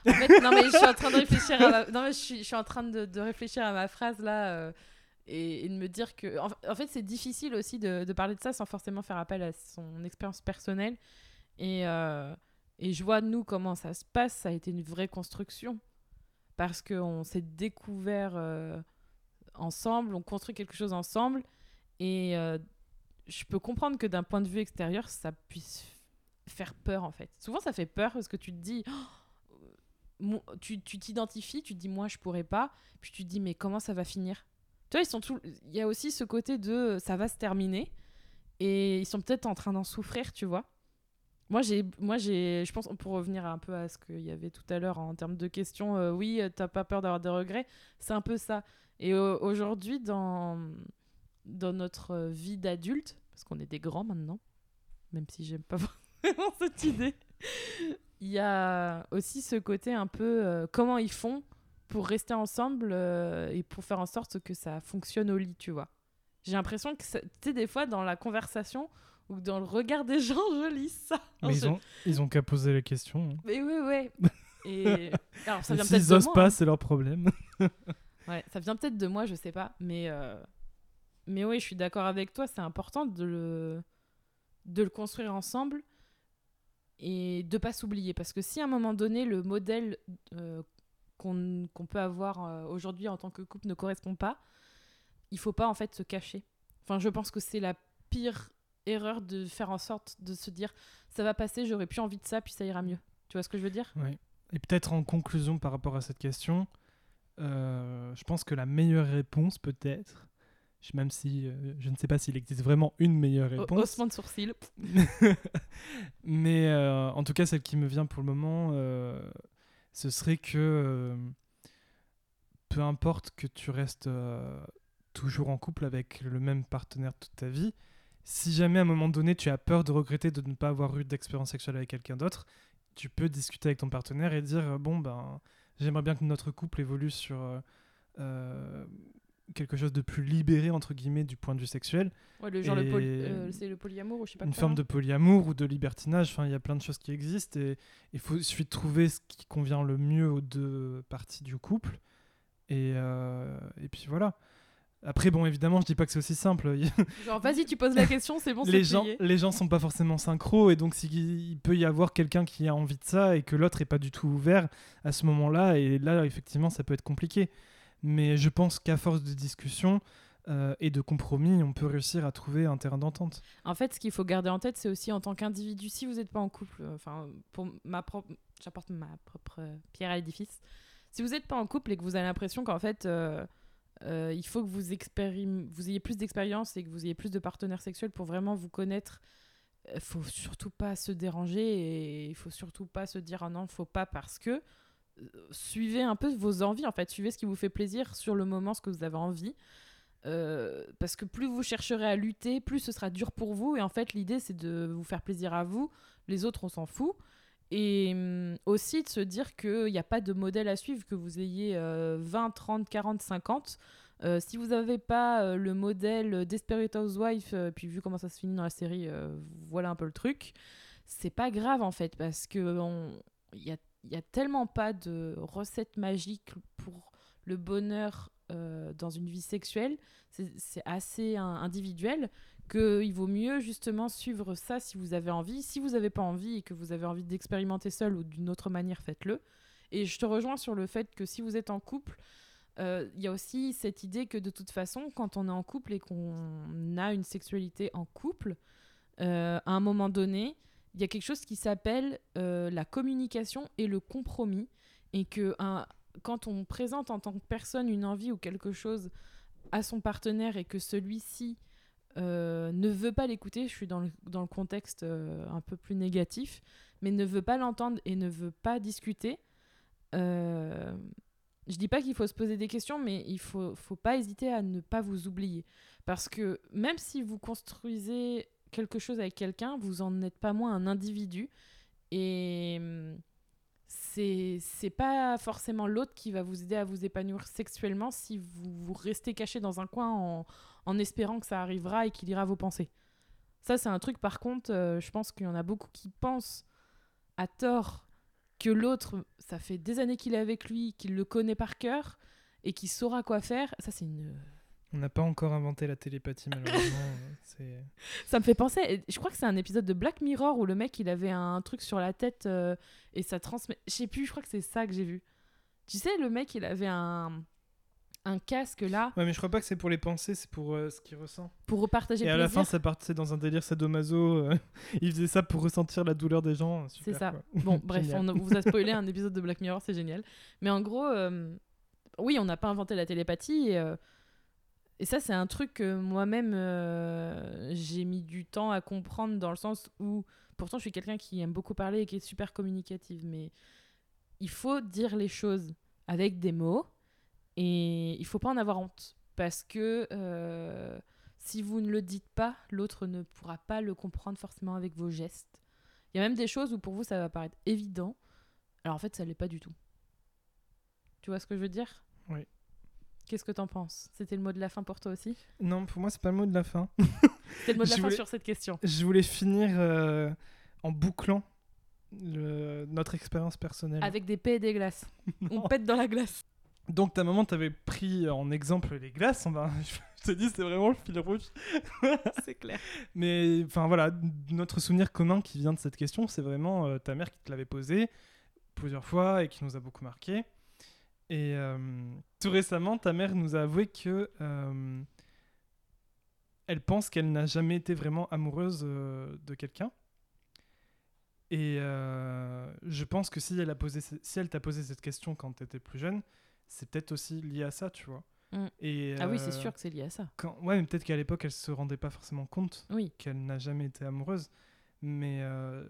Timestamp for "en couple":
125.48-125.86, 176.40-176.84, 181.56-181.90, 241.70-242.18, 245.52-245.92, 247.94-248.56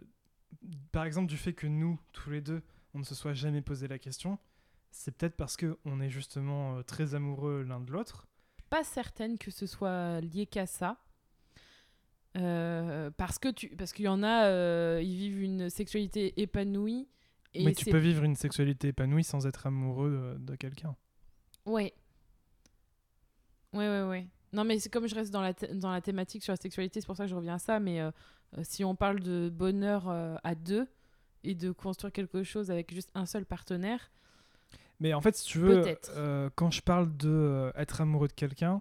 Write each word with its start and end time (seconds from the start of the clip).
par 0.93 1.05
exemple, 1.05 1.29
du 1.29 1.37
fait 1.37 1.53
que 1.53 1.66
nous, 1.66 1.99
tous 2.12 2.31
les 2.31 2.41
deux, 2.41 2.62
on 2.95 2.99
ne 2.99 3.05
se 3.05 3.14
soit 3.14 3.35
jamais 3.35 3.62
posé 3.62 3.89
la 3.89 3.99
question, 3.99 4.39
c'est 4.91 5.14
peut-être 5.16 5.37
parce 5.37 5.57
que 5.57 5.79
on 5.85 6.01
est 6.01 6.11
justement 6.11 6.79
euh, 6.79 6.83
très 6.83 7.14
amoureux 7.14 7.62
l'un 7.62 7.81
de 7.81 7.93
l'autre. 7.93 8.27
Pas 8.70 8.83
certaine 8.83 9.39
que 9.39 9.51
ce 9.51 9.66
soit 9.66 10.20
lié 10.20 10.47
qu'à 10.47 10.66
ça. 10.66 10.99
Euh, 12.37 13.11
parce 13.16 13.39
que 13.39 13.49
tu 13.49 13.68
parce 13.77 13.93
qu'il 13.95 14.05
y 14.05 14.09
en 14.09 14.22
a 14.22 14.45
euh, 14.47 15.01
ils 15.03 15.16
vivent 15.16 15.41
une 15.41 15.70
sexualité 15.70 16.39
épanouie 16.39 17.09
et 17.55 17.65
mais 17.65 17.73
tu 17.73 17.87
peux 17.91 17.99
vivre 17.99 18.25
une 18.25 18.37
sexualité 18.37 18.89
épanouie 18.89 19.25
sans 19.25 19.47
être 19.47 19.67
amoureux 19.67 20.37
de, 20.39 20.45
de 20.53 20.57
quelqu'un. 20.57 20.95
Ouais. 21.65 21.93
Ouais, 23.73 23.89
ouais, 23.89 24.03
ouais. 24.09 24.27
Non, 24.53 24.65
mais 24.65 24.79
c'est 24.79 24.89
comme 24.91 25.07
je 25.07 25.15
reste 25.15 25.33
dans 25.33 25.43
la, 25.43 25.53
dans 25.53 25.91
la 25.91 26.01
thématique 26.01 26.43
sur 26.43 26.53
la 26.53 26.57
sexualité, 26.57 27.01
c'est 27.01 27.07
pour 27.07 27.17
ça 27.17 27.25
que 27.25 27.31
je 27.31 27.35
reviens 27.35 27.55
à 27.55 27.59
ça. 27.59 27.81
Mais 27.81 28.01
euh, 28.01 28.11
euh, 28.57 28.61
si 28.63 28.85
on 28.85 28.95
parle 28.95 29.21
de 29.21 29.51
bonheur 29.53 30.09
euh, 30.09 30.37
à 30.45 30.55
deux 30.55 30.87
et 31.45 31.55
de 31.55 31.73
construire 31.73 32.13
quelque 32.13 32.43
chose 32.43 32.71
avec 32.71 32.93
juste 32.95 33.11
un 33.15 33.27
seul 33.27 33.45
partenaire, 33.45 34.11
Mais 35.01 35.13
en 35.15 35.21
fait, 35.21 35.37
si 35.37 35.45
tu 35.47 35.59
veux, 35.59 35.85
euh, 36.17 36.49
quand 36.55 36.71
je 36.71 36.81
parle 36.81 37.15
de 37.17 37.71
être 37.77 38.01
amoureux 38.01 38.29
de 38.29 38.33
quelqu'un, 38.33 38.81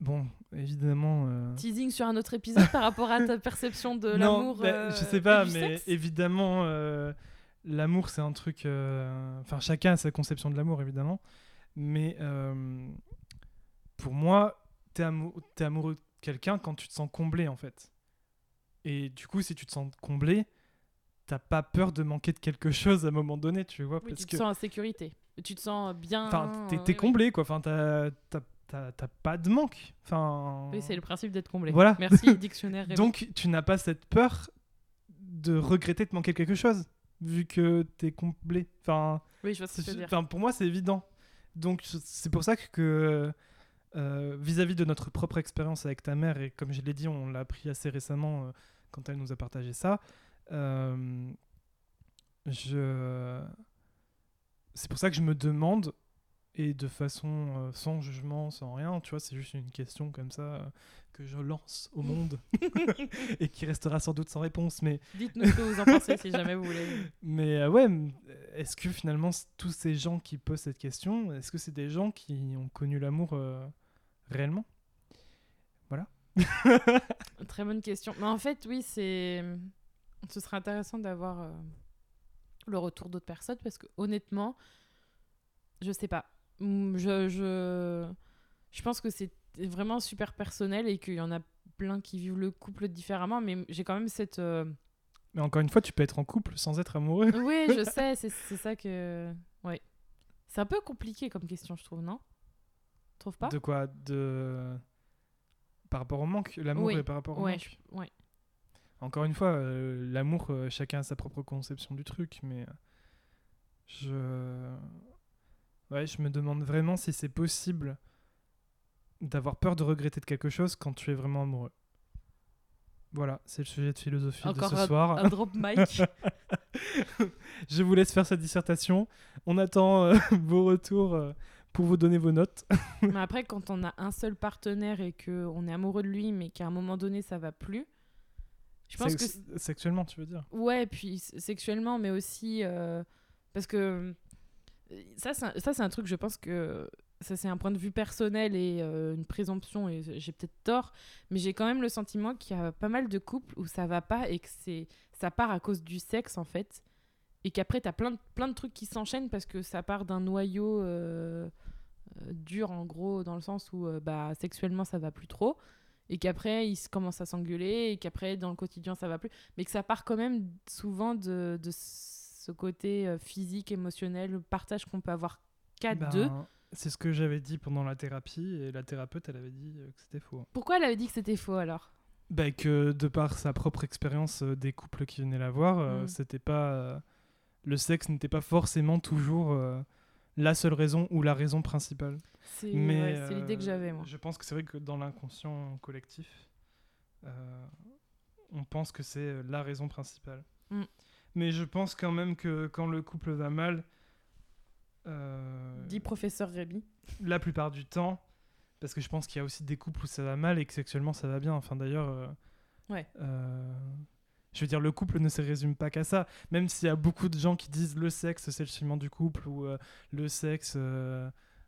bon, 0.00 0.26
évidemment. 0.54 1.54
teasing 1.56 1.90
sur 1.90 2.06
un 2.06 2.16
autre 2.16 2.34
épisode 2.34 2.70
par 2.70 2.82
rapport 2.82 3.10
à 3.10 3.24
ta 3.24 3.38
perception 3.38 3.96
de 3.96 4.08
l'amour. 4.16 4.58
bah, 4.58 4.90
je 4.90 4.96
sais 4.96 5.20
pas, 5.20 5.44
mais 5.46 5.80
évidemment, 5.86 6.64
l'amour, 7.64 8.08
c'est 8.08 8.20
un 8.20 8.32
truc. 8.32 8.66
euh, 8.66 9.40
Enfin, 9.40 9.60
chacun 9.60 9.92
a 9.92 9.96
sa 9.96 10.10
conception 10.10 10.50
de 10.50 10.56
l'amour, 10.56 10.80
évidemment. 10.82 11.20
Mais 11.76 12.16
euh, 12.20 12.88
pour 13.96 14.12
moi, 14.14 14.64
t'es 14.94 15.02
amou- 15.02 15.34
t'es 15.54 15.64
amoureux 15.64 15.94
de 15.94 16.00
quelqu'un 16.20 16.58
quand 16.58 16.74
tu 16.74 16.88
te 16.88 16.92
sens 16.92 17.08
comblé, 17.12 17.48
en 17.48 17.56
fait. 17.56 17.90
Et 18.84 19.08
du 19.10 19.26
coup, 19.26 19.42
si 19.42 19.54
tu 19.54 19.64
te 19.66 19.72
sens 19.72 19.90
comblé, 20.02 20.46
t'as 21.26 21.38
pas 21.38 21.62
peur 21.62 21.90
de 21.92 22.02
manquer 22.02 22.32
de 22.32 22.38
quelque 22.38 22.70
chose 22.70 23.04
à 23.06 23.08
un 23.08 23.12
moment 23.12 23.36
donné, 23.36 23.64
tu 23.64 23.82
vois. 23.82 24.00
Oui, 24.04 24.10
parce 24.10 24.20
tu 24.20 24.26
te 24.26 24.30
que, 24.32 24.36
sens 24.36 24.56
en 24.56 24.60
sécurité. 24.60 25.12
Tu 25.42 25.54
te 25.54 25.60
sens 25.60 25.94
bien. 25.96 26.26
enfin, 26.26 26.66
t'es 26.84 26.94
comblé, 26.94 27.32
quoi. 27.32 27.42
Enfin, 27.42 27.60
t'as 27.60 28.10
t'as- 28.30 28.42
pas 29.22 29.36
de 29.38 29.48
manque. 29.48 29.94
Enfin. 30.04 30.68
Oui, 30.72 30.80
c'est 30.82 30.94
le 30.94 31.00
principe 31.00 31.30
d'être 31.32 31.48
comblé. 31.50 31.70
Voilà. 31.72 31.96
Merci, 31.98 32.34
dictionnaire. 32.38 32.86
Donc, 32.88 33.28
tu 33.34 33.48
n'as 33.48 33.62
pas 33.62 33.78
cette 33.78 34.04
peur 34.06 34.50
de 35.18 35.56
regretter 35.56 36.04
de 36.04 36.10
manquer 36.14 36.34
quelque 36.34 36.54
chose, 36.54 36.84
vu 37.20 37.46
que 37.46 37.82
t'es 37.96 38.12
comblé. 38.12 38.68
Enfin, 38.80 39.20
oui, 39.42 39.54
je 39.54 39.58
vois 39.58 39.66
ce 39.68 39.82
que 39.82 39.90
dire. 39.90 40.04
enfin, 40.04 40.24
pour 40.24 40.40
moi, 40.40 40.52
c'est 40.52 40.66
évident. 40.66 41.04
Donc, 41.56 41.82
c'est 41.84 42.30
pour 42.30 42.42
ça 42.42 42.56
que, 42.56 43.32
euh, 43.96 44.36
vis-à-vis 44.40 44.74
de 44.74 44.84
notre 44.84 45.10
propre 45.10 45.38
expérience 45.38 45.86
avec 45.86 46.02
ta 46.02 46.14
mère, 46.14 46.40
et 46.40 46.50
comme 46.50 46.72
je 46.72 46.82
l'ai 46.82 46.94
dit, 46.94 47.06
on 47.06 47.28
l'a 47.28 47.40
appris 47.40 47.68
assez 47.68 47.90
récemment 47.90 48.46
euh, 48.46 48.52
quand 48.90 49.08
elle 49.08 49.16
nous 49.16 49.32
a 49.32 49.36
partagé 49.36 49.72
ça, 49.72 50.00
euh, 50.52 51.32
je... 52.46 53.40
c'est 54.74 54.88
pour 54.88 54.98
ça 54.98 55.10
que 55.10 55.16
je 55.16 55.22
me 55.22 55.34
demande, 55.34 55.92
et 56.54 56.74
de 56.74 56.88
façon 56.88 57.28
euh, 57.28 57.72
sans 57.72 58.00
jugement, 58.00 58.50
sans 58.50 58.74
rien, 58.74 59.00
tu 59.00 59.10
vois, 59.10 59.20
c'est 59.20 59.36
juste 59.36 59.54
une 59.54 59.70
question 59.70 60.10
comme 60.10 60.30
ça 60.30 60.42
euh, 60.42 60.60
que 61.12 61.24
je 61.24 61.38
lance 61.38 61.90
au 61.92 62.02
monde 62.02 62.38
et 63.40 63.48
qui 63.48 63.66
restera 63.66 64.00
sans 64.00 64.12
doute 64.12 64.28
sans 64.28 64.40
réponse. 64.40 64.82
Mais, 64.82 65.00
Dites-nous 65.14 65.46
ce 65.46 65.52
que 65.52 65.62
vous 65.62 65.80
en 65.80 65.84
pensez 65.84 66.16
si 66.16 66.30
jamais 66.30 66.54
vous 66.54 66.64
voulez. 66.64 66.86
mais 67.22 67.56
euh, 67.56 67.70
ouais, 67.70 67.86
est-ce 68.54 68.76
que 68.76 68.90
finalement 68.90 69.30
tous 69.56 69.72
ces 69.72 69.94
gens 69.94 70.18
qui 70.18 70.38
posent 70.38 70.60
cette 70.62 70.78
question, 70.78 71.32
est-ce 71.32 71.50
que 71.50 71.58
c'est 71.58 71.74
des 71.74 71.90
gens 71.90 72.10
qui 72.10 72.54
ont 72.56 72.68
connu 72.68 72.98
l'amour 72.98 73.30
euh, 73.32 73.66
réellement? 74.30 74.64
Très 77.48 77.64
bonne 77.64 77.82
question. 77.82 78.14
Mais 78.18 78.26
en 78.26 78.38
fait, 78.38 78.66
oui, 78.68 78.82
c'est. 78.82 79.44
Ce 80.30 80.40
serait 80.40 80.56
intéressant 80.56 80.98
d'avoir 80.98 81.40
euh, 81.42 81.52
le 82.66 82.78
retour 82.78 83.08
d'autres 83.08 83.26
personnes 83.26 83.58
parce 83.62 83.76
que 83.78 83.86
honnêtement, 83.96 84.56
je 85.82 85.92
sais 85.92 86.08
pas. 86.08 86.24
Mm, 86.64 86.96
Je, 86.96 87.28
je, 87.28 88.12
je 88.72 88.82
pense 88.82 89.00
que 89.00 89.10
c'est 89.10 89.30
vraiment 89.58 90.00
super 90.00 90.32
personnel 90.32 90.88
et 90.88 90.98
qu'il 90.98 91.14
y 91.14 91.20
en 91.20 91.30
a 91.32 91.40
plein 91.76 92.00
qui 92.00 92.18
vivent 92.18 92.38
le 92.38 92.50
couple 92.50 92.88
différemment, 92.88 93.40
mais 93.40 93.64
j'ai 93.68 93.84
quand 93.84 93.94
même 93.94 94.08
cette. 94.08 94.38
euh, 94.38 94.64
Mais 95.34 95.42
encore 95.42 95.60
une 95.62 95.68
fois, 95.68 95.80
tu 95.82 95.92
peux 95.92 96.02
être 96.02 96.18
en 96.18 96.24
couple 96.24 96.56
sans 96.56 96.78
être 96.80 96.96
amoureux. 96.96 97.30
Oui, 97.44 97.66
je 97.68 97.84
sais, 97.90 98.14
c'est 98.16 98.30
ça 98.56 98.76
que. 98.76 99.32
Ouais. 99.62 99.80
C'est 100.48 100.60
un 100.60 100.66
peu 100.66 100.80
compliqué 100.80 101.28
comme 101.30 101.46
question, 101.46 101.74
je 101.76 101.84
trouve, 101.84 102.00
non? 102.00 102.20
Tu 103.12 103.18
trouves 103.18 103.38
pas? 103.38 103.48
De 103.48 103.58
quoi? 103.58 103.86
De 103.88 104.76
par 105.90 106.00
rapport 106.00 106.20
au 106.20 106.26
manque, 106.26 106.56
l'amour 106.56 106.86
Oui, 106.86 106.96
et 106.96 107.02
par 107.04 107.14
rapport 107.16 107.38
au 107.38 107.42
Ouais, 107.42 107.52
manque. 107.52 107.78
je- 107.92 107.96
ouais. 107.96 108.10
Encore 109.00 109.24
une 109.24 109.34
fois, 109.34 109.48
euh, 109.52 110.10
l'amour, 110.12 110.46
euh, 110.50 110.68
chacun 110.70 111.00
a 111.00 111.02
sa 111.02 111.14
propre 111.14 111.42
conception 111.42 111.94
du 111.94 112.02
truc, 112.04 112.40
mais 112.42 112.66
je, 113.86 114.74
ouais, 115.94 116.06
je 116.06 116.20
me 116.20 116.28
demande 116.30 116.62
vraiment 116.62 116.96
si 116.96 117.12
c'est 117.12 117.28
possible 117.28 117.96
d'avoir 119.20 119.56
peur 119.56 119.76
de 119.76 119.82
regretter 119.82 120.20
de 120.20 120.24
quelque 120.26 120.50
chose 120.50 120.76
quand 120.76 120.92
tu 120.92 121.10
es 121.10 121.14
vraiment 121.14 121.42
amoureux. 121.42 121.72
Voilà, 123.12 123.40
c'est 123.46 123.62
le 123.62 123.66
sujet 123.66 123.92
de 123.92 123.98
philosophie 123.98 124.46
Encore 124.48 124.70
de 124.70 124.76
ce 124.76 124.80
un, 124.82 124.86
soir. 124.86 125.18
un 125.18 125.28
drop 125.28 125.50
mic. 125.54 126.02
je 127.68 127.82
vous 127.84 127.94
laisse 127.94 128.12
faire 128.12 128.26
cette 128.26 128.40
dissertation. 128.40 129.06
On 129.46 129.56
attend 129.56 130.04
euh, 130.06 130.18
vos 130.32 130.64
retours 130.64 131.14
euh, 131.14 131.32
pour 131.72 131.86
vous 131.86 131.96
donner 131.96 132.18
vos 132.18 132.32
notes. 132.32 132.66
Mais 133.02 133.20
après, 133.20 133.44
quand 133.44 133.70
on 133.70 133.84
a 133.84 133.94
un 133.98 134.10
seul 134.10 134.34
partenaire 134.34 135.00
et 135.00 135.12
que 135.12 135.46
on 135.46 135.68
est 135.68 135.72
amoureux 135.72 136.02
de 136.02 136.08
lui, 136.08 136.32
mais 136.32 136.50
qu'à 136.50 136.66
un 136.66 136.70
moment 136.70 136.96
donné, 136.96 137.22
ça 137.22 137.38
va 137.38 137.52
plus, 137.52 137.86
je 138.88 138.96
pense 138.96 139.14
que. 139.14 139.24
Sexuellement, 139.58 140.04
tu 140.04 140.18
veux 140.20 140.26
dire? 140.26 140.44
Ouais, 140.50 140.86
puis 140.86 141.18
sexuellement, 141.18 141.98
mais 141.98 142.10
aussi. 142.10 142.62
euh, 142.64 143.02
parce 143.52 143.66
que. 143.68 144.12
Euh, 144.94 145.02
Ça, 145.16 145.34
c'est 145.34 145.80
un, 145.80 145.84
un 145.84 145.88
truc, 145.88 146.06
je 146.06 146.16
pense 146.16 146.36
que. 146.36 146.88
Ça, 147.20 147.36
c'est 147.36 147.48
un 147.48 147.56
point 147.56 147.70
de 147.70 147.78
vue 147.78 147.92
personnel 147.92 148.54
et 148.54 148.80
euh, 148.82 149.14
une 149.14 149.24
présomption, 149.24 149.88
et 149.88 150.02
j'ai 150.02 150.32
peut-être 150.32 150.52
tort, 150.62 150.92
mais 151.30 151.38
j'ai 151.38 151.54
quand 151.54 151.64
même 151.64 151.80
le 151.80 151.88
sentiment 151.88 152.34
qu'il 152.34 152.56
y 152.56 152.60
a 152.60 152.72
pas 152.72 152.88
mal 152.90 153.08
de 153.08 153.18
couples 153.18 153.58
où 153.58 153.66
ça 153.66 153.86
va 153.86 154.02
pas 154.02 154.28
et 154.28 154.40
que 154.40 154.48
c'est 154.60 154.88
ça 155.12 155.30
part 155.30 155.50
à 155.50 155.60
cause 155.60 155.82
du 155.82 155.98
sexe, 156.00 156.36
en 156.36 156.44
fait. 156.44 156.82
Et 157.44 157.50
qu'après, 157.50 157.80
t'as 157.80 157.92
plein 157.92 158.10
de, 158.10 158.18
plein 158.34 158.48
de 158.48 158.52
trucs 158.54 158.74
qui 158.74 158.84
s'enchaînent 158.86 159.30
parce 159.30 159.46
que 159.46 159.62
ça 159.62 159.82
part 159.82 160.04
d'un 160.04 160.20
noyau. 160.20 160.82
euh, 162.22 162.32
dur 162.32 162.70
en 162.70 162.84
gros 162.84 163.24
dans 163.24 163.34
le 163.34 163.40
sens 163.40 163.72
où 163.72 163.86
euh, 163.86 164.00
bah 164.00 164.32
sexuellement 164.38 164.84
ça 164.84 164.98
va 164.98 165.10
plus 165.10 165.26
trop 165.26 165.56
et 166.08 166.18
qu'après 166.18 166.68
ils 166.68 166.78
commencent 166.88 167.20
à 167.20 167.26
s'engueuler 167.26 167.90
et 167.92 167.96
qu'après 167.96 168.36
dans 168.36 168.50
le 168.50 168.56
quotidien 168.56 168.94
ça 168.94 169.08
va 169.08 169.18
plus 169.18 169.30
mais 169.56 169.64
que 169.64 169.70
ça 169.70 169.82
part 169.82 170.04
quand 170.04 170.16
même 170.16 170.48
souvent 170.68 171.14
de 171.14 171.58
ce 172.44 172.52
côté 172.52 173.08
euh, 173.08 173.18
physique 173.18 173.72
émotionnel 173.72 174.30
le 174.32 174.40
partage 174.40 174.84
qu'on 174.84 175.00
peut 175.00 175.10
avoir 175.12 175.40
qu'à 175.80 175.94
Ben, 175.94 176.10
deux 176.10 176.28
C'est 176.72 176.90
ce 176.90 176.98
que 176.98 177.10
j'avais 177.12 177.40
dit 177.40 177.56
pendant 177.56 177.84
la 177.84 177.96
thérapie 177.96 178.56
et 178.56 178.70
la 178.70 178.82
thérapeute, 178.82 179.28
elle 179.30 179.36
avait 179.36 179.50
dit 179.50 179.74
euh, 179.78 179.86
que 179.92 180.00
c'était 180.00 180.20
faux. 180.20 180.44
pourquoi 180.52 180.76
elle 180.76 180.84
avait 180.84 180.96
dit 180.96 181.06
que 181.06 181.12
c'était 181.14 181.36
faux 181.36 181.54
alors? 181.54 181.92
Bah, 182.30 182.50
que 182.50 182.92
de 182.92 183.08
par 183.08 183.38
sa 183.38 183.52
propre 183.52 183.84
expérience 183.84 184.42
euh, 184.42 184.56
des 184.56 184.72
couples 184.72 185.06
qui 185.06 185.22
venaient 185.22 185.38
la 185.38 185.50
voir, 185.50 185.78
euh, 185.78 186.04
Mm. 186.04 186.08
c'était 186.08 186.38
pas 186.38 186.72
euh, 186.72 187.00
le 187.64 187.76
sexe 187.78 188.08
n'était 188.10 188.28
pas 188.28 188.40
forcément 188.42 188.98
toujours 188.98 189.56
la 190.36 190.54
seule 190.54 190.74
raison 190.74 191.06
ou 191.10 191.22
la 191.22 191.32
raison 191.32 191.62
principale. 191.62 192.18
c'est 192.42 192.72
ouais, 192.72 193.34
l'idée 193.34 193.56
que 193.56 193.62
j'avais 193.62 193.92
moi 193.92 194.02
Je 194.04 194.16
pense 194.18 194.36
que 194.36 194.44
c'est 194.44 194.54
vrai 194.54 194.64
que 194.64 194.76
dans 194.76 194.98
l'inconscient 194.98 195.78
collectif, 195.78 196.50
on 198.52 198.64
pense 198.64 198.92
que 198.92 199.02
c'est 199.02 199.42
la 199.44 199.62
raison 199.62 199.88
principale. 199.88 200.44
Mm. 200.70 200.82
Mais 201.34 201.50
je 201.50 201.64
pense 201.64 201.94
quand 201.94 202.12
même 202.12 202.36
que 202.36 202.66
quand 202.68 202.86
le 202.86 203.02
couple 203.02 203.32
va 203.32 203.50
mal, 203.50 203.84
euh, 205.06 205.84
dit 205.86 206.00
professeur 206.00 206.50
Réby 206.50 206.84
la 207.20 207.38
plupart 207.38 207.70
du 207.70 207.84
temps, 207.84 208.20
parce 208.80 208.94
que 208.94 209.00
je 209.00 209.08
pense 209.08 209.26
qu'il 209.26 209.38
y 209.38 209.42
a 209.42 209.44
aussi 209.44 209.62
des 209.64 209.76
couples 209.76 210.02
où 210.04 210.06
ça 210.06 210.22
va 210.22 210.36
mal 210.36 210.58
et 210.58 210.64
que 210.66 210.72
sexuellement 210.72 211.12
ça 211.12 211.28
va 211.28 211.40
bien. 211.40 211.52
Enfin 211.52 211.76
d'ailleurs, 211.76 212.08
euh, 212.08 212.26
Ouais. 212.88 213.06
euh, 213.20 213.72
je 214.54 214.60
veux 214.60 214.66
dire, 214.66 214.80
le 214.80 214.92
couple 214.92 215.18
ne 215.18 215.28
se 215.28 215.42
résume 215.42 215.74
pas 215.74 215.90
qu'à 215.90 216.04
ça. 216.04 216.26
Même 216.50 216.68
s'il 216.68 216.86
y 216.86 216.90
a 216.90 216.96
beaucoup 216.96 217.28
de 217.28 217.38
gens 217.38 217.56
qui 217.56 217.70
disent 217.70 217.96
le 217.96 218.08
sexe 218.10 218.50
c'est 218.50 218.62
le 218.62 218.68
ciment 218.68 218.96
du 218.96 219.10
couple 219.10 219.48
ou 219.48 219.66
le 220.12 220.28
sexe, 220.28 220.76